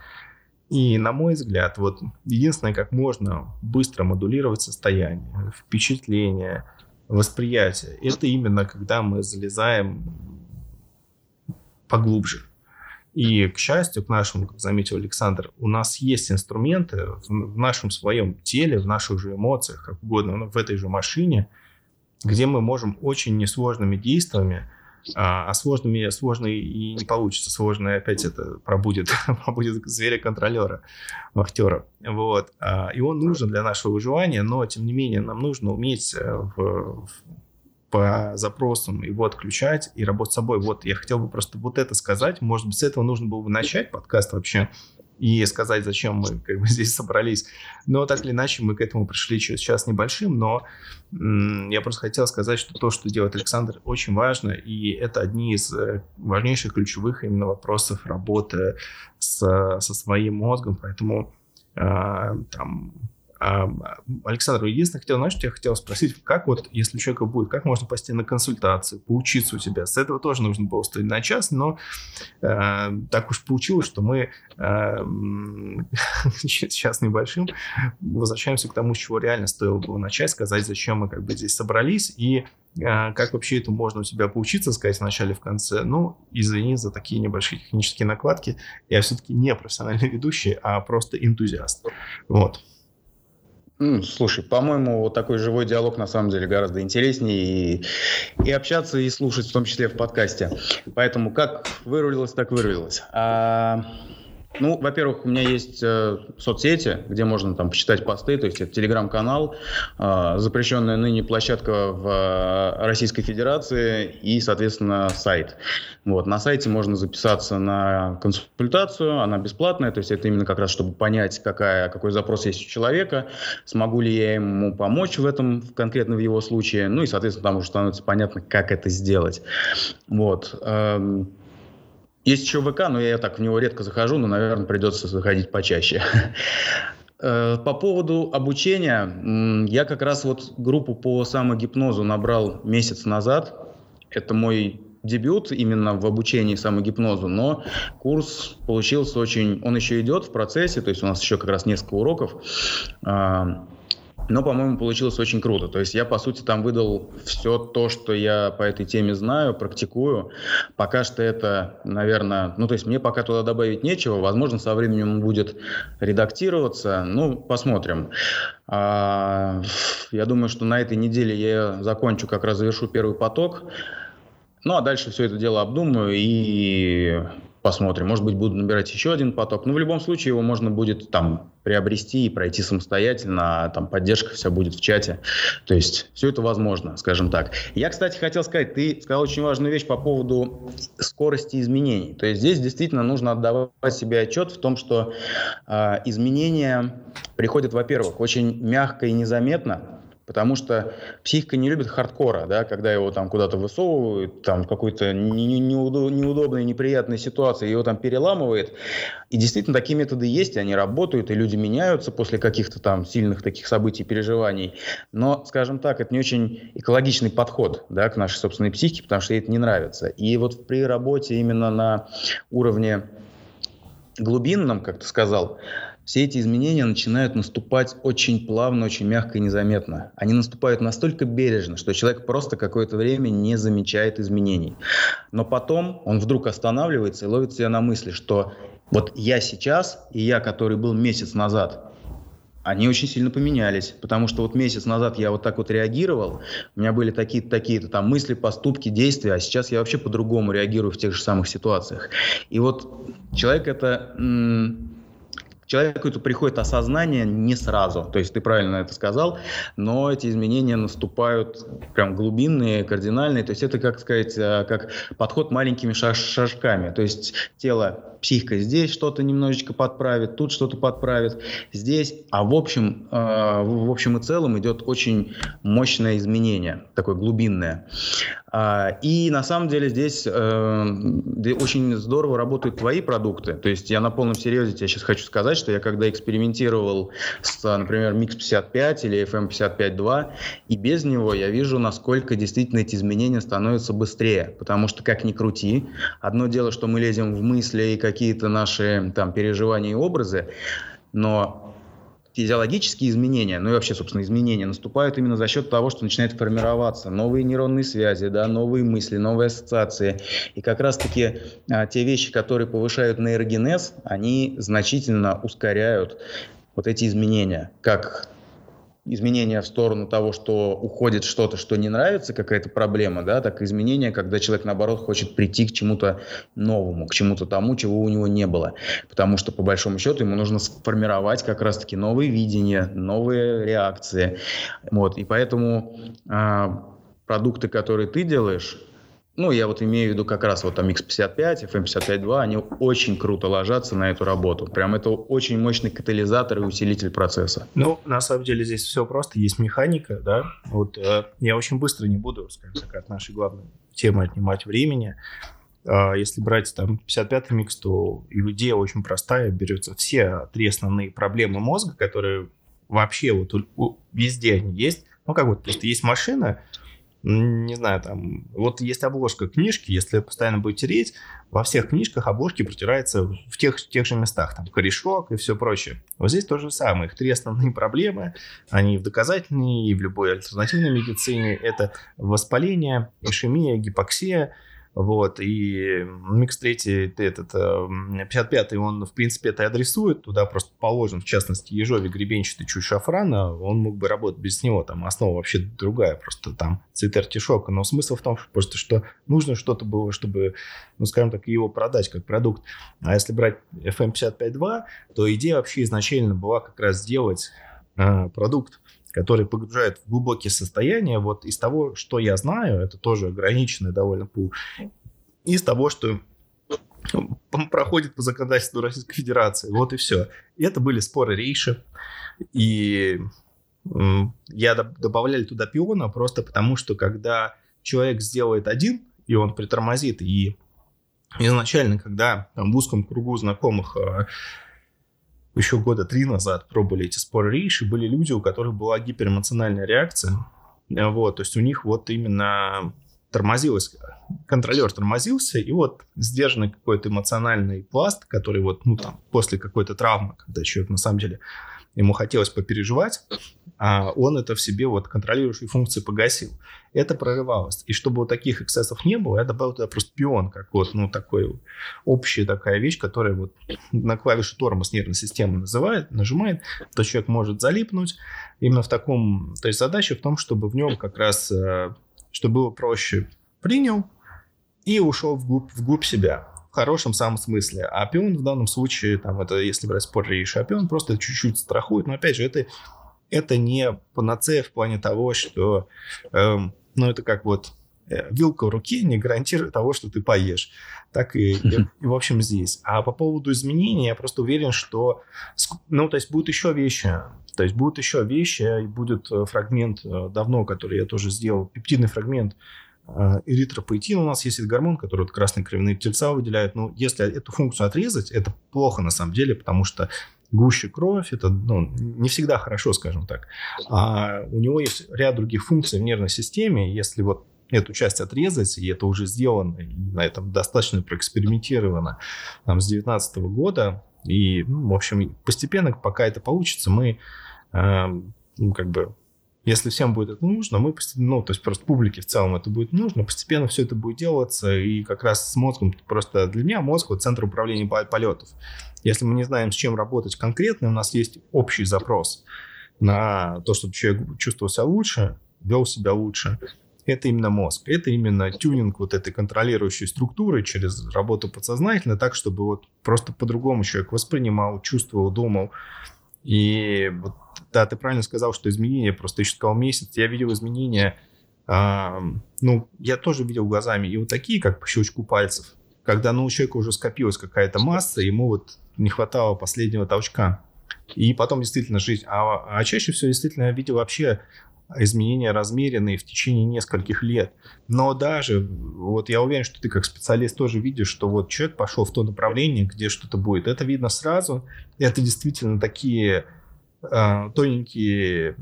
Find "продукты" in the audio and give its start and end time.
283.01-283.53, 337.25-337.67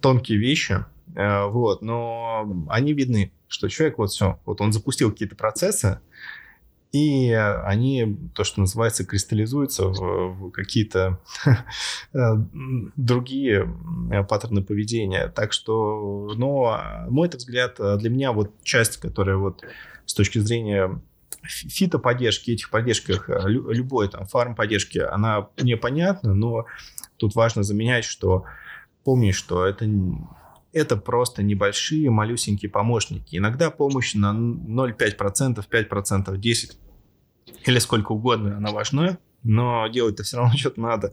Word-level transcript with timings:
тонкие 0.00 0.38
вещи, 0.38 0.84
э, 1.14 1.46
вот, 1.46 1.82
но 1.82 2.66
они 2.68 2.92
видны, 2.92 3.32
что 3.48 3.68
человек 3.68 3.98
вот 3.98 4.10
все, 4.10 4.38
вот 4.44 4.60
он 4.60 4.72
запустил 4.72 5.10
какие-то 5.10 5.36
процессы, 5.36 6.00
и 6.92 7.32
они, 7.32 8.16
то, 8.34 8.44
что 8.44 8.60
называется, 8.60 9.04
кристаллизуются 9.04 9.86
в, 9.86 10.48
в 10.48 10.50
какие-то 10.52 11.18
э, 12.14 12.18
другие 12.94 13.68
паттерны 14.28 14.62
поведения. 14.62 15.26
Так 15.26 15.52
что, 15.52 16.32
но 16.36 17.06
мой 17.08 17.28
взгляд, 17.28 17.80
для 17.98 18.10
меня 18.10 18.30
вот 18.30 18.52
часть, 18.62 18.98
которая 18.98 19.38
вот 19.38 19.64
с 20.06 20.14
точки 20.14 20.38
зрения 20.38 21.00
фитоподдержки, 21.42 22.52
этих 22.52 22.70
поддержках, 22.70 23.28
любой 23.48 24.08
там 24.08 24.26
фарм 24.26 24.54
поддержки, 24.54 24.98
она 24.98 25.48
мне 25.56 25.76
понятна, 25.76 26.34
но 26.34 26.66
тут 27.16 27.34
важно 27.34 27.62
заменять, 27.62 28.04
что 28.04 28.44
помни, 29.04 29.32
что 29.32 29.64
это 29.64 29.86
это 30.72 30.96
просто 30.96 31.42
небольшие, 31.44 32.10
малюсенькие 32.10 32.68
помощники. 32.68 33.36
Иногда 33.36 33.70
помощь 33.70 34.14
на 34.14 34.32
0,5%, 34.32 35.64
5%, 35.70 36.36
10% 36.36 36.74
или 37.64 37.78
сколько 37.78 38.12
угодно, 38.12 38.56
она 38.56 38.72
важна, 38.72 39.18
но 39.42 39.86
делать-то 39.88 40.22
все 40.22 40.38
равно 40.38 40.52
что-то 40.56 40.80
надо. 40.80 41.12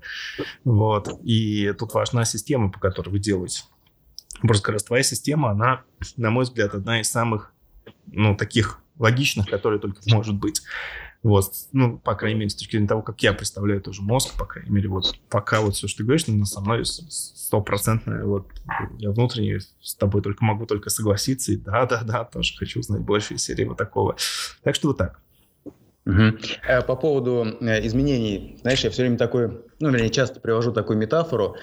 Вот. 0.64 1.10
И 1.24 1.74
тут 1.78 1.94
важна 1.94 2.26
система, 2.26 2.72
по 2.72 2.80
которой 2.80 3.10
вы 3.10 3.20
делаете. 3.20 3.64
Просто 4.42 4.66
как 4.66 4.74
раз 4.74 4.84
твоя 4.84 5.04
система, 5.04 5.52
она, 5.52 5.84
на 6.18 6.32
мой 6.32 6.46
взгляд, 6.46 6.74
одна 6.74 7.02
из 7.02 7.12
самых, 7.12 7.54
ну, 8.08 8.36
таких 8.36 8.80
логичных, 8.98 9.48
которые 9.48 9.80
только 9.80 10.02
может 10.08 10.36
быть. 10.36 10.62
Вот, 11.24 11.54
ну, 11.72 12.00
по 12.00 12.16
крайней 12.16 12.40
мере, 12.40 12.50
с 12.50 12.56
точки 12.56 12.72
зрения 12.72 12.88
того, 12.88 13.04
как 13.04 13.22
я 13.22 13.34
представляю 13.34 13.80
тоже 13.80 14.02
мозг, 14.02 14.36
по 14.38 14.46
крайней 14.46 14.72
мере, 14.72 14.90
вот 14.90 15.20
пока 15.30 15.62
вот 15.62 15.76
все, 15.76 15.88
что 15.88 16.00
ты 16.00 16.04
говоришь, 16.04 16.26
ну, 16.26 16.46
со 16.46 16.62
мной 16.62 16.84
стопроцентное, 16.84 18.26
вот 18.26 18.48
я 18.98 19.12
внутренне 19.12 19.60
с 19.82 19.94
тобой 19.94 20.24
только 20.24 20.44
могу 20.44 20.66
только 20.66 20.90
согласиться, 20.90 21.52
и 21.52 21.58
да-да-да, 21.58 22.26
тоже 22.26 22.58
хочу 22.58 22.80
узнать 22.80 23.02
больше 23.02 23.38
серии 23.38 23.66
вот 23.66 23.78
такого. 23.78 24.16
Так 24.64 24.74
что 24.74 24.88
вот 24.88 24.98
так. 24.98 25.21
Угу. 26.06 26.38
По 26.88 26.96
поводу 26.96 27.46
э, 27.62 27.86
изменений, 27.86 28.58
знаешь, 28.62 28.84
я 28.84 28.90
все 28.90 29.04
время 29.04 29.18
такой, 29.18 29.62
ну, 29.80 29.92
вернее, 29.92 30.10
часто 30.10 30.40
привожу 30.40 30.72
такую 30.72 30.98
метафору. 30.98 31.58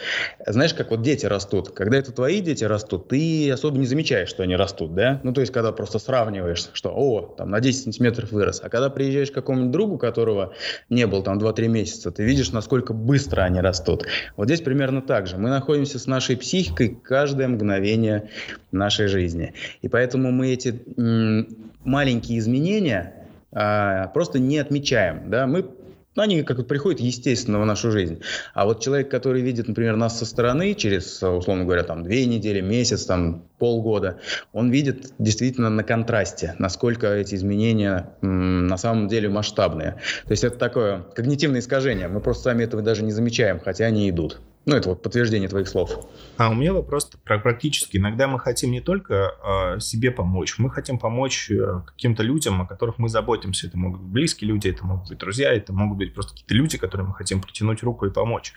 Знаешь, 0.47 0.75
как 0.75 0.91
вот 0.91 1.03
дети 1.03 1.27
растут. 1.27 1.71
Когда 1.71 1.99
это 1.99 2.13
твои 2.13 2.41
дети 2.41 2.63
растут, 2.63 3.09
ты 3.09 3.51
особо 3.51 3.79
не 3.79 3.87
замечаешь, 3.87 4.29
что 4.29 4.45
они 4.45 4.55
растут, 4.55 4.95
да? 4.95 5.21
Ну, 5.25 5.33
то 5.33 5.41
есть, 5.41 5.53
когда 5.53 5.73
просто 5.73 5.99
сравниваешь, 5.99 6.69
что, 6.73 6.93
о, 6.95 7.35
там, 7.37 7.51
на 7.51 7.61
10 7.61 7.85
сантиметров 7.85 8.31
вырос. 8.31 8.61
А 8.63 8.69
когда 8.69 8.91
приезжаешь 8.91 9.33
к 9.33 9.35
какому-нибудь 9.35 9.73
другу, 9.73 9.99
которого 9.99 10.55
не 10.89 11.07
был 11.09 11.25
там 11.25 11.39
2-3 11.39 11.67
месяца, 11.67 12.13
ты 12.13 12.23
видишь, 12.23 12.53
насколько 12.53 12.93
быстро 12.93 13.43
они 13.43 13.61
растут. 13.61 14.07
Вот 14.37 14.47
здесь 14.47 14.61
примерно 14.61 15.03
так 15.03 15.27
же. 15.27 15.37
Мы 15.37 15.49
находимся 15.49 15.99
с 15.99 16.07
нашей 16.07 16.37
психикой 16.37 16.91
каждое 16.91 17.49
мгновение 17.49 18.31
нашей 18.71 19.09
жизни. 19.09 19.55
И 19.83 19.89
поэтому 19.89 20.31
мы 20.31 20.53
эти 20.53 20.81
м- 20.97 21.73
маленькие 21.85 22.39
изменения 22.39 23.18
а, 23.53 24.09
просто 24.09 24.39
не 24.39 24.59
отмечаем. 24.59 25.31
Да? 25.31 25.47
Мы 25.47 25.71
ну, 26.19 26.23
они 26.23 26.43
как 26.43 26.57
бы 26.57 26.65
приходят 26.65 26.99
естественно 26.99 27.61
в 27.61 27.65
нашу 27.65 27.93
жизнь. 27.93 28.21
А 28.53 28.65
вот 28.65 28.83
человек, 28.83 29.09
который 29.09 29.41
видит, 29.41 29.69
например, 29.69 29.95
нас 29.95 30.19
со 30.19 30.27
стороны 30.27 30.75
через, 30.75 31.23
условно 31.23 31.65
говоря, 31.65 31.85
там 31.85 32.03
две 32.03 32.27
недели, 32.27 32.61
месяц, 32.61 33.05
там 33.05 33.45
полгода, 33.59 34.19
он 34.53 34.69
видит 34.69 35.13
действительно 35.21 35.71
на 35.71 35.85
контрасте, 35.85 36.57
насколько 36.59 37.07
эти 37.07 37.37
изменения 37.37 38.11
м, 38.21 38.67
на 38.67 38.77
самом 38.77 39.07
деле 39.07 39.29
масштабные. 39.29 39.93
То 40.25 40.33
есть 40.33 40.43
это 40.43 40.59
такое 40.59 41.05
когнитивное 41.15 41.61
искажение. 41.61 42.09
Мы 42.09 42.19
просто 42.19 42.43
сами 42.45 42.65
этого 42.65 42.83
даже 42.83 43.05
не 43.05 43.13
замечаем, 43.13 43.61
хотя 43.61 43.85
они 43.85 44.11
идут. 44.11 44.41
Ну, 44.69 44.77
это 44.77 44.91
вот 44.91 45.01
подтверждение 45.01 45.49
твоих 45.49 45.67
слов. 45.67 45.99
А 46.37 46.51
у 46.51 46.55
меня 46.55 46.75
вопрос 46.75 47.07
про 47.25 47.39
практически. 47.39 47.97
Иногда 47.97 48.29
мы 48.29 48.39
хотим 48.39 48.71
не 48.71 48.83
только 48.83 49.33
э, 49.43 49.81
себе 49.81 50.11
помочь, 50.11 50.59
мы 50.59 50.69
хотим 50.69 50.99
помочь 50.99 51.51
э, 51.51 51.81
каким-то 51.87 52.23
людям, 52.23 52.61
о 52.61 52.67
которых 52.67 52.99
мы 52.99 53.09
заботимся. 53.09 53.67
Это 53.67 53.79
могут 53.79 54.03
быть 54.03 54.11
близкие 54.11 54.49
люди, 54.49 54.69
это 54.69 54.85
могут 54.85 55.09
быть 55.09 55.17
друзья, 55.17 55.55
это 55.55 55.73
могут 55.73 55.97
быть 55.97 56.13
просто 56.13 56.33
какие-то 56.33 56.53
люди, 56.53 56.77
которым 56.77 57.07
мы 57.07 57.15
хотим 57.15 57.41
протянуть 57.41 57.83
руку 57.83 58.05
и 58.05 58.11
помочь. 58.11 58.53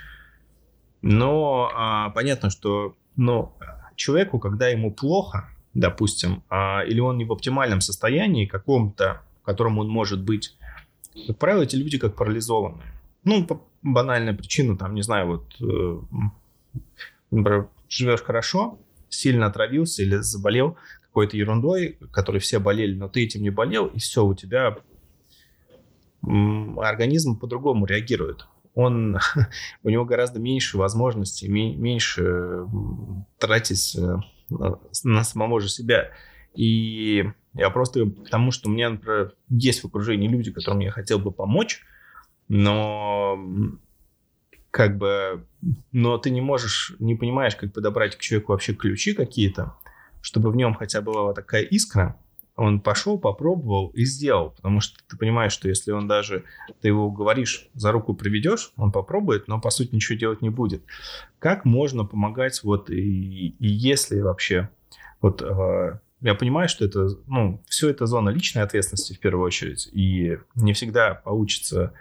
Но 1.01 1.71
э, 1.73 2.13
понятно, 2.13 2.49
что 2.49 2.97
но 3.15 3.57
человеку, 3.95 4.38
когда 4.38 4.67
ему 4.67 4.93
плохо, 4.93 5.47
допустим, 5.73 6.43
э, 6.49 6.88
или 6.88 6.99
он 6.99 7.19
не 7.19 7.23
в 7.23 7.31
оптимальном 7.31 7.79
состоянии 7.79 8.47
каком-то, 8.47 9.21
в 9.43 9.45
котором 9.45 9.79
он 9.79 9.88
может 9.88 10.21
быть, 10.21 10.57
как 11.25 11.38
правило, 11.38 11.61
эти 11.61 11.77
люди 11.77 11.97
как 11.97 12.17
парализованные. 12.17 12.91
Ну, 13.23 13.47
банальная 13.81 14.33
причина, 14.33 14.77
там, 14.77 14.93
не 14.93 15.01
знаю, 15.01 15.27
вот, 15.27 15.55
э, 15.61 16.01
например, 17.31 17.69
живешь 17.89 18.21
хорошо, 18.21 18.79
сильно 19.09 19.47
отравился 19.47 20.03
или 20.03 20.17
заболел 20.17 20.77
какой-то 21.01 21.35
ерундой, 21.35 21.97
которой 22.11 22.39
все 22.39 22.59
болели, 22.59 22.95
но 22.95 23.09
ты 23.09 23.23
этим 23.23 23.41
не 23.41 23.49
болел, 23.49 23.87
и 23.87 23.99
все, 23.99 24.25
у 24.25 24.33
тебя 24.33 24.77
организм 26.23 27.37
по-другому 27.37 27.85
реагирует. 27.85 28.47
Он, 28.73 29.17
у 29.83 29.89
него 29.89 30.05
гораздо 30.05 30.39
меньше 30.39 30.77
возможностей, 30.77 31.49
меньше 31.49 32.65
тратить 33.39 33.97
э, 33.97 34.19
на 35.03 35.23
самого 35.23 35.59
же 35.59 35.69
себя. 35.69 36.11
И 36.53 37.25
я 37.53 37.69
просто 37.69 38.05
потому, 38.05 38.51
что 38.51 38.69
у 38.69 38.71
меня, 38.71 38.91
например, 38.91 39.33
есть 39.49 39.83
в 39.83 39.87
окружении 39.87 40.27
люди, 40.27 40.51
которым 40.51 40.79
я 40.79 40.91
хотел 40.91 41.19
бы 41.19 41.31
помочь, 41.31 41.83
но 42.53 43.39
как 44.71 44.97
бы, 44.97 45.45
но 45.93 46.17
ты 46.17 46.31
не 46.31 46.41
можешь, 46.41 46.93
не 46.99 47.15
понимаешь, 47.15 47.55
как 47.55 47.71
подобрать 47.71 48.17
к 48.17 48.19
человеку 48.19 48.51
вообще 48.51 48.73
ключи 48.73 49.13
какие-то, 49.13 49.77
чтобы 50.21 50.51
в 50.51 50.57
нем 50.57 50.73
хотя 50.73 50.99
бы 50.99 51.13
была 51.13 51.33
такая 51.33 51.63
искра, 51.63 52.17
он 52.57 52.81
пошел, 52.81 53.17
попробовал 53.17 53.87
и 53.95 54.03
сделал, 54.03 54.49
потому 54.49 54.81
что 54.81 54.99
ты 55.07 55.15
понимаешь, 55.15 55.53
что 55.53 55.69
если 55.69 55.91
он 55.91 56.09
даже, 56.09 56.43
ты 56.81 56.89
его 56.89 57.09
говоришь, 57.09 57.69
за 57.73 57.93
руку 57.93 58.13
приведешь, 58.13 58.73
он 58.75 58.91
попробует, 58.91 59.47
но 59.47 59.61
по 59.61 59.69
сути 59.69 59.95
ничего 59.95 60.19
делать 60.19 60.41
не 60.41 60.49
будет. 60.49 60.83
Как 61.39 61.63
можно 61.63 62.03
помогать 62.03 62.61
вот 62.63 62.89
и, 62.89 63.47
и 63.47 63.67
если 63.67 64.19
вообще, 64.19 64.69
вот 65.21 65.41
э, 65.41 65.99
я 66.19 66.35
понимаю, 66.35 66.67
что 66.67 66.83
это, 66.83 67.07
ну, 67.27 67.63
все 67.69 67.89
это 67.89 68.05
зона 68.07 68.29
личной 68.29 68.63
ответственности 68.63 69.13
в 69.13 69.19
первую 69.19 69.45
очередь, 69.45 69.89
и 69.93 70.37
не 70.55 70.73
всегда 70.73 71.13
получится 71.15 71.93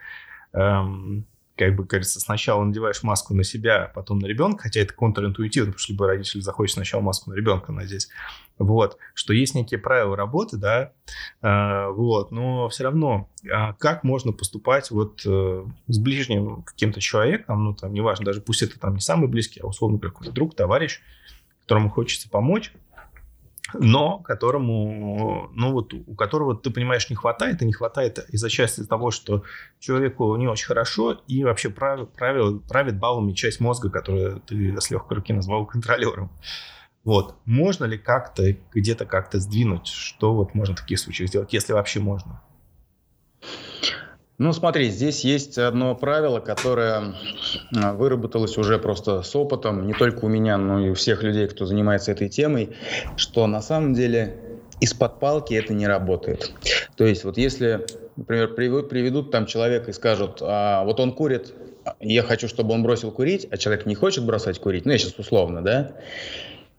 эм, 0.52 1.27
как 1.60 1.77
бы 1.77 1.85
говорится, 1.85 2.20
сначала 2.20 2.64
надеваешь 2.64 3.02
маску 3.02 3.35
на 3.35 3.44
себя, 3.44 3.93
потом 3.94 4.18
на 4.18 4.27
ребенка, 4.27 4.62
хотя 4.62 4.81
это 4.81 4.94
контринтуитивно, 4.94 5.72
потому 5.72 5.78
что 5.78 5.93
любой 5.93 6.09
родитель 6.09 6.40
захочет 6.40 6.74
сначала 6.74 7.02
маску 7.02 7.31
на 7.31 7.35
ребенка 7.35 7.70
надеть. 7.70 8.09
Вот, 8.56 8.97
что 9.12 9.35
есть 9.35 9.55
некие 9.55 9.78
правила 9.78 10.16
работы, 10.16 10.56
да, 10.56 10.93
э, 11.43 11.89
вот, 11.93 12.31
но 12.31 12.70
все 12.70 12.85
равно, 12.85 13.28
э, 13.44 13.74
как 13.78 14.05
можно 14.05 14.32
поступать 14.32 14.90
вот 14.90 15.20
э, 15.27 15.66
с 15.89 15.98
ближним 15.98 16.62
каким-то 16.62 17.01
человеком, 17.01 17.64
ну, 17.64 17.74
там, 17.74 17.93
неважно, 17.93 18.24
даже 18.24 18.40
пусть 18.40 18.62
это 18.62 18.81
там 18.81 18.94
не 18.94 19.01
самый 19.01 19.28
близкий, 19.28 19.60
а 19.60 19.66
условно 19.66 19.98
какой-то 19.98 20.32
друг, 20.32 20.55
товарищ, 20.55 21.02
которому 21.62 21.90
хочется 21.90 22.31
помочь, 22.31 22.72
но 23.75 24.19
которому, 24.19 25.51
ну 25.55 25.73
вот, 25.73 25.95
у 25.95 26.15
которого, 26.15 26.57
ты 26.57 26.71
понимаешь, 26.71 27.09
не 27.11 27.17
хватает, 27.17 27.63
и 27.63 27.67
не 27.67 27.73
хватает 27.73 28.19
из-за 28.29 28.49
части 28.49 28.85
того, 28.85 29.11
что 29.11 29.45
человеку 29.79 30.37
не 30.37 30.49
очень 30.49 30.67
хорошо, 30.67 31.21
и 31.27 31.45
вообще 31.45 31.71
прав, 31.71 32.09
правил, 32.11 32.61
правит 32.61 32.99
баллами 32.99 33.33
часть 33.33 33.61
мозга, 33.61 33.91
которую 33.91 34.41
ты 34.41 34.81
с 34.81 34.91
легкой 34.91 35.19
руки 35.19 35.33
назвал 35.33 35.67
контролером. 35.67 36.31
Вот. 37.05 37.37
Можно 37.45 37.85
ли 37.85 37.99
как-то, 37.99 38.55
где-то 38.75 39.07
как-то 39.07 39.39
сдвинуть, 39.39 39.87
что 39.87 40.35
вот 40.35 40.55
можно 40.55 40.77
в 40.77 40.81
таких 40.81 40.99
случаях 40.99 41.31
сделать, 41.31 41.53
если 41.53 41.73
вообще 41.73 42.01
можно? 42.01 42.43
Ну, 44.41 44.55
смотри, 44.55 44.89
здесь 44.89 45.23
есть 45.23 45.59
одно 45.59 45.95
правило, 45.95 46.41
которое 46.41 47.15
а, 47.77 47.93
выработалось 47.93 48.57
уже 48.57 48.79
просто 48.79 49.21
с 49.21 49.37
опытом, 49.37 49.87
не 49.87 49.93
только 49.93 50.25
у 50.25 50.29
меня, 50.29 50.57
но 50.57 50.81
и 50.81 50.89
у 50.89 50.95
всех 50.95 51.23
людей, 51.23 51.47
кто 51.47 51.67
занимается 51.67 52.12
этой 52.12 52.31
темой, 52.31 52.71
что 53.17 53.47
на 53.47 53.61
самом 53.61 53.93
деле 53.93 54.39
из-под 54.81 55.21
палки 55.21 55.53
это 55.53 55.75
не 55.75 55.87
работает. 55.87 56.53
То 56.97 57.05
есть 57.05 57.25
вот 57.25 57.37
если, 57.37 57.85
например, 58.17 58.55
приведут 58.55 59.31
там 59.31 59.45
человека 59.45 59.91
и 59.91 59.93
скажут, 59.93 60.39
а, 60.41 60.85
вот 60.85 61.01
он 61.01 61.12
курит, 61.12 61.53
я 62.01 62.23
хочу, 62.23 62.49
чтобы 62.49 62.73
он 62.73 62.83
бросил 62.83 63.11
курить, 63.11 63.47
а 63.51 63.59
человек 63.59 63.85
не 63.85 63.95
хочет 63.95 64.25
бросать 64.25 64.59
курить, 64.59 64.87
ну 64.87 64.93
я 64.93 64.97
сейчас 64.97 65.19
условно, 65.19 65.61
да, 65.61 65.93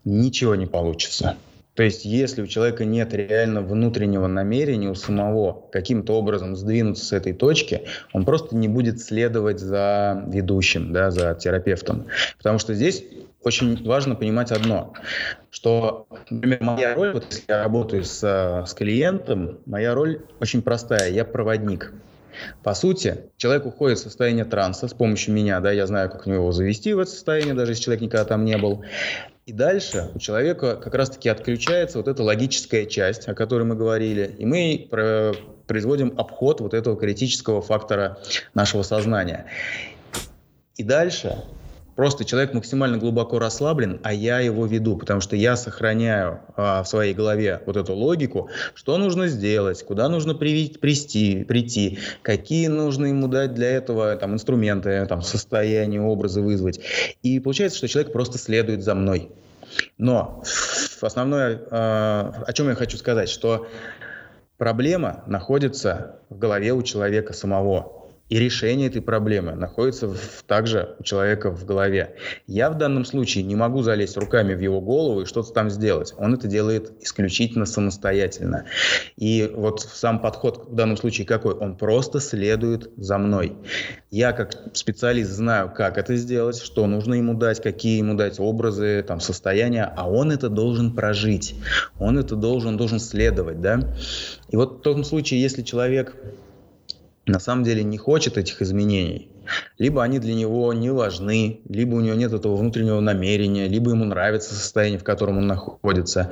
ничего 0.04 0.56
не 0.56 0.66
получится. 0.66 1.38
То 1.82 1.86
есть, 1.86 2.06
если 2.06 2.44
у 2.44 2.46
человека 2.46 2.86
нет 2.86 3.12
реально 3.12 3.64
внутреннего 3.64 4.28
намерения 4.28 4.88
у 4.88 4.94
самого 4.94 5.64
каким-то 5.72 6.14
образом 6.14 6.56
сдвинуться 6.56 7.04
с 7.04 7.12
этой 7.12 7.34
точки, 7.34 7.88
он 8.14 8.24
просто 8.24 8.56
не 8.56 8.68
будет 8.68 9.02
следовать 9.02 9.60
за 9.60 10.24
ведущим, 10.28 10.94
да, 10.94 11.10
за 11.10 11.34
терапевтом. 11.34 12.06
Потому 12.38 12.60
что 12.60 12.76
здесь 12.76 13.04
очень 13.42 13.84
важно 13.84 14.14
понимать 14.14 14.52
одно, 14.52 14.94
что, 15.50 16.06
например, 16.30 16.62
моя 16.62 16.94
роль, 16.94 17.14
вот 17.14 17.26
если 17.32 17.46
я 17.48 17.64
работаю 17.64 18.04
с, 18.04 18.22
с 18.22 18.74
клиентом, 18.76 19.58
моя 19.66 19.96
роль 19.96 20.22
очень 20.40 20.62
простая, 20.62 21.10
я 21.10 21.26
проводник. 21.26 21.92
По 22.64 22.74
сути, 22.74 23.26
человек 23.38 23.66
уходит 23.66 24.00
в 24.00 24.02
состояние 24.02 24.46
транса 24.46 24.88
с 24.88 24.94
помощью 24.94 25.34
меня, 25.34 25.60
да, 25.60 25.72
я 25.72 25.88
знаю, 25.88 26.10
как 26.10 26.28
его 26.28 26.52
завести 26.52 26.94
в 26.94 27.00
это 27.00 27.12
состояние, 27.12 27.54
даже 27.54 27.72
если 27.72 27.84
человек 27.84 28.02
никогда 28.02 28.26
там 28.26 28.46
не 28.46 28.58
был. 28.58 28.84
И 29.46 29.54
дальше 29.54 30.10
у 30.14 30.20
человека 30.20 30.76
как 30.76 30.94
раз-таки 30.94 31.28
отключается 31.28 31.98
вот 31.98 32.08
эта 32.08 32.24
логическая 32.24 32.86
часть, 32.86 33.28
о 33.28 33.34
которой 33.34 33.64
мы 33.64 33.76
говорили, 33.76 34.36
и 34.38 34.46
мы 34.46 34.88
производим 35.68 36.14
обход 36.18 36.62
вот 36.62 36.74
этого 36.74 36.96
критического 36.96 37.62
фактора 37.62 38.20
нашего 38.54 38.84
сознания. 38.84 39.48
И 40.76 40.84
дальше 40.84 41.44
Просто 41.96 42.26
человек 42.26 42.54
максимально 42.54 42.98
глубоко 42.98 43.38
расслаблен, 43.38 44.00
а 44.04 44.14
я 44.14 44.40
его 44.40 44.66
веду, 44.66 44.98
потому 44.98 45.22
что 45.22 45.36
я 45.36 45.56
сохраняю 45.56 46.40
а, 46.56 46.84
в 46.84 46.88
своей 46.88 47.14
голове 47.14 47.62
вот 47.66 47.76
эту 47.76 47.94
логику, 47.94 48.50
что 48.74 48.98
нужно 48.98 49.28
сделать, 49.28 49.84
куда 49.84 50.08
нужно 50.10 50.34
привить, 50.34 50.80
прийти, 50.80 51.44
прийти, 51.44 52.00
какие 52.22 52.68
нужно 52.68 53.08
ему 53.08 53.28
дать 53.28 53.54
для 53.54 53.70
этого 53.70 54.16
там, 54.16 54.34
инструменты, 54.34 55.06
там, 55.08 55.22
состояние, 55.22 56.02
образы 56.02 56.42
вызвать. 56.42 56.80
И 57.24 57.40
получается, 57.40 57.78
что 57.78 57.88
человек 57.88 58.14
просто 58.14 58.38
следует 58.38 58.84
за 58.84 58.96
мной. 58.96 59.32
Но 59.98 60.44
основное, 61.02 61.62
а, 61.72 62.44
о 62.48 62.54
чем 62.54 62.70
я 62.70 62.76
хочу 62.76 62.98
сказать, 62.98 63.30
что 63.30 63.68
проблема 64.58 65.24
находится 65.28 66.20
в 66.30 66.38
голове 66.38 66.74
у 66.74 66.82
человека 66.84 67.34
самого. 67.34 68.01
И 68.32 68.40
решение 68.40 68.88
этой 68.88 69.02
проблемы 69.02 69.56
находится 69.56 70.08
в, 70.08 70.44
также 70.48 70.96
у 71.00 71.04
человека 71.04 71.52
в 71.52 71.66
голове. 71.66 72.16
Я 72.48 72.70
в 72.70 72.78
данном 72.78 73.04
случае 73.04 73.44
не 73.44 73.58
могу 73.58 73.82
залезть 73.82 74.16
руками 74.16 74.54
в 74.54 74.62
его 74.62 74.80
голову 74.80 75.24
и 75.24 75.26
что-то 75.26 75.52
там 75.52 75.70
сделать. 75.70 76.14
Он 76.18 76.34
это 76.34 76.48
делает 76.48 76.94
исключительно 77.02 77.66
самостоятельно. 77.66 78.68
И 79.18 79.52
вот 79.54 79.82
сам 79.82 80.22
подход 80.22 80.70
в 80.70 80.76
данном 80.76 80.96
случае 80.96 81.28
какой? 81.28 81.56
Он 81.56 81.76
просто 81.76 82.22
следует 82.22 82.90
за 82.96 83.18
мной. 83.18 83.58
Я 84.12 84.32
как 84.32 84.54
специалист 84.72 85.30
знаю, 85.30 85.70
как 85.76 85.98
это 85.98 86.16
сделать, 86.16 86.56
что 86.56 86.88
нужно 86.88 87.16
ему 87.16 87.34
дать, 87.34 87.62
какие 87.62 87.98
ему 87.98 88.14
дать 88.14 88.40
образы, 88.40 89.04
там, 89.06 89.20
состояния, 89.20 89.94
а 89.98 90.10
он 90.10 90.32
это 90.32 90.48
должен 90.48 90.96
прожить. 90.96 91.56
Он 92.00 92.18
это 92.18 92.38
должен, 92.38 92.78
должен 92.78 93.02
следовать, 93.02 93.60
да. 93.60 93.94
И 94.48 94.56
вот 94.56 94.80
в 94.80 94.82
том 94.84 95.04
случае, 95.04 95.42
если 95.42 95.64
человек 95.64 96.16
на 97.26 97.40
самом 97.40 97.64
деле 97.64 97.84
не 97.84 97.98
хочет 97.98 98.38
этих 98.38 98.62
изменений, 98.62 99.30
либо 99.78 100.04
они 100.04 100.20
для 100.20 100.34
него 100.34 100.74
не 100.74 100.92
важны, 100.92 101.62
либо 101.68 101.96
у 101.96 102.02
него 102.02 102.16
нет 102.16 102.34
этого 102.34 102.56
внутреннего 102.56 103.00
намерения, 103.00 103.68
либо 103.68 103.92
ему 103.92 104.06
нравится 104.06 104.54
состояние, 104.54 105.00
в 105.00 105.04
котором 105.04 105.38
он 105.38 105.48
находится, 105.48 106.32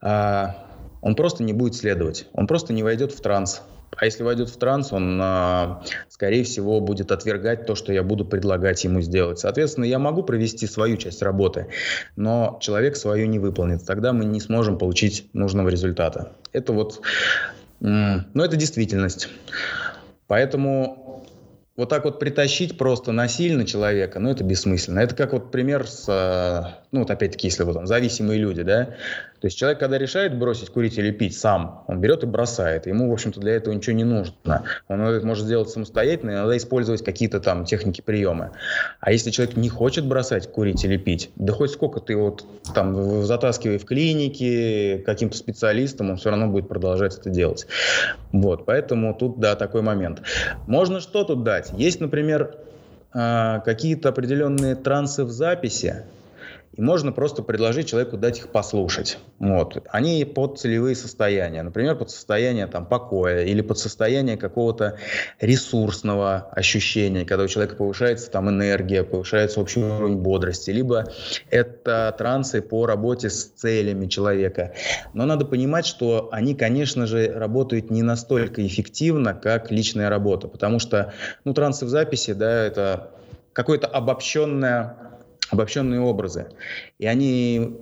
а, 0.00 0.56
он 1.00 1.14
просто 1.14 1.42
не 1.42 1.52
будет 1.52 1.74
следовать, 1.74 2.26
он 2.32 2.46
просто 2.46 2.72
не 2.72 2.82
войдет 2.82 3.12
в 3.12 3.20
транс. 3.20 3.62
А 3.96 4.04
если 4.04 4.22
войдет 4.22 4.48
в 4.48 4.56
транс, 4.58 4.92
он, 4.92 5.18
а, 5.20 5.82
скорее 6.08 6.44
всего, 6.44 6.80
будет 6.80 7.10
отвергать 7.10 7.66
то, 7.66 7.74
что 7.74 7.92
я 7.92 8.02
буду 8.02 8.24
предлагать 8.24 8.84
ему 8.84 9.00
сделать. 9.00 9.38
Соответственно, 9.38 9.84
я 9.84 9.98
могу 9.98 10.22
провести 10.22 10.66
свою 10.66 10.96
часть 10.98 11.22
работы, 11.22 11.68
но 12.14 12.58
человек 12.60 12.96
свою 12.96 13.26
не 13.26 13.38
выполнит. 13.38 13.84
Тогда 13.84 14.12
мы 14.12 14.24
не 14.24 14.40
сможем 14.40 14.78
получить 14.78 15.28
нужного 15.32 15.68
результата. 15.68 16.32
Это 16.52 16.72
вот, 16.72 17.00
ну, 17.80 18.24
это 18.34 18.56
действительность. 18.56 19.28
Поэтому 20.28 21.07
вот 21.78 21.88
так 21.88 22.04
вот 22.04 22.18
притащить 22.18 22.76
просто 22.76 23.12
насильно 23.12 23.64
человека, 23.64 24.18
ну, 24.18 24.30
это 24.30 24.42
бессмысленно. 24.42 24.98
Это 24.98 25.14
как 25.14 25.32
вот 25.32 25.52
пример 25.52 25.86
с, 25.86 26.06
э, 26.08 26.76
ну, 26.90 27.00
вот 27.00 27.10
опять-таки, 27.10 27.46
если 27.46 27.62
вот 27.62 27.74
там 27.74 27.86
зависимые 27.86 28.40
люди, 28.40 28.64
да, 28.64 28.96
то 29.40 29.46
есть 29.46 29.56
человек, 29.56 29.78
когда 29.78 29.98
решает 29.98 30.36
бросить 30.36 30.70
курить 30.70 30.98
или 30.98 31.12
пить 31.12 31.38
сам, 31.38 31.84
он 31.86 32.00
берет 32.00 32.24
и 32.24 32.26
бросает. 32.26 32.86
Ему, 32.86 33.08
в 33.08 33.12
общем-то, 33.12 33.38
для 33.38 33.52
этого 33.52 33.72
ничего 33.72 33.94
не 33.94 34.02
нужно. 34.02 34.64
Он 34.88 35.00
это 35.00 35.24
может 35.24 35.44
сделать 35.44 35.68
самостоятельно, 35.68 36.32
иногда 36.32 36.56
использовать 36.56 37.04
какие-то 37.04 37.38
там 37.38 37.64
техники, 37.64 38.00
приемы. 38.00 38.50
А 38.98 39.12
если 39.12 39.30
человек 39.30 39.56
не 39.56 39.68
хочет 39.68 40.04
бросать 40.04 40.50
курить 40.50 40.84
или 40.84 40.96
пить, 40.96 41.30
да 41.36 41.52
хоть 41.52 41.70
сколько 41.70 42.00
ты 42.00 42.16
вот 42.16 42.44
там 42.74 43.22
затаскивай 43.22 43.78
в 43.78 43.84
клинике 43.84 45.04
каким-то 45.06 45.36
специалистом, 45.36 46.10
он 46.10 46.16
все 46.16 46.30
равно 46.30 46.48
будет 46.48 46.68
продолжать 46.68 47.16
это 47.16 47.30
делать. 47.30 47.68
Вот, 48.32 48.66
поэтому 48.66 49.14
тут, 49.14 49.38
да, 49.38 49.54
такой 49.54 49.82
момент. 49.82 50.22
Можно 50.66 51.00
что 51.00 51.22
тут 51.22 51.44
дать? 51.44 51.67
Есть, 51.76 52.00
например, 52.00 52.56
а, 53.12 53.60
какие-то 53.60 54.10
определенные 54.10 54.74
трансы 54.74 55.24
в 55.24 55.30
записи, 55.30 56.04
и 56.78 56.80
можно 56.80 57.10
просто 57.10 57.42
предложить 57.42 57.88
человеку 57.88 58.16
дать 58.16 58.38
их 58.38 58.50
послушать. 58.50 59.18
Вот. 59.40 59.84
Они 59.90 60.24
под 60.24 60.60
целевые 60.60 60.94
состояния. 60.94 61.64
Например, 61.64 61.96
под 61.96 62.10
состояние 62.10 62.68
там, 62.68 62.86
покоя 62.86 63.42
или 63.42 63.62
под 63.62 63.80
состояние 63.80 64.36
какого-то 64.36 64.96
ресурсного 65.40 66.48
ощущения, 66.52 67.24
когда 67.24 67.44
у 67.44 67.48
человека 67.48 67.74
повышается 67.74 68.30
там, 68.30 68.48
энергия, 68.48 69.02
повышается 69.02 69.60
общий 69.60 69.80
уровень 69.80 70.18
бодрости. 70.18 70.70
Либо 70.70 71.06
это 71.50 72.14
трансы 72.16 72.62
по 72.62 72.86
работе 72.86 73.28
с 73.28 73.46
целями 73.46 74.06
человека. 74.06 74.72
Но 75.14 75.26
надо 75.26 75.46
понимать, 75.46 75.84
что 75.84 76.28
они, 76.30 76.54
конечно 76.54 77.08
же, 77.08 77.32
работают 77.32 77.90
не 77.90 78.02
настолько 78.02 78.64
эффективно, 78.64 79.34
как 79.34 79.72
личная 79.72 80.10
работа. 80.10 80.46
Потому 80.46 80.78
что 80.78 81.12
ну, 81.44 81.54
трансы 81.54 81.86
в 81.86 81.88
записи, 81.88 82.34
да, 82.34 82.66
это 82.66 83.10
какое-то 83.52 83.88
обобщенное 83.88 85.07
обобщенные 85.50 86.00
образы. 86.00 86.48
И 86.98 87.06
они 87.06 87.76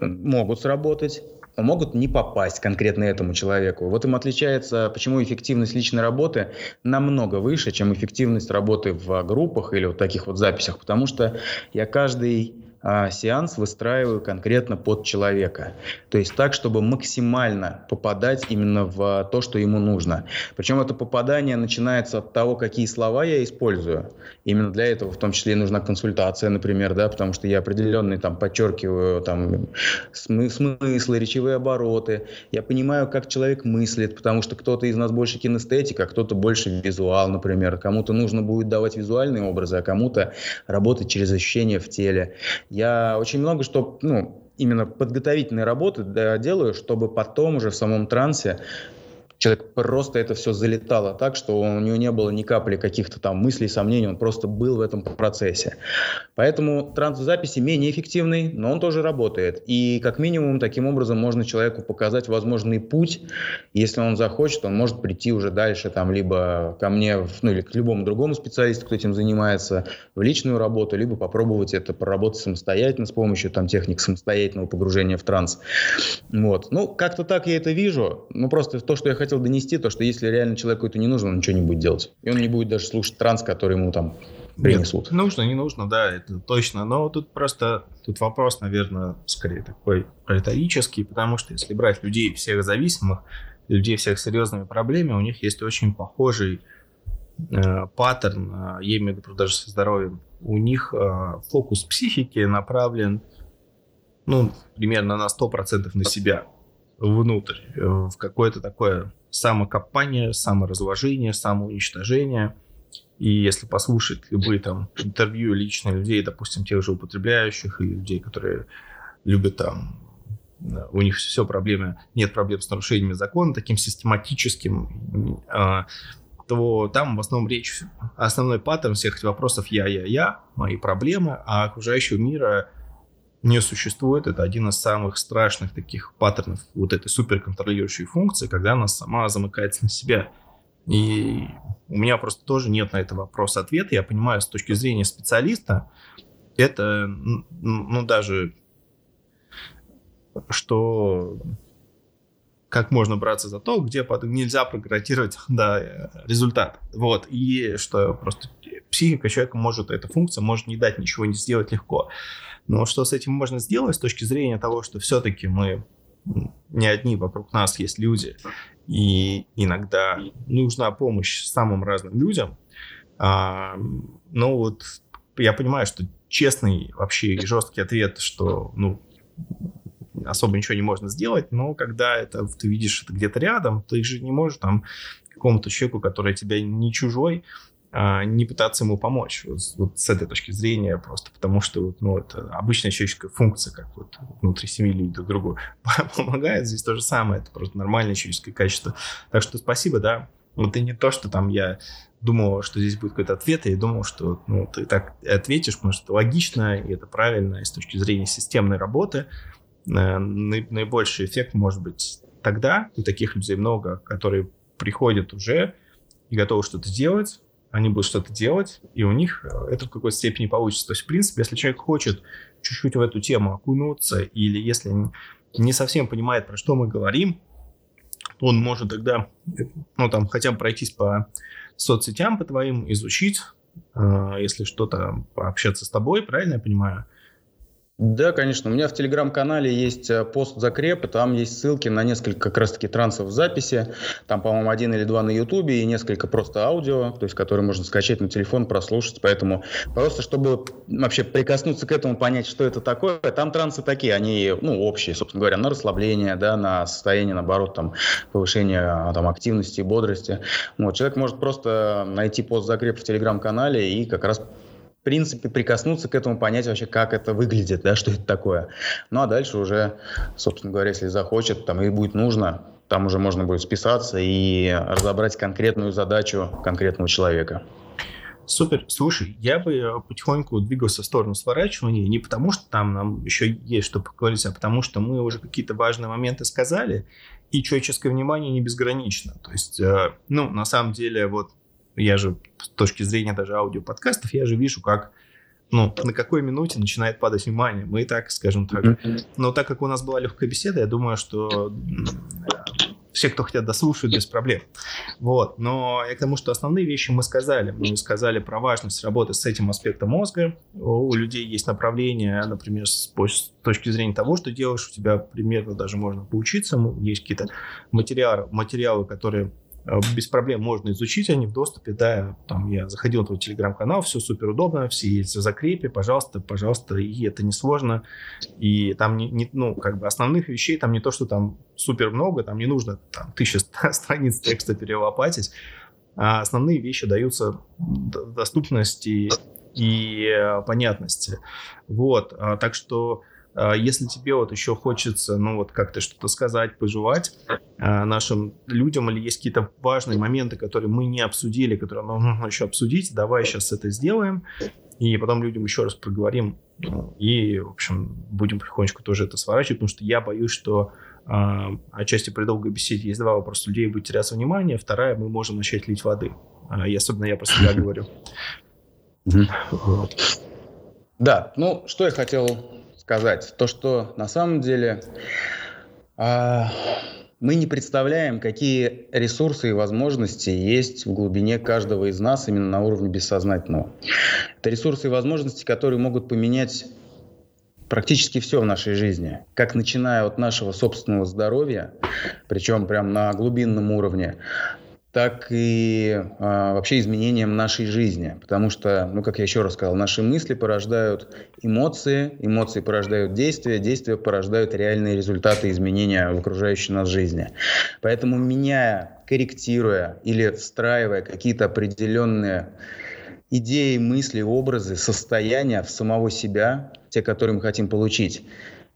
могут 0.00 0.60
сработать, 0.60 1.22
могут 1.56 1.94
не 1.94 2.08
попасть 2.08 2.60
конкретно 2.60 3.04
этому 3.04 3.34
человеку. 3.34 3.88
Вот 3.88 4.04
им 4.04 4.14
отличается, 4.14 4.90
почему 4.92 5.22
эффективность 5.22 5.74
личной 5.74 6.02
работы 6.02 6.48
намного 6.82 7.36
выше, 7.36 7.70
чем 7.70 7.92
эффективность 7.92 8.50
работы 8.50 8.92
в 8.92 9.22
группах 9.22 9.72
или 9.72 9.86
вот 9.86 9.98
таких 9.98 10.26
вот 10.26 10.38
записях, 10.38 10.78
потому 10.78 11.06
что 11.06 11.38
я 11.72 11.86
каждый 11.86 12.54
а, 12.86 13.10
сеанс 13.10 13.56
выстраиваю 13.56 14.20
конкретно 14.20 14.76
под 14.76 15.04
человека. 15.04 15.72
То 16.10 16.18
есть 16.18 16.34
так, 16.34 16.52
чтобы 16.52 16.82
максимально 16.82 17.86
попадать 17.88 18.44
именно 18.50 18.84
в 18.84 19.26
то, 19.32 19.40
что 19.40 19.58
ему 19.58 19.78
нужно. 19.78 20.26
Причем 20.54 20.78
это 20.80 20.92
попадание 20.92 21.56
начинается 21.56 22.18
от 22.18 22.34
того, 22.34 22.56
какие 22.56 22.84
слова 22.84 23.24
я 23.24 23.42
использую. 23.42 24.12
Именно 24.44 24.70
для 24.70 24.84
этого 24.84 25.10
в 25.10 25.16
том 25.16 25.32
числе 25.32 25.56
нужна 25.56 25.80
консультация, 25.80 26.50
например, 26.50 26.92
да, 26.92 27.08
потому 27.08 27.32
что 27.32 27.48
я 27.48 27.60
определенные 27.60 28.18
там 28.18 28.36
подчеркиваю 28.36 29.22
там 29.22 29.68
смыслы, 30.12 30.76
речевые 31.18 31.56
обороты. 31.56 32.26
Я 32.52 32.62
понимаю, 32.62 33.08
как 33.08 33.28
человек 33.28 33.64
мыслит, 33.64 34.14
потому 34.14 34.42
что 34.42 34.56
кто-то 34.56 34.84
из 34.84 34.96
нас 34.96 35.10
больше 35.10 35.38
кинестетик, 35.38 36.00
а 36.00 36.06
кто-то 36.06 36.34
больше 36.34 36.82
визуал, 36.84 37.30
например. 37.30 37.78
Кому-то 37.78 38.12
нужно 38.12 38.42
будет 38.42 38.68
давать 38.68 38.96
визуальные 38.96 39.44
образы, 39.44 39.78
а 39.78 39.82
кому-то 39.82 40.34
работать 40.66 41.08
через 41.08 41.32
ощущения 41.32 41.78
в 41.78 41.88
теле. 41.88 42.34
Я 42.74 43.18
очень 43.20 43.38
много 43.38 43.62
что, 43.62 44.00
ну, 44.02 44.50
именно 44.56 44.84
подготовительной 44.84 45.62
работы 45.62 46.02
делаю, 46.38 46.74
чтобы 46.74 47.08
потом 47.08 47.56
уже 47.56 47.70
в 47.70 47.76
самом 47.76 48.08
трансе 48.08 48.58
человек 49.44 49.74
просто 49.74 50.18
это 50.18 50.34
все 50.34 50.54
залетало 50.54 51.12
так, 51.12 51.36
что 51.36 51.60
у 51.60 51.78
него 51.78 51.96
не 51.96 52.10
было 52.10 52.30
ни 52.30 52.42
капли 52.42 52.76
каких-то 52.76 53.20
там 53.20 53.36
мыслей, 53.36 53.68
сомнений, 53.68 54.06
он 54.06 54.16
просто 54.16 54.48
был 54.48 54.76
в 54.76 54.80
этом 54.80 55.02
процессе. 55.02 55.76
Поэтому 56.34 56.94
транс-записи 56.94 57.58
менее 57.58 57.90
эффективный, 57.90 58.50
но 58.54 58.72
он 58.72 58.80
тоже 58.80 59.02
работает. 59.02 59.62
И 59.66 60.00
как 60.02 60.18
минимум 60.18 60.60
таким 60.60 60.86
образом 60.86 61.18
можно 61.18 61.44
человеку 61.44 61.82
показать 61.82 62.26
возможный 62.26 62.80
путь. 62.80 63.20
Если 63.74 64.00
он 64.00 64.16
захочет, 64.16 64.64
он 64.64 64.76
может 64.76 65.02
прийти 65.02 65.30
уже 65.30 65.50
дальше, 65.50 65.90
там, 65.90 66.10
либо 66.10 66.78
ко 66.80 66.88
мне, 66.88 67.18
ну 67.42 67.50
или 67.50 67.60
к 67.60 67.74
любому 67.74 68.06
другому 68.06 68.32
специалисту, 68.32 68.86
кто 68.86 68.94
этим 68.94 69.12
занимается, 69.12 69.84
в 70.14 70.22
личную 70.22 70.56
работу, 70.56 70.96
либо 70.96 71.16
попробовать 71.16 71.74
это 71.74 71.92
проработать 71.92 72.40
самостоятельно 72.40 73.04
с 73.04 73.12
помощью 73.12 73.50
там 73.50 73.66
техник 73.66 74.00
самостоятельного 74.00 74.68
погружения 74.68 75.18
в 75.18 75.22
транс. 75.22 75.60
Вот. 76.30 76.68
Ну, 76.70 76.88
как-то 76.88 77.24
так 77.24 77.46
я 77.46 77.58
это 77.58 77.72
вижу. 77.72 78.26
Ну, 78.30 78.48
просто 78.48 78.80
то, 78.80 78.96
что 78.96 79.10
я 79.10 79.14
хотел 79.14 79.33
хотел 79.34 79.40
донести, 79.40 79.78
то, 79.78 79.90
что 79.90 80.04
если 80.04 80.28
реально 80.28 80.56
человеку 80.56 80.86
это 80.86 80.98
не 80.98 81.06
нужно, 81.06 81.30
он 81.30 81.38
ничего 81.38 81.56
не 81.56 81.62
будет 81.62 81.80
делать. 81.80 82.12
И 82.22 82.30
он 82.30 82.36
не 82.36 82.48
будет 82.48 82.68
даже 82.68 82.86
слушать 82.86 83.18
транс, 83.18 83.42
который 83.42 83.76
ему 83.76 83.90
там 83.92 84.16
принесут. 84.56 85.04
Нет, 85.04 85.12
нужно, 85.12 85.42
не 85.42 85.54
нужно, 85.54 85.88
да, 85.88 86.10
это 86.10 86.38
точно. 86.38 86.84
Но 86.84 87.08
тут 87.08 87.32
просто, 87.32 87.84
тут 88.04 88.20
вопрос, 88.20 88.60
наверное, 88.60 89.16
скорее 89.26 89.62
такой 89.62 90.06
риторический, 90.28 91.04
потому 91.04 91.38
что 91.38 91.52
если 91.52 91.74
брать 91.74 92.02
людей 92.02 92.32
всех 92.34 92.62
зависимых, 92.62 93.20
людей 93.68 93.96
всех 93.96 94.18
серьезными 94.18 94.64
проблемами, 94.64 95.16
у 95.16 95.20
них 95.20 95.42
есть 95.42 95.62
очень 95.62 95.94
похожий 95.94 96.60
э, 97.50 97.86
паттерн, 97.96 98.54
э, 98.54 98.84
я 98.84 98.98
имею 98.98 99.16
в 99.16 99.18
виду 99.18 99.34
даже 99.34 99.54
со 99.54 99.70
здоровьем. 99.70 100.20
У 100.40 100.58
них 100.58 100.94
э, 100.94 101.40
фокус 101.50 101.84
психики 101.84 102.40
направлен, 102.40 103.20
ну, 104.26 104.52
примерно 104.76 105.16
на 105.16 105.26
100% 105.26 105.90
на 105.94 106.04
себя 106.04 106.46
внутрь, 106.98 107.56
э, 107.76 107.80
в 107.84 108.16
какое-то 108.16 108.60
такое 108.60 109.12
самокопание, 109.34 110.32
саморазложение, 110.32 111.32
самоуничтожение. 111.32 112.54
И 113.18 113.28
если 113.28 113.66
послушать 113.66 114.22
любые 114.30 114.60
там 114.60 114.88
интервью 114.96 115.54
личных 115.54 115.94
людей, 115.94 116.22
допустим, 116.22 116.64
тех 116.64 116.82
же 116.84 116.92
употребляющих 116.92 117.80
или 117.80 117.94
людей, 117.94 118.20
которые 118.20 118.66
любят 119.24 119.56
там 119.56 120.00
у 120.92 121.02
них 121.02 121.16
все 121.16 121.44
проблемы, 121.44 121.96
нет 122.14 122.32
проблем 122.32 122.60
с 122.60 122.70
нарушениями 122.70 123.12
закона, 123.12 123.52
таким 123.52 123.76
систематическим, 123.76 125.42
э, 125.52 125.84
то 126.46 126.88
там 126.88 127.16
в 127.16 127.20
основном 127.20 127.48
речь, 127.48 127.82
основной 128.16 128.60
паттерн 128.60 128.94
всех 128.94 129.16
этих 129.16 129.24
вопросов 129.24 129.66
«я, 129.66 129.86
я, 129.86 130.04
я», 130.04 130.40
мои 130.54 130.76
проблемы, 130.76 131.38
а 131.44 131.64
окружающего 131.64 132.18
мира 132.18 132.70
не 133.44 133.60
существует. 133.60 134.26
Это 134.26 134.42
один 134.42 134.68
из 134.70 134.76
самых 134.76 135.18
страшных 135.18 135.72
таких 135.72 136.14
паттернов 136.14 136.60
вот 136.74 136.94
этой 136.94 137.08
суперконтролирующей 137.08 138.06
функции, 138.06 138.46
когда 138.46 138.72
она 138.72 138.88
сама 138.88 139.28
замыкается 139.28 139.84
на 139.84 139.90
себя. 139.90 140.32
И 140.86 141.46
у 141.88 141.96
меня 141.96 142.16
просто 142.16 142.44
тоже 142.44 142.70
нет 142.70 142.92
на 142.92 143.00
это 143.00 143.14
вопроса 143.14 143.60
ответа. 143.60 143.94
Я 143.94 144.02
понимаю, 144.02 144.40
с 144.40 144.48
точки 144.48 144.72
зрения 144.72 145.04
специалиста, 145.04 145.90
это, 146.56 147.06
ну, 147.06 148.06
даже, 148.06 148.54
что 150.48 151.38
как 152.70 152.90
можно 152.90 153.16
браться 153.18 153.48
за 153.48 153.60
то, 153.60 153.78
где 153.78 154.06
нельзя 154.22 154.64
программировать 154.64 155.36
да, 155.48 156.10
результат. 156.26 156.80
Вот. 156.94 157.26
И 157.28 157.76
что 157.76 158.14
просто 158.14 158.48
психика 158.90 159.28
человека 159.28 159.58
может, 159.58 159.90
эта 159.90 160.08
функция 160.08 160.40
может 160.40 160.66
не 160.66 160.78
дать 160.78 160.98
ничего 160.98 161.26
не 161.26 161.34
сделать 161.34 161.72
легко. 161.72 162.08
Но 162.66 162.86
что 162.86 163.04
с 163.04 163.12
этим 163.12 163.32
можно 163.32 163.58
сделать 163.58 163.96
с 163.96 163.98
точки 163.98 164.24
зрения 164.24 164.58
того, 164.58 164.82
что 164.82 164.98
все-таки 164.98 165.46
мы 165.46 165.84
не 166.70 166.86
одни, 166.86 167.16
вокруг 167.16 167.52
нас 167.52 167.78
есть 167.78 167.98
люди, 167.98 168.36
и 168.86 169.46
иногда 169.56 170.18
нужна 170.46 170.90
помощь 170.90 171.44
самым 171.44 171.84
разным 171.84 172.18
людям. 172.18 172.56
А, 173.18 173.76
ну 174.30 174.56
вот 174.56 174.84
я 175.36 175.52
понимаю, 175.52 175.86
что 175.86 176.04
честный 176.28 176.92
вообще 176.94 177.34
и 177.34 177.46
жесткий 177.46 177.80
ответ, 177.80 178.18
что 178.18 178.72
ну 178.76 179.02
особо 180.24 180.56
ничего 180.56 180.74
не 180.74 180.82
можно 180.82 181.08
сделать, 181.08 181.52
но 181.52 181.74
когда 181.74 182.16
это 182.16 182.46
ты 182.46 182.68
видишь 182.68 183.02
это 183.02 183.12
где-то 183.12 183.38
рядом, 183.40 183.82
ты 183.82 184.02
же 184.02 184.20
не 184.20 184.32
можешь 184.32 184.58
там 184.58 184.84
какому-то 185.28 185.70
человеку, 185.70 186.00
который 186.00 186.34
тебя 186.34 186.60
не 186.62 186.92
чужой, 186.92 187.44
не 187.94 188.44
пытаться 188.44 188.84
ему 188.84 188.98
помочь. 188.98 189.44
Вот, 189.46 189.60
вот 189.76 189.98
с 189.98 190.10
этой 190.10 190.26
точки 190.26 190.50
зрения 190.50 190.98
просто 190.98 191.30
потому, 191.30 191.60
что 191.60 191.94
ну, 192.00 192.18
это 192.18 192.48
обычная 192.52 192.90
человеческая 192.90 193.28
функция, 193.28 193.72
как 193.72 193.96
вот 193.96 194.18
внутри 194.42 194.66
семьи 194.66 194.92
люди 194.92 195.12
друг 195.12 195.28
другу 195.28 195.58
помогают. 196.16 196.66
Здесь 196.66 196.82
то 196.82 196.94
же 196.94 197.02
самое, 197.02 197.40
это 197.40 197.52
просто 197.52 197.78
нормальное 197.78 198.14
человеческое 198.14 198.52
качество. 198.52 198.94
Так 199.30 199.42
что 199.42 199.58
спасибо, 199.58 200.00
да. 200.00 200.28
Вот 200.56 200.76
и 200.76 200.80
не 200.80 200.92
то, 200.92 201.10
что 201.10 201.28
там 201.28 201.48
я 201.48 201.78
думал, 202.20 202.62
что 202.62 202.80
здесь 202.80 202.96
будет 202.96 203.12
какой-то 203.12 203.34
ответ, 203.34 203.66
я 203.66 203.76
думал, 203.76 204.02
что 204.02 204.42
ну, 204.46 204.66
ты 204.66 204.86
так 204.86 205.14
ответишь, 205.24 205.76
потому 205.76 205.92
что 205.92 206.04
это 206.04 206.12
логично, 206.14 206.76
и 206.76 206.94
это 206.94 207.06
правильно, 207.06 207.56
и 207.56 207.64
с 207.64 207.70
точки 207.70 207.96
зрения 207.96 208.26
системной 208.26 208.76
работы 208.76 209.26
э, 209.86 210.18
наибольший 210.18 211.26
эффект 211.26 211.54
может 211.54 211.82
быть 211.82 212.20
тогда, 212.42 212.90
и 212.96 213.02
таких 213.02 213.36
людей 213.36 213.56
много, 213.56 213.98
которые 213.98 214.48
приходят 214.78 215.32
уже 215.32 215.74
и 216.30 216.36
готовы 216.36 216.62
что-то 216.62 216.88
сделать, 216.88 217.40
они 217.74 217.88
будут 217.88 218.06
что-то 218.06 218.32
делать, 218.32 218.80
и 218.94 219.02
у 219.02 219.10
них 219.10 219.44
э, 219.44 219.72
это 219.72 219.86
в 219.86 219.90
какой-то 219.90 220.16
степени 220.16 220.46
получится. 220.46 220.86
То 220.86 220.92
есть, 220.92 221.02
в 221.02 221.06
принципе, 221.06 221.40
если 221.40 221.56
человек 221.56 221.80
хочет 221.80 222.22
чуть-чуть 222.62 222.94
в 222.94 223.00
эту 223.00 223.20
тему 223.20 223.52
окунуться, 223.52 224.20
или 224.20 224.60
если 224.60 224.92
не 225.58 225.72
совсем 225.72 226.06
понимает, 226.06 226.46
про 226.46 226.56
что 226.56 226.76
мы 226.76 226.86
говорим, 226.86 227.40
он 228.38 228.58
может 228.58 228.90
тогда, 228.90 229.28
ну, 229.96 230.08
там, 230.08 230.28
хотя 230.28 230.52
бы 230.52 230.58
пройтись 230.58 230.92
по 230.92 231.26
соцсетям 231.74 232.38
по 232.38 232.44
твоим, 232.44 232.88
изучить, 232.92 233.40
э, 233.96 234.36
если 234.38 234.62
что-то 234.62 235.24
пообщаться 235.34 235.84
с 235.84 235.90
тобой, 235.90 236.22
правильно 236.22 236.54
я 236.54 236.60
понимаю? 236.60 237.06
Да, 237.96 238.32
конечно. 238.32 238.72
У 238.72 238.74
меня 238.74 238.88
в 238.88 238.92
телеграм-канале 238.92 239.72
есть 239.72 240.10
э, 240.10 240.24
пост 240.24 240.56
закреп, 240.56 241.08
там 241.08 241.32
есть 241.32 241.60
ссылки 241.60 241.88
на 241.88 242.02
несколько 242.02 242.40
как 242.40 242.58
раз-таки 242.58 242.88
трансов 242.88 243.28
в 243.28 243.30
записи. 243.30 243.94
Там, 244.26 244.42
по-моему, 244.42 244.70
один 244.70 244.92
или 244.94 245.04
два 245.04 245.22
на 245.22 245.30
ютубе 245.30 245.80
и 245.80 245.84
несколько 245.84 246.26
просто 246.26 246.64
аудио, 246.64 247.12
то 247.12 247.22
есть 247.22 247.36
которые 247.36 247.64
можно 247.64 247.84
скачать 247.84 248.20
на 248.20 248.28
телефон, 248.28 248.66
прослушать. 248.66 249.20
Поэтому 249.20 249.62
просто, 249.94 250.22
чтобы 250.22 250.64
вообще 250.88 251.22
прикоснуться 251.22 251.86
к 251.86 251.92
этому, 251.92 252.16
понять, 252.16 252.48
что 252.48 252.64
это 252.64 252.80
такое, 252.80 253.20
там 253.20 253.52
трансы 253.52 253.80
такие, 253.80 254.12
они, 254.12 254.52
ну, 254.60 254.80
общие, 254.82 255.14
собственно 255.14 255.42
говоря, 255.42 255.56
на 255.56 255.70
расслабление, 255.70 256.34
да, 256.34 256.56
на 256.56 256.88
состояние, 256.88 257.36
наоборот, 257.36 257.74
там, 257.74 257.94
повышение 258.32 258.80
а, 258.80 259.12
там, 259.12 259.28
активности, 259.28 259.82
бодрости. 259.82 260.40
Вот, 260.78 260.96
человек 260.96 261.16
может 261.16 261.38
просто 261.38 262.04
найти 262.08 262.42
пост 262.42 262.66
закреп 262.66 262.98
в 262.98 263.04
телеграм-канале 263.04 263.88
и 263.88 264.04
как 264.04 264.24
раз 264.24 264.42
принципе, 265.04 265.48
прикоснуться 265.48 266.08
к 266.08 266.14
этому, 266.14 266.38
понять 266.38 266.66
вообще, 266.66 266.86
как 266.86 267.12
это 267.12 267.34
выглядит, 267.34 267.82
да, 267.82 267.94
что 267.94 268.10
это 268.10 268.22
такое. 268.22 268.68
Ну, 269.10 269.20
а 269.20 269.26
дальше 269.26 269.58
уже, 269.58 269.98
собственно 270.36 270.72
говоря, 270.72 270.90
если 270.90 271.06
захочет, 271.06 271.66
там, 271.66 271.80
и 271.82 271.90
будет 271.90 272.14
нужно, 272.14 272.62
там 272.88 273.06
уже 273.06 273.18
можно 273.18 273.44
будет 273.44 273.60
списаться 273.60 274.18
и 274.18 274.72
разобрать 274.72 275.36
конкретную 275.36 275.92
задачу 275.92 276.50
конкретного 276.64 277.08
человека. 277.08 277.62
Супер. 278.46 278.84
Слушай, 278.88 279.36
я 279.40 279.58
бы 279.58 279.74
э, 279.74 280.00
потихоньку 280.06 280.60
двигался 280.60 281.02
в 281.02 281.06
сторону 281.06 281.34
сворачивания, 281.34 282.06
не 282.06 282.18
потому 282.18 282.52
что 282.52 282.68
там 282.68 282.92
нам 282.92 283.24
еще 283.24 283.50
есть 283.50 283.86
что 283.86 284.00
поговорить, 284.00 284.44
а 284.44 284.52
потому 284.52 284.82
что 284.82 285.00
мы 285.00 285.22
уже 285.22 285.38
какие-то 285.38 285.74
важные 285.74 286.08
моменты 286.08 286.44
сказали, 286.44 287.06
и 287.52 287.62
человеческое 287.62 288.10
внимание 288.10 288.50
не 288.50 288.60
безгранично. 288.60 289.34
То 289.42 289.52
есть, 289.52 289.80
э, 289.80 290.12
ну, 290.28 290.50
на 290.50 290.66
самом 290.66 290.92
деле, 290.92 291.26
вот 291.26 291.52
я 291.96 292.16
же 292.16 292.36
с 292.58 292.68
точки 292.68 293.02
зрения 293.02 293.32
даже 293.32 293.54
аудиоподкастов, 293.54 294.32
я 294.34 294.46
же 294.46 294.56
вижу, 294.56 294.80
как 294.80 295.12
ну, 295.70 295.92
на 296.04 296.12
какой 296.12 296.42
минуте 296.42 296.78
начинает 296.78 297.18
падать 297.18 297.46
внимание. 297.46 297.84
Мы 297.84 298.02
и 298.02 298.04
так, 298.04 298.30
скажем 298.30 298.68
так. 298.68 298.98
Но 299.36 299.52
так 299.52 299.66
как 299.66 299.82
у 299.82 299.86
нас 299.86 300.02
была 300.02 300.20
легкая 300.20 300.48
беседа, 300.48 300.80
я 300.80 300.86
думаю, 300.86 301.16
что 301.16 301.74
все, 303.14 303.30
кто 303.30 303.44
хотят, 303.44 303.64
дослушают 303.64 304.14
без 304.14 304.26
проблем. 304.26 304.60
Вот. 305.20 305.58
Но 305.58 306.04
я 306.06 306.14
к 306.14 306.18
тому, 306.18 306.36
что 306.36 306.50
основные 306.50 306.84
вещи 306.84 307.12
мы 307.12 307.22
сказали. 307.22 307.70
Мы 307.70 307.96
сказали 307.96 308.40
про 308.40 308.58
важность 308.58 309.02
работы 309.04 309.34
с 309.34 309.46
этим 309.46 309.70
аспектом 309.70 310.10
мозга. 310.10 310.56
У 310.74 311.14
людей 311.14 311.46
есть 311.46 311.66
направление, 311.66 312.44
например, 312.44 312.86
с, 312.86 313.12
точки 313.62 313.90
зрения 313.90 314.14
того, 314.14 314.36
что 314.36 314.50
делаешь, 314.50 314.88
у 314.88 314.92
тебя 314.92 315.16
примерно 315.16 315.74
даже 315.74 315.96
можно 315.96 316.24
поучиться. 316.24 316.76
Есть 317.00 317.22
какие-то 317.22 317.46
материалы, 317.92 318.48
материалы 318.50 319.06
которые 319.06 319.52
без 320.16 320.28
проблем 320.28 320.62
можно 320.62 320.90
изучить, 320.90 321.28
они 321.28 321.46
в 321.46 321.52
доступе, 321.52 321.92
да, 321.92 322.36
там 322.48 322.70
я 322.70 322.88
заходил 322.88 323.20
на 323.20 323.26
твой 323.26 323.38
телеграм-канал, 323.38 324.00
все 324.00 324.18
супер 324.18 324.48
удобно, 324.48 324.88
все 324.88 325.08
есть 325.08 325.36
в 325.36 325.40
закрепе, 325.40 325.90
пожалуйста, 325.90 326.40
пожалуйста, 326.40 326.96
и 326.96 327.26
это 327.26 327.44
несложно, 327.44 328.02
и 328.58 328.94
там 328.94 329.16
не, 329.16 329.30
не, 329.30 329.50
ну, 329.52 329.74
как 329.74 329.98
бы 329.98 330.06
основных 330.06 330.48
вещей 330.48 330.78
там 330.78 330.92
не 330.92 331.00
то, 331.00 331.10
что 331.10 331.26
там 331.26 331.58
супер 331.76 332.10
много, 332.10 332.42
там 332.42 332.58
не 332.58 332.66
нужно 332.66 332.98
там 333.12 333.32
тысяча 333.32 333.58
страниц 333.92 334.40
текста 334.40 334.74
перелопатить, 334.74 335.50
а 336.16 336.40
основные 336.40 336.80
вещи 336.80 337.06
даются 337.06 337.60
доступности 337.78 339.30
и 339.74 340.26
э, 340.26 340.62
понятности, 340.62 341.38
вот, 341.88 342.34
а, 342.38 342.56
так 342.56 342.74
что 342.74 343.22
если 343.76 344.06
тебе 344.06 344.34
вот 344.34 344.52
еще 344.52 344.74
хочется, 344.74 345.36
ну 345.36 345.56
вот 345.56 345.72
как-то 345.72 346.00
что-то 346.00 346.28
сказать, 346.28 346.78
пожелать 346.78 347.32
а, 347.78 348.04
нашим 348.04 348.54
людям, 348.66 349.10
или 349.10 349.20
есть 349.20 349.38
какие-то 349.38 349.70
важные 349.80 350.18
моменты, 350.18 350.56
которые 350.56 350.90
мы 350.90 351.06
не 351.06 351.20
обсудили, 351.20 351.76
которые 351.76 352.04
нам 352.04 352.22
нужно 352.22 352.46
еще 352.46 352.64
обсудить, 352.64 353.14
давай 353.14 353.44
сейчас 353.44 353.72
это 353.72 353.90
сделаем, 353.90 354.44
и 354.98 355.16
потом 355.16 355.42
людям 355.42 355.64
еще 355.64 355.84
раз 355.84 355.94
проговорим, 355.94 356.58
ну, 356.78 357.14
и, 357.18 357.60
в 357.60 357.70
общем, 357.70 358.24
будем 358.30 358.58
потихонечку 358.58 359.02
тоже 359.02 359.24
это 359.24 359.36
сворачивать, 359.36 359.78
потому 359.78 359.88
что 359.88 360.04
я 360.04 360.20
боюсь, 360.20 360.50
что 360.50 360.92
а, 361.26 361.70
отчасти 361.92 362.30
при 362.30 362.44
долгой 362.44 362.72
беседе 362.72 363.08
есть 363.08 363.20
два 363.20 363.34
вопроса. 363.34 363.68
Людей 363.68 363.86
будет 363.86 364.04
теряться 364.04 364.34
внимание, 364.34 364.78
вторая, 364.78 365.16
мы 365.16 365.28
можем 365.28 365.56
начать 365.56 365.88
лить 365.88 366.04
воды. 366.04 366.32
И 366.86 366.94
особенно 366.96 367.26
я 367.26 367.36
про 367.36 367.46
себя 367.46 367.72
говорю. 367.74 368.06
Да, 371.18 371.52
ну, 371.56 371.84
что 371.86 372.04
я 372.04 372.10
хотел 372.10 372.73
сказать? 373.04 373.54
То, 373.58 373.66
что 373.66 374.14
на 374.16 374.28
самом 374.28 374.60
деле 374.60 375.02
э, 376.16 376.62
мы 377.38 377.54
не 377.54 377.66
представляем, 377.66 378.40
какие 378.40 379.08
ресурсы 379.12 379.70
и 379.70 379.72
возможности 379.72 380.48
есть 380.48 381.04
в 381.04 381.12
глубине 381.12 381.58
каждого 381.58 382.06
из 382.06 382.18
нас 382.18 382.48
именно 382.48 382.70
на 382.70 382.82
уровне 382.82 383.10
бессознательного. 383.10 383.92
Это 384.58 384.70
ресурсы 384.70 385.08
и 385.08 385.10
возможности, 385.10 385.64
которые 385.64 386.00
могут 386.00 386.28
поменять 386.28 386.86
практически 387.90 388.40
все 388.40 388.62
в 388.62 388.64
нашей 388.64 388.94
жизни, 388.94 389.40
как 389.52 389.74
начиная 389.74 390.24
от 390.24 390.38
нашего 390.38 390.72
собственного 390.72 391.26
здоровья, 391.26 391.92
причем 392.48 392.86
прям 392.86 393.12
на 393.12 393.30
глубинном 393.34 393.92
уровне, 393.92 394.36
так 395.14 395.46
и 395.50 396.22
а, 396.40 396.74
вообще 396.74 396.98
изменением 396.98 397.54
нашей 397.54 397.86
жизни. 397.86 398.36
Потому 398.40 398.68
что, 398.68 399.06
ну, 399.06 399.22
как 399.22 399.38
я 399.38 399.44
еще 399.44 399.62
раз 399.62 399.74
сказал, 399.74 399.94
наши 399.94 400.22
мысли 400.24 400.54
порождают 400.54 401.32
эмоции, 401.62 402.36
эмоции 402.40 402.80
порождают 402.80 403.32
действия, 403.32 403.78
действия 403.78 404.16
порождают 404.16 404.74
реальные 404.74 405.16
результаты 405.16 405.70
изменения 405.70 406.28
в 406.30 406.38
окружающей 406.38 406.92
нас 406.92 407.08
жизни. 407.08 407.50
Поэтому 408.02 408.38
меняя, 408.38 409.22
корректируя 409.28 410.18
или 410.24 410.50
встраивая 410.50 411.22
какие-то 411.22 411.66
определенные 411.66 412.70
идеи, 413.50 413.98
мысли, 413.98 414.42
образы, 414.42 414.96
состояния 414.96 415.84
в 415.84 415.90
самого 415.90 416.28
себя, 416.28 416.92
те, 417.08 417.22
которые 417.22 417.54
мы 417.54 417.60
хотим 417.60 417.88
получить, 417.88 418.44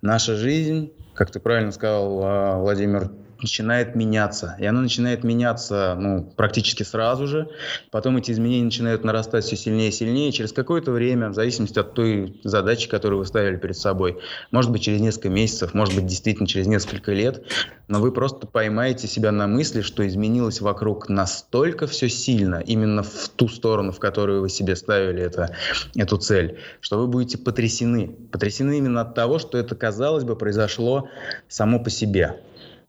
наша 0.03 0.35
жизнь, 0.35 0.93
как 1.15 1.31
ты 1.31 1.39
правильно 1.39 1.71
сказал, 1.71 2.21
а, 2.25 2.59
Владимир, 2.59 3.13
начинает 3.43 3.95
меняться. 3.95 4.57
И 4.59 4.67
оно 4.67 4.81
начинает 4.81 5.25
меняться 5.25 5.97
ну, 5.99 6.33
практически 6.37 6.83
сразу 6.83 7.27
же. 7.27 7.49
Потом 7.91 8.17
эти 8.17 8.33
изменения 8.33 8.65
начинают 8.65 9.05
нарастать 9.05 9.45
все 9.45 9.57
сильнее 9.57 9.89
и 9.89 9.93
сильнее. 9.93 10.33
Через 10.33 10.53
какое-то 10.53 10.91
время, 10.93 11.31
в 11.31 11.35
зависимости 11.35 11.79
от 11.79 11.95
той 11.95 12.41
задачи, 12.45 12.89
которую 12.89 13.21
вы 13.21 13.27
ставили 13.27 13.57
перед 13.57 13.77
собой, 13.77 14.19
может 14.51 14.71
быть, 14.71 14.83
через 14.83 15.01
несколько 15.01 15.29
месяцев, 15.29 15.75
может 15.75 15.95
быть, 15.95 16.07
действительно 16.07 16.47
через 16.47 16.67
несколько 16.67 17.13
лет, 17.13 17.45
но 17.89 18.01
вы 18.01 18.13
просто 18.13 18.47
поймаете 18.47 19.09
себя 19.09 19.33
на 19.33 19.47
мысли, 19.47 19.81
что 19.81 20.07
изменилось 20.07 20.61
вокруг 20.61 21.09
настолько 21.09 21.87
все 21.87 22.09
сильно, 22.09 22.57
именно 22.57 23.03
в 23.03 23.29
ту 23.35 23.49
сторону, 23.49 23.93
в 23.93 23.99
которую 23.99 24.43
вы 24.43 24.49
себе 24.49 24.77
ставили 24.77 25.23
это, 25.23 25.55
эту 25.97 26.19
цель, 26.19 26.59
что 26.81 26.99
вы 26.99 27.07
будете 27.07 27.39
потрясены. 27.39 28.09
Потрясены 28.31 28.79
именно 28.79 29.01
от 29.01 29.15
того, 29.15 29.39
что 29.39 29.59
это, 29.59 29.75
казалось 29.75 30.25
бы, 30.25 30.37
произошло 30.37 31.09
само 31.49 31.81
по 31.81 31.91
себе. 31.91 32.41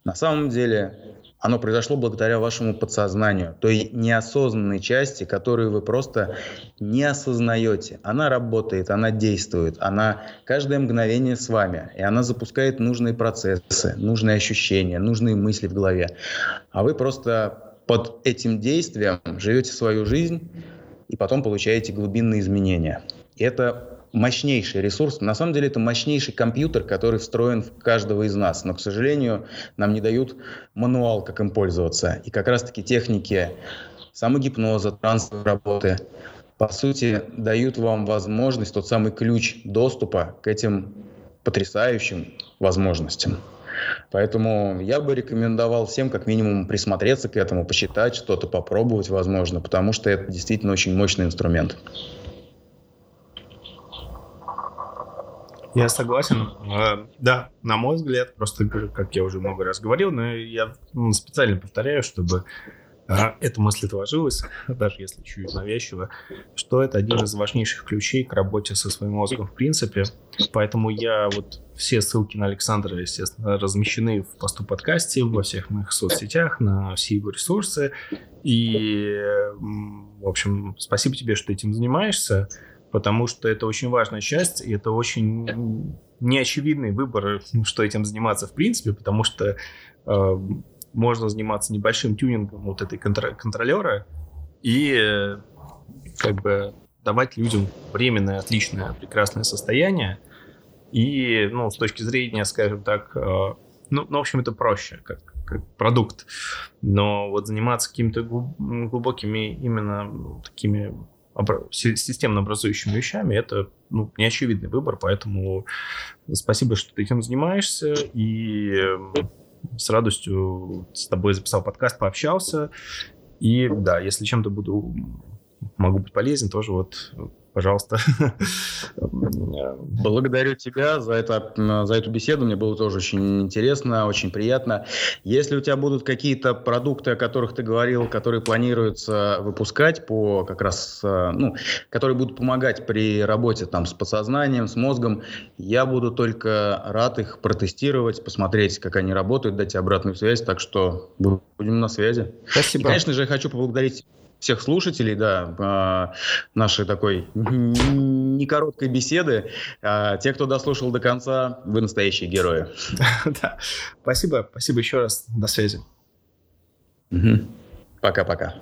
На 0.10 0.16
самом 0.16 0.50
деле 0.50 0.98
оно 1.40 1.60
произошло 1.60 1.96
благодаря 1.96 2.40
вашему 2.40 2.74
подсознанию, 2.74 3.56
той 3.60 3.92
неосознанной 3.94 4.80
части, 4.80 5.24
которую 5.24 5.70
вы 5.70 5.84
просто 5.84 6.36
не 6.80 7.04
осознаете. 7.04 8.00
Она 8.02 8.28
работает, 8.28 8.90
она 8.90 9.12
действует, 9.12 9.76
она 9.80 10.24
каждое 10.46 10.80
мгновение 10.80 11.36
с 11.36 11.48
вами, 11.48 11.92
и 11.96 12.02
она 12.02 12.24
запускает 12.24 12.80
нужные 12.80 13.14
процессы, 13.14 13.94
нужные 13.98 14.38
ощущения, 14.38 14.98
нужные 14.98 15.36
мысли 15.36 15.68
в 15.68 15.74
голове. 15.74 16.18
А 16.72 16.82
вы 16.82 16.96
просто 16.96 17.76
под 17.86 18.22
этим 18.24 18.60
действием 18.60 19.20
живете 19.38 19.72
свою 19.72 20.08
жизнь 20.08 20.50
и 21.08 21.16
потом 21.16 21.44
получаете 21.44 21.94
глубинные 21.94 22.42
изменения. 22.42 23.04
И 23.36 23.44
это 23.44 23.99
мощнейший 24.12 24.82
ресурс. 24.82 25.22
На 25.22 25.36
самом 25.36 25.54
деле 25.54 25.68
это 25.68 25.80
мощнейший 25.80 26.34
компьютер, 26.34 26.84
который 26.84 27.20
встроен 27.20 27.62
в 27.62 27.72
каждого 27.80 28.24
из 28.24 28.36
нас. 28.36 28.64
Но, 28.66 28.74
к 28.74 28.80
сожалению, 28.80 29.46
нам 29.78 29.94
не 29.94 30.02
дают 30.02 30.36
мануал, 30.74 31.24
как 31.24 31.40
им 31.40 31.52
пользоваться. 31.52 32.22
И 32.26 32.32
как 32.32 32.48
раз-таки 32.48 32.84
техники 32.84 33.50
самогипноза, 34.14 34.92
трансовой 34.92 35.44
работы, 35.44 35.98
по 36.58 36.68
сути, 36.70 37.22
дают 37.38 37.78
вам 37.78 38.06
возможность, 38.06 38.74
тот 38.74 38.88
самый 38.88 39.12
ключ 39.12 39.62
доступа 39.64 40.36
к 40.42 40.48
этим 40.48 40.94
потрясающим 41.44 42.34
возможностям. 42.60 43.38
Поэтому 44.12 44.82
я 44.82 45.00
бы 45.00 45.16
рекомендовал 45.16 45.86
всем 45.86 46.10
как 46.10 46.28
минимум 46.28 46.68
присмотреться 46.68 47.30
к 47.30 47.38
этому, 47.38 47.66
посчитать 47.66 48.16
что-то, 48.16 48.48
попробовать, 48.48 49.10
возможно, 49.10 49.62
потому 49.62 49.94
что 49.94 50.10
это 50.10 50.32
действительно 50.32 50.74
очень 50.74 50.96
мощный 50.96 51.26
инструмент. 51.26 51.78
Я 55.76 55.90
согласен. 55.90 56.48
Э, 56.72 57.08
да, 57.20 57.50
на 57.62 57.78
мой 57.78 57.96
взгляд, 57.96 58.36
просто, 58.36 58.66
как 58.68 59.16
я 59.16 59.24
уже 59.24 59.40
много 59.40 59.64
раз 59.64 59.80
говорил, 59.80 60.12
но 60.12 60.34
я 60.34 60.74
ну, 60.94 61.12
специально 61.12 61.58
повторяю, 61.58 62.02
чтобы 62.02 62.44
э, 63.08 63.14
эта 63.40 63.62
мысль 63.62 63.86
отложилась, 63.86 64.44
даже 64.68 64.96
если 65.00 65.22
чуть 65.22 65.54
навязчиво, 65.54 66.10
что 66.56 66.82
это 66.82 66.98
один 66.98 67.24
из 67.24 67.34
важнейших 67.36 67.84
ключей 67.84 68.24
к 68.24 68.34
работе 68.34 68.74
со 68.76 68.90
своим 68.90 69.14
мозгом 69.14 69.48
в 69.48 69.54
принципе. 69.54 70.04
Поэтому 70.54 70.90
я 70.90 71.30
вот 71.30 71.62
все 71.76 72.02
ссылки 72.02 72.36
на 72.36 72.48
Александра, 72.48 72.98
естественно, 73.00 73.58
размещены 73.58 74.24
в 74.24 74.38
посту 74.38 74.64
подкасте, 74.64 75.24
во 75.24 75.44
всех 75.44 75.70
моих 75.70 75.92
соцсетях, 75.92 76.60
на 76.60 76.96
все 76.96 77.16
его 77.16 77.30
ресурсы. 77.30 77.92
И, 78.44 79.18
в 79.60 80.28
общем, 80.28 80.76
спасибо 80.80 81.16
тебе, 81.16 81.36
что 81.36 81.54
этим 81.54 81.74
занимаешься 81.74 82.48
потому 82.92 83.28
что 83.28 83.48
это 83.48 83.66
очень 83.68 83.90
важная 83.90 84.22
часть, 84.22 84.62
и 84.62 84.74
это 84.74 84.92
очень 84.92 85.98
неочевидный 86.20 86.92
выбор, 86.92 87.42
что 87.64 87.84
этим 87.84 88.06
заниматься 88.06 88.48
в 88.48 88.54
принципе, 88.54 88.94
потому 88.94 89.24
что 89.24 89.56
э, 90.06 90.38
можно 90.94 91.30
заниматься 91.30 91.74
небольшим 91.74 92.16
тюнингом 92.16 92.62
вот 92.62 92.82
этой 92.82 92.98
контр- 92.98 93.36
контролера 93.36 94.06
и 94.62 94.94
э, 94.94 95.38
как 96.18 96.42
бы 96.42 96.74
давать 97.04 97.38
людям 97.38 97.68
временное, 97.94 98.40
отличное, 98.40 98.94
прекрасное 98.94 99.44
состояние. 99.44 100.20
И, 100.92 101.48
ну, 101.52 101.70
с 101.70 101.78
точки 101.78 102.02
зрения, 102.02 102.44
скажем 102.46 102.84
так, 102.84 103.16
э, 103.16 103.20
ну, 103.22 104.06
ну, 104.10 104.18
в 104.18 104.22
общем, 104.22 104.40
это 104.40 104.52
проще, 104.52 104.98
как, 105.04 105.24
как 105.46 105.66
продукт. 105.76 106.26
Но 106.82 107.30
вот 107.30 107.48
заниматься 107.48 107.90
какими-то 107.90 108.24
глубокими 108.24 109.54
именно 109.56 110.42
такими 110.44 110.94
системно 111.72 112.42
образующими 112.42 112.96
вещами, 112.96 113.36
это 113.36 113.70
ну, 113.90 114.12
неочевидный 114.18 114.70
выбор, 114.70 114.98
поэтому 114.98 115.66
спасибо, 116.32 116.76
что 116.76 116.94
ты 116.94 117.04
этим 117.04 117.22
занимаешься, 117.22 117.94
и 118.14 118.76
с 119.78 119.90
радостью 119.90 120.88
с 120.94 121.08
тобой 121.08 121.34
записал 121.34 121.64
подкаст, 121.64 122.00
пообщался, 122.00 122.72
и 123.40 123.70
да, 123.70 124.00
если 124.00 124.26
чем-то 124.26 124.50
буду 124.50 124.96
могу 125.78 126.00
быть 126.00 126.14
полезен, 126.14 126.50
тоже 126.50 126.72
вот 126.72 127.14
пожалуйста. 127.54 127.98
Благодарю 128.96 130.56
тебя 130.56 131.00
за, 131.00 131.14
это, 131.14 131.54
за 131.86 131.94
эту 131.96 132.12
беседу. 132.12 132.46
Мне 132.46 132.56
было 132.56 132.76
тоже 132.76 132.98
очень 132.98 133.42
интересно, 133.42 134.06
очень 134.06 134.32
приятно. 134.32 134.86
Если 135.24 135.56
у 135.56 135.62
тебя 135.62 135.76
будут 135.76 136.04
какие-то 136.04 136.54
продукты, 136.54 137.12
о 137.12 137.16
которых 137.16 137.54
ты 137.54 137.64
говорил, 137.64 138.08
которые 138.08 138.42
планируется 138.42 139.40
выпускать 139.42 140.06
по 140.06 140.46
как 140.46 140.62
раз, 140.62 141.02
э, 141.04 141.32
ну, 141.32 141.56
которые 141.90 142.18
будут 142.18 142.38
помогать 142.38 142.86
при 142.86 143.24
работе 143.24 143.66
там 143.66 143.86
с 143.86 143.94
подсознанием, 143.94 144.68
с 144.68 144.76
мозгом, 144.76 145.24
я 145.58 145.86
буду 145.86 146.12
только 146.12 146.82
рад 146.86 147.20
их 147.20 147.40
протестировать, 147.40 148.24
посмотреть, 148.24 148.80
как 148.80 148.96
они 148.96 149.14
работают, 149.14 149.56
дать 149.56 149.76
обратную 149.76 150.16
связь. 150.16 150.42
Так 150.42 150.60
что 150.60 151.12
будем 151.18 151.80
на 151.80 151.88
связи. 151.88 152.34
Спасибо. 152.48 152.84
И, 152.84 152.86
конечно 152.86 153.14
же, 153.14 153.22
я 153.22 153.28
хочу 153.28 153.50
поблагодарить 153.50 154.06
всех 154.40 154.62
слушателей, 154.62 155.16
да, 155.16 155.56
а, 155.60 156.14
нашей 156.56 156.86
такой 156.86 157.28
не 157.34 158.46
короткой 158.46 158.88
беседы. 158.88 159.52
А, 159.82 160.18
те, 160.18 160.34
кто 160.34 160.46
дослушал 160.46 160.92
до 160.92 161.00
конца, 161.00 161.60
вы 161.66 161.82
настоящие 161.82 162.30
герои. 162.30 162.68
Да. 163.42 163.58
Спасибо, 164.02 164.48
спасибо 164.52 164.80
еще 164.80 165.02
раз. 165.02 165.26
До 165.28 165.48
связи. 165.48 165.80
Пока-пока. 168.02 168.56